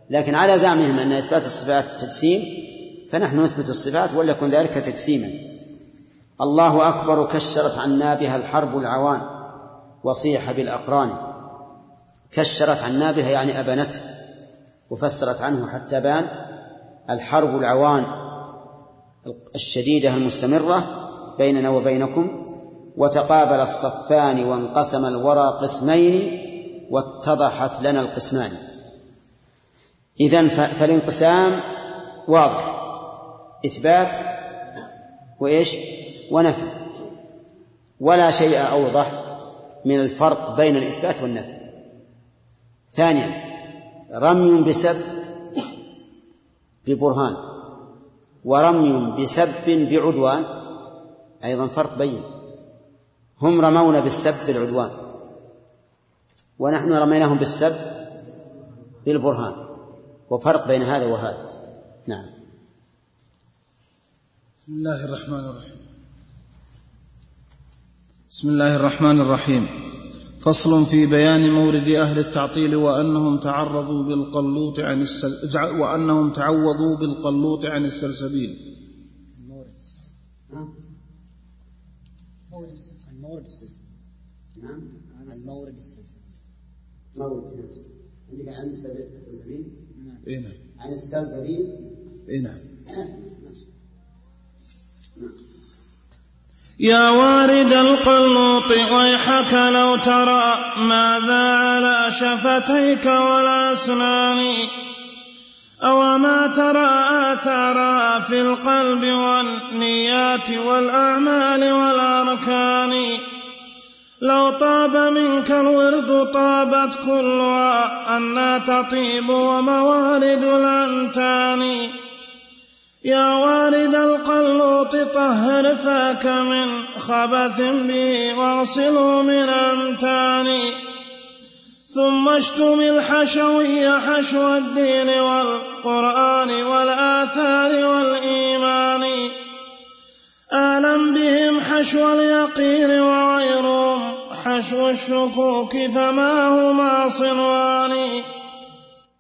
لكن 0.10 0.36
على 0.36 0.58
زعمهم 0.58 1.00
أن 1.00 1.12
إثبات 1.12 1.46
الصفات 1.46 1.86
تجسيم 2.00 2.44
فنحن 3.10 3.40
نثبت 3.40 3.70
الصفات 3.70 4.14
وليكن 4.14 4.50
ذلك 4.50 4.74
تجسيما. 4.74 5.30
الله 6.42 6.90
أكبر 6.90 7.28
كشرت 7.28 7.78
عنا 7.78 8.16
بها 8.16 8.36
الحرب 8.36 8.78
العوان 8.78 9.22
وصيح 10.04 10.52
بالأقران. 10.52 11.10
كشرت 12.32 12.84
عنا 12.84 13.12
بها 13.12 13.30
يعني 13.30 13.60
أبنته 13.60 14.00
وفسرت 14.90 15.42
عنه 15.42 15.68
حتى 15.68 16.00
بان 16.00 16.28
الحرب 17.10 17.58
العوان 17.58 18.06
الشديدة 19.56 20.14
المستمرة 20.14 20.84
بيننا 21.38 21.70
وبينكم 21.70 22.38
وتقابل 22.98 23.60
الصفان 23.60 24.44
وانقسم 24.44 25.06
الورى 25.06 25.60
قسمين 25.62 26.47
واتضحت 26.90 27.82
لنا 27.82 28.02
القسمان. 28.02 28.52
إذن 30.20 30.48
فالانقسام 30.48 31.60
واضح. 32.28 32.74
إثبات 33.66 34.18
وإيش؟ 35.40 35.78
ونفي. 36.32 36.68
ولا 38.00 38.32
شيء 38.32 38.58
أوضح 38.72 39.12
من 39.86 40.00
الفرق 40.00 40.58
بين 40.58 40.78
الإثبات 40.78 41.22
والنفي. 41.22 41.58
ثانيا 42.92 43.44
رمي 44.14 44.64
بسب 44.64 44.96
ببرهان. 46.88 47.36
ورمي 48.46 49.24
بسب 49.24 49.50
بعدوان 49.68 50.44
أيضا 51.44 51.68
فرق 51.68 51.98
بين. 51.98 52.22
هم 53.42 53.62
رمونا 53.62 54.00
بالسب 54.00 54.36
بالعدوان. 54.48 54.90
ونحن 56.60 56.94
رميناهم 56.94 57.38
بالسب 57.38 57.76
بالبرهان. 59.06 59.68
وفرق 60.30 60.68
بين 60.68 60.82
هذا 60.82 61.06
وهذا. 61.06 61.44
نعم. 62.08 62.30
بسم 64.58 64.74
الله 64.74 65.04
الرحمن 65.06 65.40
الرحيم. 65.40 65.76
بسم 68.32 68.50
الله 68.50 68.76
الرحمن 68.76 69.22
الرحيم. 69.22 69.68
فصل 70.42 70.86
في 70.86 71.06
بيان 71.06 71.52
مورد 71.52 71.90
أهل 71.90 72.20
التعطيل 72.20 72.76
وأنهم 72.76 73.38
تعرضوا 73.38 74.04
بالقلوط 74.04 74.80
عن 74.80 75.02
السل... 75.02 75.58
وأنهم 75.80 76.34
تعوضوا 76.34 76.96
بالقلوط 76.98 77.66
عن 77.66 77.86
السلسبيل. 77.86 78.78
مورد 82.52 82.78
المورد 83.12 83.46
السلسبيل 83.46 83.88
نعم. 84.64 84.82
المورد 85.34 85.76
السلسبيل 85.78 86.17
مورد 87.18 87.44
عندك 88.32 88.54
عن 88.54 88.68
السلسبيل 88.68 89.74
نعم. 90.06 90.18
اي 90.28 90.40
نعم. 90.40 90.52
عن 90.80 90.92
السلسبيل 90.92 91.76
اي 92.30 92.40
نعم, 92.40 92.60
نعم. 92.88 93.08
يا 96.80 97.10
وارد 97.10 97.74
القلوط 97.74 98.72
ويحك 98.72 99.54
لو 99.54 99.96
ترى 99.96 100.74
ماذا 100.78 101.54
على 101.54 102.12
شفتيك 102.12 103.06
والأسنان 103.06 104.38
أو 105.84 106.18
ما 106.18 106.48
ترى 106.48 106.88
آثارا 107.34 108.20
في 108.20 108.42
القلب 108.42 109.04
والنيات 109.04 110.50
والأعمال 110.50 111.72
والأركان. 111.74 112.94
لو 114.22 114.50
طاب 114.50 114.96
منك 114.96 115.52
الورد 115.52 116.32
طابت 116.34 116.96
كلها 117.06 118.18
أنا 118.18 118.58
تطيب 118.58 119.30
وموارد 119.30 120.44
الأنتان 120.44 121.78
يا 123.06 123.34
وارد 123.34 123.96
القلوط 123.96 124.96
طهر 124.96 125.76
فاك 125.76 126.26
من 126.26 126.68
خبث 127.00 127.62
به 127.62 128.34
واغسله 128.38 129.22
من 129.22 129.50
أنتان 129.50 130.60
ثم 131.96 132.30
اشتم 132.30 132.80
الحشوي 132.80 134.00
حشو 134.00 134.58
الدين 134.58 135.10
والقرآن 135.10 136.52
والآثار 136.64 137.86
والإيمان. 137.86 139.04
آلم 140.54 141.14
بهم 141.14 141.60
حشو 141.62 142.14
اليقين 142.14 143.02
وغيرهم 143.02 144.14
حشو 144.46 144.90
الشكوك 144.90 145.74
فما 145.96 146.48
هما 146.48 147.10
صنوان. 147.10 148.22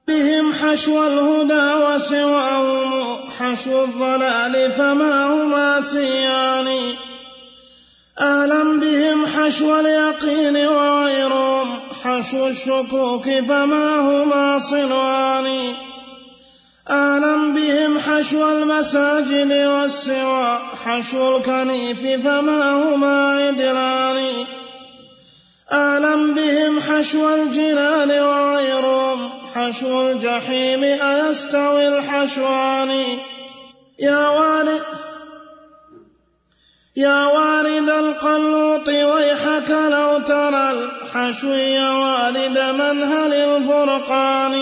بهم 0.08 0.54
حشو 0.54 1.08
الهدى 1.08 1.74
وسواهم 1.84 3.18
حشو 3.40 3.84
الضلال 3.84 4.72
فما 4.72 5.26
هما 5.26 5.82
سيان. 5.82 6.68
آلم 8.22 8.80
بهم 8.80 9.26
حشو 9.26 9.80
اليقين 9.80 10.68
وغيرهم 10.68 11.80
حشو 12.04 12.48
الشكوك 12.48 13.30
فما 13.30 14.00
هما 14.00 14.60
صنوان. 14.60 15.87
آلم 16.90 17.54
بهم 17.54 18.00
حشو 18.00 18.52
المساجد 18.52 19.52
والسوى 19.52 20.60
حشو 20.86 21.38
الكنيف 21.38 22.28
فما 22.28 22.72
هما 22.72 23.38
عدلان 23.38 24.46
آلم 25.74 26.34
بهم 26.34 26.80
حشو 26.80 27.36
الجنان 27.36 28.12
وغيرهم 28.12 29.30
حشو 29.56 30.12
الجحيم 30.12 30.84
أيستوي 30.84 31.88
الحشوان. 31.88 33.04
يا 34.00 34.28
وارد 34.30 34.82
يا 36.96 37.26
وارد 37.26 37.90
القلوط 37.90 38.88
ويحك 38.88 39.70
لو 39.70 40.20
ترى 40.20 40.72
الحشو 40.72 41.54
يا 41.54 41.92
والد 41.92 42.60
منهل 42.60 43.34
الفرقان. 43.34 44.54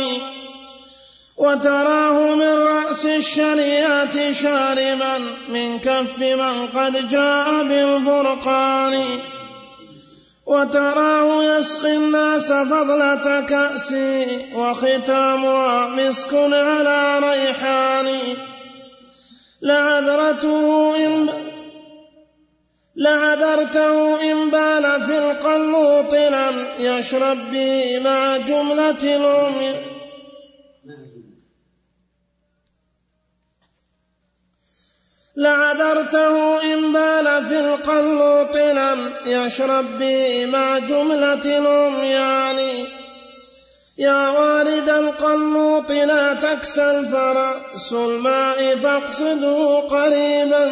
وتراه 1.37 2.35
من 2.35 2.53
رأس 2.53 3.05
الشريعة 3.05 4.31
شاربا 4.31 5.17
من 5.49 5.79
كف 5.79 6.19
من 6.19 6.67
قد 6.67 7.07
جاء 7.07 7.63
بالفرقان 7.63 9.05
وتراه 10.45 11.43
يسقي 11.43 11.95
الناس 11.95 12.51
فضلة 12.51 13.41
كأس 13.41 13.93
وختامها 14.55 15.87
مسك 15.87 16.33
على 16.53 17.19
ريحان. 17.19 18.07
لعذرته 19.61 20.95
إن 21.05 21.29
لعذرته 22.95 24.21
إن 24.31 24.49
بال 24.49 25.03
في 25.05 25.17
القلوط 25.17 26.13
لم 26.13 26.65
يشرب 26.79 27.51
به 27.51 27.99
مع 28.05 28.37
جملة 28.37 29.15
الأم 29.15 29.94
لعذرته 35.37 36.63
إن 36.73 36.93
بال 36.93 37.45
في 37.45 37.59
القلوط 37.59 38.55
لم 38.57 39.13
يشرب 39.25 39.99
به 39.99 40.45
مع 40.45 40.77
جملة 40.77 41.57
الأميان 41.57 42.85
يا 43.97 44.29
وارد 44.29 44.89
القلوط 44.89 45.91
لا 45.91 46.33
تكسل 46.33 47.05
فرأس 47.05 47.93
الماء 47.93 48.75
فاقصده 48.75 49.79
قريبا. 49.79 50.71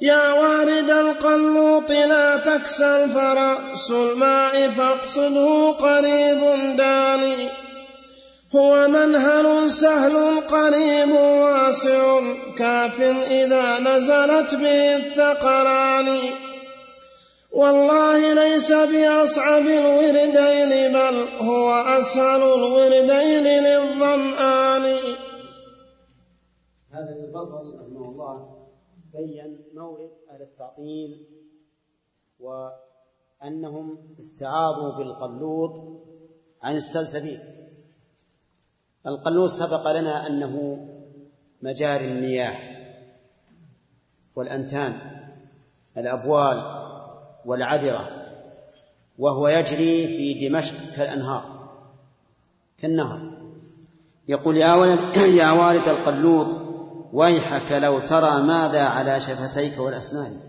يا 0.00 0.32
وارد 0.32 0.90
القلوط 0.90 1.90
لا 1.90 2.36
تكسل 2.36 3.10
فرأس 3.10 3.90
الماء 3.90 4.68
فاقصده 4.68 5.70
قريب 5.70 6.40
داني. 6.76 7.67
هو 8.56 8.88
منهل 8.88 9.70
سهل 9.70 10.40
قريب 10.40 11.10
واسع 11.10 12.20
كاف 12.56 13.00
إذا 13.40 13.78
نزلت 13.78 14.54
به 14.54 14.96
الثقلان. 14.96 16.08
والله 17.52 18.34
ليس 18.34 18.72
بأصعب 18.72 19.66
الوردين 19.66 20.92
بل 20.92 21.16
هو 21.40 21.70
أسهل 21.70 22.42
الوردين 22.42 23.46
للظمآن. 23.64 24.84
هذا 26.90 27.12
البصري 27.24 27.70
رحمه 27.80 28.08
الله 28.08 28.36
بين 29.12 29.58
مورد 29.74 30.10
أهل 30.30 30.42
التعطيل 30.42 31.26
وأنهم 32.40 33.98
استعاضوا 34.18 34.98
بالقلوط 34.98 35.74
عن 36.62 36.76
السلسبيل. 36.76 37.38
القلوص 39.06 39.58
سبق 39.58 39.90
لنا 39.90 40.26
أنه 40.26 40.86
مجاري 41.62 42.04
المياه 42.04 42.56
والأنتان 44.36 45.00
الأبوال 45.96 46.84
والعذرة 47.46 48.08
وهو 49.18 49.48
يجري 49.48 50.06
في 50.06 50.48
دمشق 50.48 50.74
كالأنهار 50.96 51.44
كالنهر. 52.78 53.38
يقول 54.28 54.56
يا 54.56 54.74
ولد 54.74 55.16
يا 55.42 55.50
والد 55.50 55.88
القلوط 55.88 56.58
ويحك 57.12 57.72
لو 57.72 57.98
ترى 57.98 58.42
ماذا 58.42 58.82
على 58.82 59.20
شفتيك 59.20 59.78
والأسنان. 59.78 60.40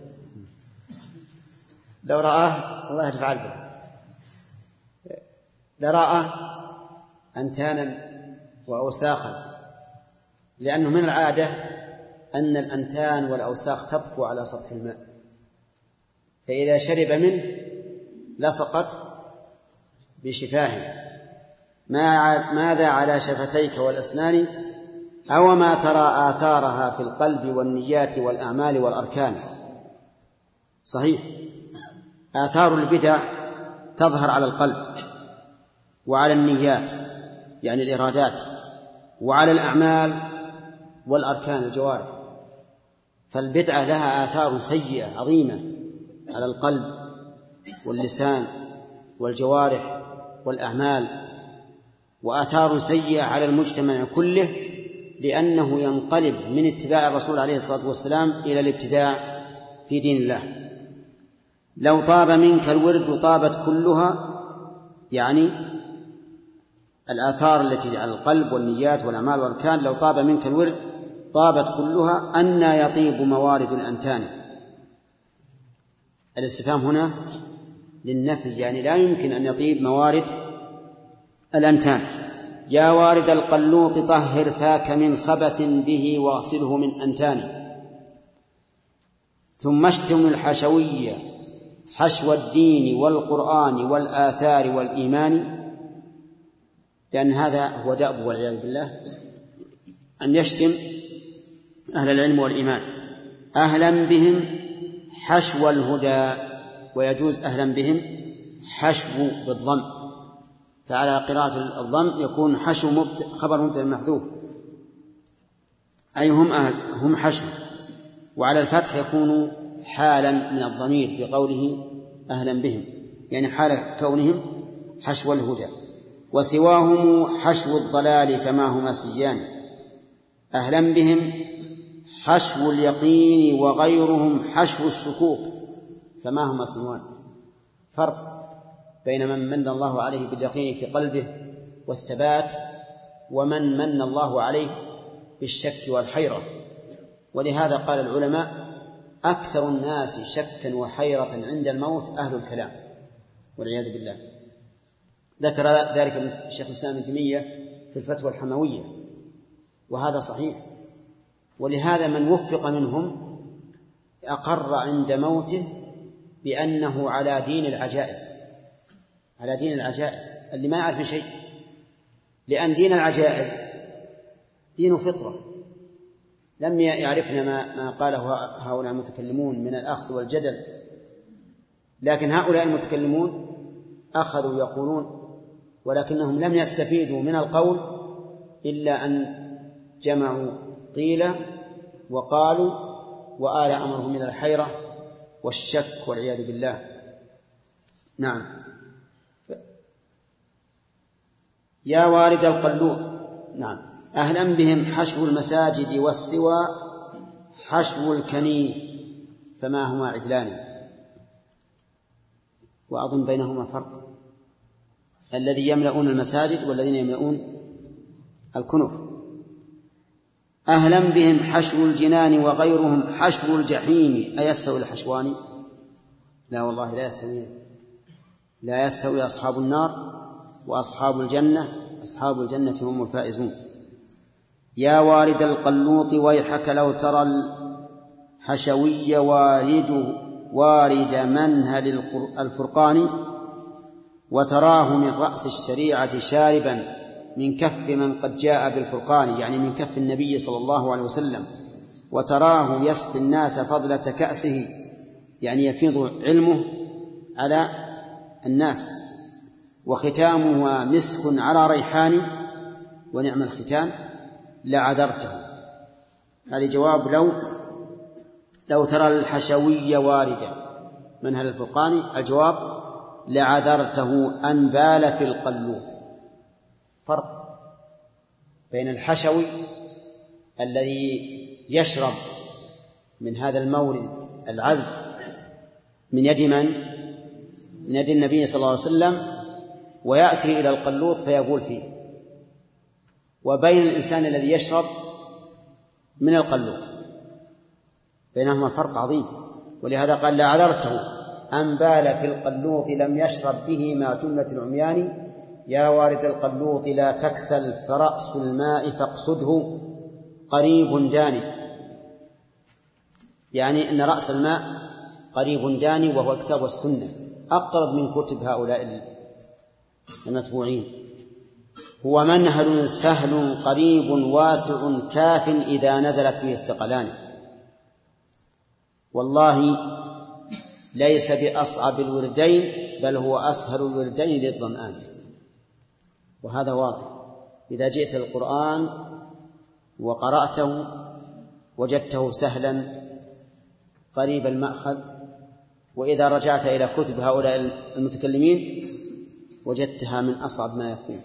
لو 2.04 2.20
رآه 2.20 2.92
الله 2.92 3.08
يرفع 3.08 3.34
به 3.34 3.54
لرأى 5.80 6.26
أنتانا 7.38 8.09
وأوساخا 8.70 9.56
لأنه 10.60 10.90
من 10.90 11.04
العادة 11.04 11.48
أن 12.36 12.58
الأنتان 12.58 13.32
والأوساخ 13.32 13.88
تطفو 13.88 14.26
على 14.26 14.46
سطح 14.46 14.72
الماء. 14.72 14.98
فإذا 16.48 16.78
شرب 16.78 17.12
منه 17.12 17.44
لصقت 18.40 18.98
بشفاهه 20.24 21.10
ما 21.88 22.52
ماذا 22.52 22.88
على 22.88 23.20
شفتيك 23.20 23.78
والأسنان؟ 23.78 24.48
أو 25.32 25.56
ما 25.56 25.76
ترى 25.76 26.30
آثارها 26.30 26.92
في 26.92 27.00
القلب 27.00 27.56
والنيات 27.56 28.18
والأعمال 28.18 28.78
والأركان. 28.78 29.36
صحيح. 30.84 31.22
آثار 32.36 32.74
البدع 32.74 33.20
تظهر 33.98 34.30
على 34.30 34.46
القلب 34.46 34.86
وعلى 36.08 36.34
النيات. 36.34 36.92
يعني 37.64 37.84
الإرادات 37.84 38.42
وعلى 39.22 39.52
الأعمال 39.52 40.14
والأركان 41.08 41.64
الجوارح. 41.64 42.20
فالبدعة 43.30 43.84
لها 43.84 44.24
آثار 44.24 44.60
سيئة 44.60 45.20
عظيمة 45.20 45.62
على 46.36 46.46
القلب 46.46 46.84
واللسان 47.86 48.44
والجوارح 49.20 50.04
والأعمال 50.46 51.08
وآثار 52.24 52.80
سيئة 52.80 53.24
على 53.24 53.46
المجتمع 53.46 54.04
كله 54.16 54.50
لأنه 55.22 55.82
ينقلب 55.82 56.36
من 56.36 56.66
اتباع 56.68 57.08
الرسول 57.08 57.40
عليه 57.40 57.56
الصلاة 57.56 57.88
والسلام 57.88 58.34
إلى 58.46 58.60
الابتداع 58.60 59.40
في 59.88 60.00
دين 60.00 60.22
الله. 60.22 60.42
لو 61.78 62.02
طاب 62.02 62.32
منك 62.32 62.70
الورد 62.70 63.20
طابت 63.20 63.66
كلها 63.66 64.36
يعني 65.12 65.50
الآثار 67.10 67.62
التي 67.62 67.98
على 67.98 68.12
القلب 68.12 68.52
والنيات 68.52 69.06
والأعمال 69.06 69.40
والأركان 69.40 69.80
لو 69.80 69.94
طاب 69.94 70.20
منك 70.20 70.48
الورد 70.48 70.76
طابت 71.34 71.78
كلها 71.78 72.32
أن 72.36 72.62
يطيب 72.62 73.22
موارد 73.22 73.72
الأنتان. 73.72 74.24
الاستفهام 76.38 76.80
هنا 76.80 77.10
للنفي 78.06 78.50
يعني 78.50 78.82
لا 78.82 78.96
يمكن 78.96 79.32
أن 79.32 79.46
يطيب 79.46 79.82
موارد 79.82 80.24
الأنتان. 81.56 82.00
يا 82.70 82.92
وارد 82.92 83.30
القلوط 83.30 84.00
طهر 84.00 84.50
فاك 84.50 84.92
من 84.92 85.18
خبث 85.18 85.62
به 85.62 86.20
واصله 86.20 86.78
من 86.78 87.02
أنتان. 87.02 87.66
ثم 89.58 89.86
اشتم 89.86 90.26
الحشوية 90.26 91.14
حشو 91.96 92.34
الدين 92.34 92.96
والقرآن 92.96 93.76
والآثار 93.76 94.72
والإيمان. 94.72 95.59
لأن 97.14 97.32
هذا 97.32 97.68
هو 97.68 97.94
دأب 97.94 98.26
والعياذ 98.26 98.62
بالله 98.62 98.92
أن 100.22 100.36
يشتم 100.36 100.72
أهل 101.96 102.10
العلم 102.10 102.40
والإيمان. 102.40 102.82
أهلا 103.56 103.90
بهم 104.06 104.46
حشو 105.12 105.70
الهدى 105.70 106.42
ويجوز 106.96 107.40
أهلا 107.40 107.74
بهم 107.74 108.02
حشو 108.64 109.28
بالضم. 109.48 109.82
فعلى 110.86 111.18
قراءة 111.18 111.82
الضم 111.82 112.22
يكون 112.22 112.58
حشو. 112.58 113.04
خبر 113.38 113.62
مبتدأ 113.62 113.84
محذوف. 113.84 114.24
أي 116.18 116.30
هم 116.30 116.52
أهل 116.52 116.74
هم 116.92 117.16
حشو. 117.16 117.46
وعلى 118.38 118.62
الفتح 118.62 118.96
يكون 118.96 119.52
حالا 119.84 120.32
من 120.32 120.64
الضمير 120.64 121.08
في 121.08 121.26
قوله 121.26 121.86
أهلا 122.30 122.62
بهم. 122.62 122.84
يعني 123.32 123.48
حال 123.48 123.98
كونهم 124.00 124.42
حشو 125.02 125.34
الهدى. 125.34 125.79
وسواهم 126.34 127.26
حشو 127.38 127.78
الضلال 127.78 128.40
فما 128.40 128.66
هما 128.66 128.94
سيان 128.94 129.40
أهلا 130.54 130.94
بهم 130.94 131.32
حشو 132.24 132.72
اليقين 132.72 133.60
وغيرهم 133.60 134.44
حشو 134.44 134.88
الشكوك 134.88 135.40
فما 136.24 136.52
هما 136.52 136.66
سنوان. 136.66 137.02
فرق 137.90 138.16
بين 139.06 139.28
من 139.28 139.50
من 139.50 139.68
الله 139.68 140.02
عليه 140.02 140.28
باليقين 140.28 140.76
في 140.76 140.86
قلبه 140.86 141.28
والثبات 141.88 142.54
ومن 143.32 143.78
من 143.78 144.02
الله 144.02 144.42
عليه 144.42 144.68
بالشك 145.40 145.84
والحيرة. 145.88 146.42
ولهذا 147.34 147.78
قال 147.78 148.00
العلماء 148.00 148.70
أكثر 149.26 149.70
الناس 149.70 150.20
شكا 150.20 150.76
وحيرة 150.76 151.32
عند 151.46 151.68
الموت 151.68 152.10
أهل 152.18 152.36
الكلام. 152.36 152.72
والعياذ 153.58 153.94
بالله. 153.94 154.29
ذكر 155.42 155.68
ذلك 155.96 156.46
شيخ 156.50 156.68
الإسلام 156.68 156.96
ابن 156.96 157.04
تيمية 157.04 157.40
في 157.92 157.98
الفتوى 157.98 158.32
الحموية 158.32 158.84
وهذا 159.90 160.20
صحيح. 160.20 160.56
ولهذا 161.60 162.08
من 162.08 162.28
وفق 162.28 162.70
منهم 162.70 163.30
أقر 164.24 164.76
عند 164.76 165.12
موته 165.12 165.64
بأنه 166.44 167.10
على 167.10 167.44
دين 167.46 167.66
العجائز 167.66 168.30
على 169.40 169.58
دين 169.58 169.74
العجائز. 169.74 170.22
اللي 170.54 170.68
ما 170.68 170.78
يعرف 170.78 171.08
شيء 171.08 171.24
لأن 172.48 172.74
دين 172.74 172.94
العجائز 172.94 173.54
دين 174.78 174.98
فطرة. 174.98 175.50
لم 176.60 176.80
يعرفنا 176.80 177.44
ما 177.44 177.76
ما 177.76 177.90
قاله 177.90 178.36
هؤلاء 178.58 178.92
المتكلمون 178.92 179.60
من 179.60 179.76
الأخذ 179.76 180.14
والجدل 180.14 180.60
لكن 182.02 182.32
هؤلاء 182.32 182.64
المتكلمون 182.64 183.56
أخذوا 184.16 184.60
يقولون 184.60 185.19
ولكنهم 185.86 186.40
لم 186.40 186.56
يستفيدوا 186.56 187.22
من 187.22 187.36
القول 187.36 187.80
إلا 188.66 189.06
أن 189.06 189.36
جمعوا 190.02 190.52
قيل 190.96 191.26
وقالوا 192.10 192.72
وآل 193.40 193.72
أمرهم 193.72 194.16
إلى 194.16 194.26
الحيرة 194.26 194.68
والشك 195.44 196.08
والعياذ 196.08 196.48
بالله. 196.48 196.86
نعم. 198.18 198.54
يا 201.86 202.06
وارد 202.06 202.44
القلوب. 202.44 202.98
نعم. 203.56 203.86
أهلا 204.16 204.44
بهم 204.44 204.86
حشو 204.86 205.26
المساجد 205.26 205.98
والسوى 205.98 206.68
حشو 207.68 208.14
الكنيف 208.14 208.78
فما 209.62 209.84
هما 209.84 210.08
عدلان؟ 210.08 210.60
وأظن 212.90 213.26
بينهما 213.26 213.66
فرق. 213.66 214.09
الذي 215.34 215.68
يملؤون 215.68 216.08
المساجد 216.08 216.70
والذين 216.70 216.96
يملؤون 216.96 217.40
الكنف 218.56 218.92
أهلا 220.70 221.00
بهم 221.00 221.40
حشو 221.40 221.86
الجنان 221.86 222.40
وغيرهم 222.40 223.04
حشو 223.04 223.56
الجحيم. 223.56 224.40
أيستوي 224.40 224.78
الحشوان؟ 224.78 225.34
لا 226.50 226.62
والله 226.62 226.96
لا 226.96 227.08
يستوي. 227.08 227.46
لا 228.62 228.86
يستوي 228.86 229.26
أصحاب 229.26 229.58
النار 229.58 229.92
وأصحاب 230.68 231.22
الجنة. 231.22 231.68
أصحاب 232.04 232.42
الجنة 232.42 232.76
هم 232.82 233.04
الفائزون. 233.04 233.52
يا 234.78 235.00
وارد 235.00 235.42
القلوط 235.42 236.14
ويحك 236.14 236.70
لو 236.70 236.92
ترى 236.92 237.28
الحشوي 238.42 239.18
وارد 239.18 240.16
وارد 240.54 241.16
منهل 241.16 242.04
الفرقان. 242.40 243.10
وتراه 244.32 244.96
من 244.96 245.10
رأس 245.10 245.46
الشريعة 245.46 246.20
شاربا 246.20 246.84
من 247.38 247.58
كف 247.58 247.90
من 247.90 248.22
قد 248.22 248.38
جاء 248.38 248.76
بالفرقان 248.76 249.40
يعني 249.40 249.60
من 249.60 249.76
كف 249.76 249.98
النبي 249.98 250.40
صلى 250.40 250.58
الله 250.58 250.92
عليه 250.92 251.02
وسلم. 251.02 251.46
وتراه 252.12 252.82
يسقي 252.84 253.20
الناس 253.20 253.60
فضلة 253.60 253.98
كأسه 253.98 254.68
يعني 255.42 255.66
يفيض 255.66 256.12
علمه 256.24 256.66
على 257.38 257.70
الناس. 258.46 258.92
وختامها 259.86 260.86
مسك 260.86 261.20
على 261.26 261.68
ريحان 261.68 262.22
ونعم 263.14 263.42
الختام 263.42 263.92
لعذرته. 264.66 265.30
هذه 266.52 266.70
جواب 266.70 267.08
لو 267.08 267.32
لو 268.70 268.86
ترى 268.86 269.08
الحشوي 269.08 269.98
واردا. 269.98 270.56
منهل 271.24 271.48
الفرقان؟ 271.48 272.04
الجواب 272.18 272.80
لعذرته 273.30 274.42
أن 274.52 274.70
بال 274.70 275.14
في 275.14 275.24
القلوب. 275.24 275.84
فرق 277.06 277.60
بين 278.72 278.90
الحشوي 278.90 279.44
الذي 280.60 281.40
يشرب 281.70 282.14
من 283.22 283.38
هذا 283.38 283.60
المورد 283.60 284.30
العذب 284.50 284.86
من 286.12 286.26
يد 286.26 286.42
من؟ 286.42 286.66
من 287.88 287.96
يد 287.96 288.10
النبي 288.10 288.46
صلى 288.46 288.56
الله 288.56 288.70
عليه 288.70 288.80
وسلم 288.80 289.28
ويأتي 290.06 290.60
إلى 290.60 290.70
القلوط 290.70 291.18
فيقول 291.18 291.62
فيه. 291.62 291.84
وبين 293.44 293.88
الإنسان 293.88 294.26
الذي 294.26 294.52
يشرب 294.52 294.86
من 296.20 296.36
القلوط. 296.36 296.80
بينهما 298.36 298.70
فرق 298.70 298.98
عظيم. 298.98 299.26
ولهذا 299.82 300.16
قال 300.16 300.38
لعذرته. 300.38 301.19
أن 301.54 301.78
بال 301.78 302.18
في 302.18 302.26
القلوط 302.26 302.90
لم 302.90 303.20
يشرب 303.20 303.56
به 303.68 303.96
ما 303.96 304.16
جملة 304.16 304.52
العميان. 304.52 305.30
يا 305.68 305.88
وارد 305.88 306.26
القلوط 306.26 306.88
لا 306.88 307.12
تكسل 307.12 307.74
فرأس 307.88 308.36
الماء 308.36 308.90
فاقصده. 308.90 309.80
قريب 310.50 311.12
داني 311.12 311.42
يعني 313.54 313.90
أن 313.90 314.02
رأس 314.02 314.32
الماء 314.32 314.62
قريب 315.34 315.80
داني 315.80 316.18
وهو 316.18 316.34
الكتاب 316.34 316.62
والسنة 316.62 317.08
أقرب 317.52 317.94
من 317.94 318.12
كتب 318.14 318.44
هؤلاء 318.44 319.02
المتبوعين. 320.28 320.84
هو 322.06 322.26
منهل 322.26 322.90
سهل 322.90 323.64
قريب 323.66 324.10
واسع 324.10 325.00
كاف 325.14 325.50
إذا 325.50 326.00
نزلت 326.00 326.42
به 326.42 326.54
الثقلان. 326.54 327.08
والله 329.14 329.78
ليس 330.94 331.32
بأصعب 331.32 332.00
الوردين 332.00 332.74
بل 333.02 333.18
هو 333.18 333.38
أسهل 333.38 333.76
الوردين 333.76 334.42
للظمآن 334.42 334.96
وهذا 336.44 336.74
واضح. 336.74 337.20
إذا 337.72 337.90
جئت 337.90 338.16
القرآن 338.16 338.90
وقرأته 340.00 340.86
وجدته 341.78 342.32
سهلا 342.32 342.84
قريب 344.14 344.48
المأخذ 344.48 344.98
وإذا 345.96 346.28
رجعت 346.30 346.66
إلى 346.66 346.90
كتب 346.98 347.20
هؤلاء 347.20 347.56
المتكلمين 347.98 348.86
وجدتها 349.66 350.22
من 350.22 350.34
أصعب 350.34 350.78
ما 350.78 350.92
يكون. 350.92 351.22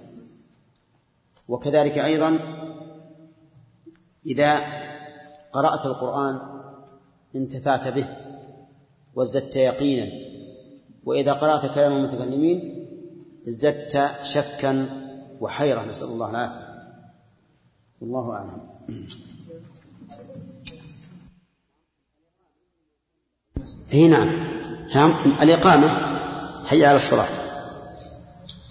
وكذلك 1.48 1.98
أيضا 1.98 2.38
إذا 4.26 4.58
قرأت 5.52 5.86
القرآن 5.86 6.40
انتفعت 7.36 7.88
به. 7.88 8.23
وازددت 9.16 9.56
يقينا. 9.56 10.12
وإذا 11.04 11.32
قرأت 11.32 11.74
كلام 11.74 11.92
المتكلمين 11.92 12.86
ازددت 13.48 14.10
شكا 14.22 14.86
وحيرة. 15.40 15.84
نسأل 15.90 16.08
الله 16.08 16.30
العافية. 16.30 16.68
والله 18.00 18.32
أعلم. 18.32 18.60
اي 23.92 24.08
نعم. 24.08 24.30
الإقامة 25.42 25.88
حي 26.66 26.84
على 26.84 26.96
الصلاة. 26.96 27.28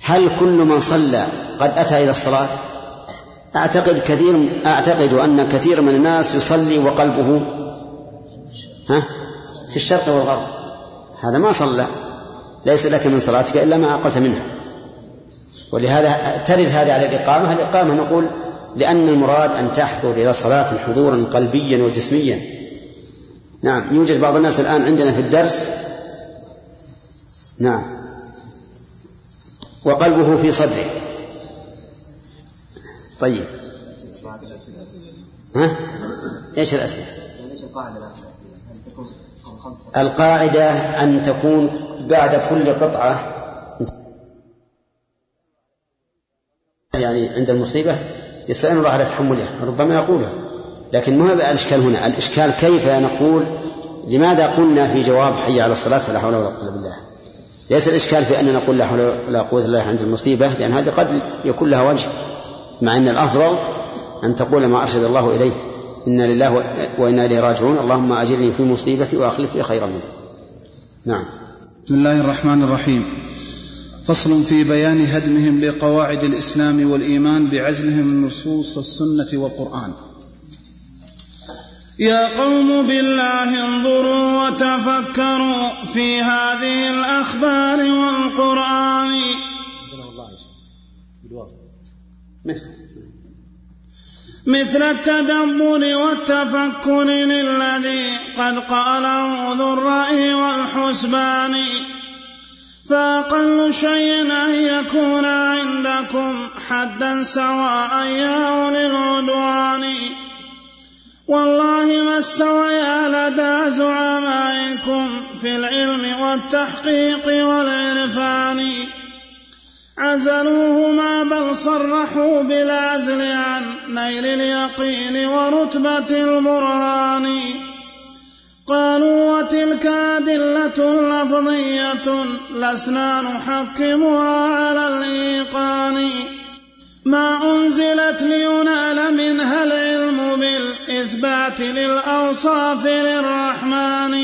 هل 0.01 0.39
كل 0.39 0.57
من 0.57 0.79
صلى 0.79 1.27
قد 1.59 1.77
أتى 1.77 2.03
إلى 2.03 2.11
الصلاة؟ 2.11 2.47
أعتقد 3.55 3.99
كثير 3.99 4.49
أعتقد 4.65 5.13
أن 5.13 5.49
كثير 5.49 5.81
من 5.81 5.95
الناس 5.95 6.35
يصلي 6.35 6.77
وقلبه 6.77 7.41
ها؟ 8.89 9.03
في 9.73 9.79
الشرق 9.79 10.09
والغرب. 10.09 10.47
هذا 11.21 11.37
ما 11.37 11.51
صلى. 11.51 11.85
ليس 12.65 12.85
لك 12.85 13.07
من 13.07 13.19
صلاتك 13.19 13.57
إلا 13.57 13.77
ما 13.77 13.93
أقلت 13.93 14.17
منها. 14.17 14.45
ولهذا 15.71 16.37
ترد 16.37 16.65
هذه 16.65 16.93
على 16.93 17.05
الإقامة. 17.05 17.53
الإقامة 17.53 17.93
نقول 17.93 18.29
لأن 18.75 19.09
المراد 19.09 19.51
أن 19.51 19.73
تحضر 19.73 20.11
إلى 20.11 20.29
الصلاة 20.29 20.77
حضورا 20.77 21.23
قلبيا 21.33 21.83
وجسميا. 21.83 22.41
نعم 23.61 23.95
يوجد 23.95 24.19
بعض 24.21 24.35
الناس 24.35 24.59
الآن 24.59 24.81
عندنا 24.81 25.11
في 25.11 25.21
الدرس. 25.21 25.63
نعم. 27.59 27.83
وقلبه 29.85 30.41
في 30.41 30.51
صدره. 30.51 30.85
طيب. 33.19 33.45
ها؟ 35.55 35.75
إيش 36.57 36.73
الأسئلة؟ 36.73 37.07
القاعدة 39.97 40.71
أن 41.03 41.21
تكون 41.23 41.69
بعد 42.09 42.41
كل 42.49 42.73
قطعة. 42.73 43.33
يعني 46.93 47.29
عند 47.29 47.49
المصيبة 47.49 47.97
يستعين 48.49 48.77
الله 48.77 48.89
على 48.89 49.05
تحملها 49.05 49.49
ربما 49.65 49.95
يقولها. 49.95 50.31
لكن 50.93 51.17
ما 51.17 51.33
هذا 51.33 51.49
الإشكال 51.49 51.81
هنا؟ 51.81 52.07
الإشكال 52.07 52.51
كيف 52.51 52.87
نقول 52.87 53.47
لماذا 54.07 54.47
قلنا 54.47 54.87
في 54.87 55.01
جواب 55.01 55.33
حي 55.33 55.61
على 55.61 55.71
الصلاة 55.71 55.97
فلا 55.97 56.19
حول 56.19 56.35
ولا 56.35 56.47
قوة 56.47 56.71
بالله؟ 56.71 56.95
ليس 57.69 57.87
الإشكال 57.87 58.25
في 58.25 58.39
أن 58.39 58.53
نقول 58.53 58.77
لا 58.77 58.85
حول 58.85 59.11
ولا 59.27 59.41
قوة 59.41 59.65
إلا 59.65 59.81
عند 59.81 60.01
المصيبة 60.01 60.47
لأن 60.47 60.71
هذه 60.71 60.89
قد 60.89 61.21
يكون 61.45 61.69
لها 61.69 61.81
وجه 61.81 62.09
مع 62.81 62.97
أن 62.97 63.09
الأفضل 63.09 63.57
أن 64.23 64.35
تقول 64.35 64.65
ما 64.65 64.81
أرشد 64.81 65.03
الله 65.03 65.35
إليه. 65.35 65.51
إنا 66.07 66.33
لله 66.33 66.51
وإنا 66.97 67.25
إليه 67.25 67.39
راجعون. 67.39 67.77
اللهم 67.77 68.11
أجرني 68.11 68.53
في 68.53 68.63
مصيبتي 68.63 69.17
وأخلف 69.17 69.55
لي 69.55 69.63
خيرا 69.63 69.85
منها 69.85 70.11
نعم. 71.05 71.25
بسم 71.85 71.95
الله 71.95 72.19
الرحمن 72.21 72.63
الرحيم. 72.63 73.05
فصل 74.05 74.43
في 74.43 74.63
بيان 74.63 75.05
هدمهم 75.05 75.61
لقواعد 75.61 76.23
الإسلام 76.23 76.91
والإيمان 76.91 77.47
بعزلهم 77.47 78.07
من 78.07 78.27
نصوص 78.27 78.77
السنة 78.77 79.27
والقرآن. 79.33 79.93
يا 81.99 82.37
قوم 82.43 82.87
بالله 82.87 83.65
انظروا 83.65 84.47
وتفكروا 84.47 85.85
في 85.93 86.21
هذه 86.21 86.89
الأخبار 86.89 87.79
والقرآن. 87.79 89.21
مثل 94.47 94.83
التدبر 94.83 95.95
والتفكر 95.95 97.03
للذي 97.03 98.17
قد 98.37 98.59
قاله 98.59 99.53
ذو 99.53 99.73
الرأي 99.73 100.33
والحسبان. 100.33 101.55
فأقل 102.89 103.73
شيء 103.73 104.21
أن 104.21 104.55
يكون 104.55 105.25
عندكم 105.25 106.47
حدا 106.69 107.23
سواء 107.23 108.05
يا 108.05 108.47
أولي 108.47 108.87
العدوان. 108.87 109.83
والله 111.27 111.85
ما 111.85 112.19
استويا 112.19 113.29
لدى 113.29 113.69
زعمائكم 113.69 115.09
في 115.41 115.55
العلم 115.55 116.21
والتحقيق 116.21 117.45
والعرفان. 117.45 118.69
عزلوهما 120.03 121.23
بل 121.23 121.55
صرحوا 121.55 122.41
بالعزل 122.41 123.21
عن 123.21 123.63
نيل 123.89 124.25
اليقين 124.25 125.27
ورتبة 125.27 126.09
البرهان. 126.09 127.27
قالوا 128.67 129.37
وتلك 129.37 129.85
أدلة 129.85 130.79
لفظية 131.11 132.25
لسنا 132.55 133.21
نحكمها 133.21 134.47
على 134.47 134.87
الإيقان. 134.87 136.09
ما 137.05 137.39
أنزلت 137.43 138.21
لينال 138.21 139.13
منها 139.13 139.63
العلم 139.63 140.35
بالإثبات 140.35 141.59
للأوصاف 141.59 142.85
للرحمن. 142.85 144.15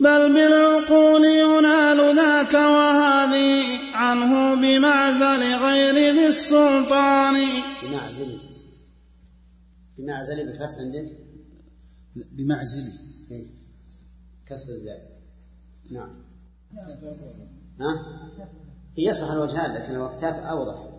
بل 0.00 0.32
بالعقول 0.32 1.24
ينال 1.24 2.16
ذاك 2.16 2.54
وهذه 2.54 3.64
عنه 4.10 4.54
بمعزل 4.54 5.54
غير 5.54 6.14
ذي 6.14 6.26
السلطان. 6.26 7.34
بمعزل. 7.82 8.38
بمعزل 9.98 10.46
بالفتح 10.46 10.78
عندك؟ 10.78 11.16
بمعزل. 12.32 12.92
إيه. 13.30 13.46
كسر 14.46 14.72
الزاي 14.72 14.98
نعم. 15.90 16.10
ها؟ 17.80 18.18
هي 18.96 19.04
يصح 19.04 19.30
الوجهان 19.30 19.74
لكن 19.74 19.94
الوقتات 19.94 20.34
أوضح. 20.34 20.91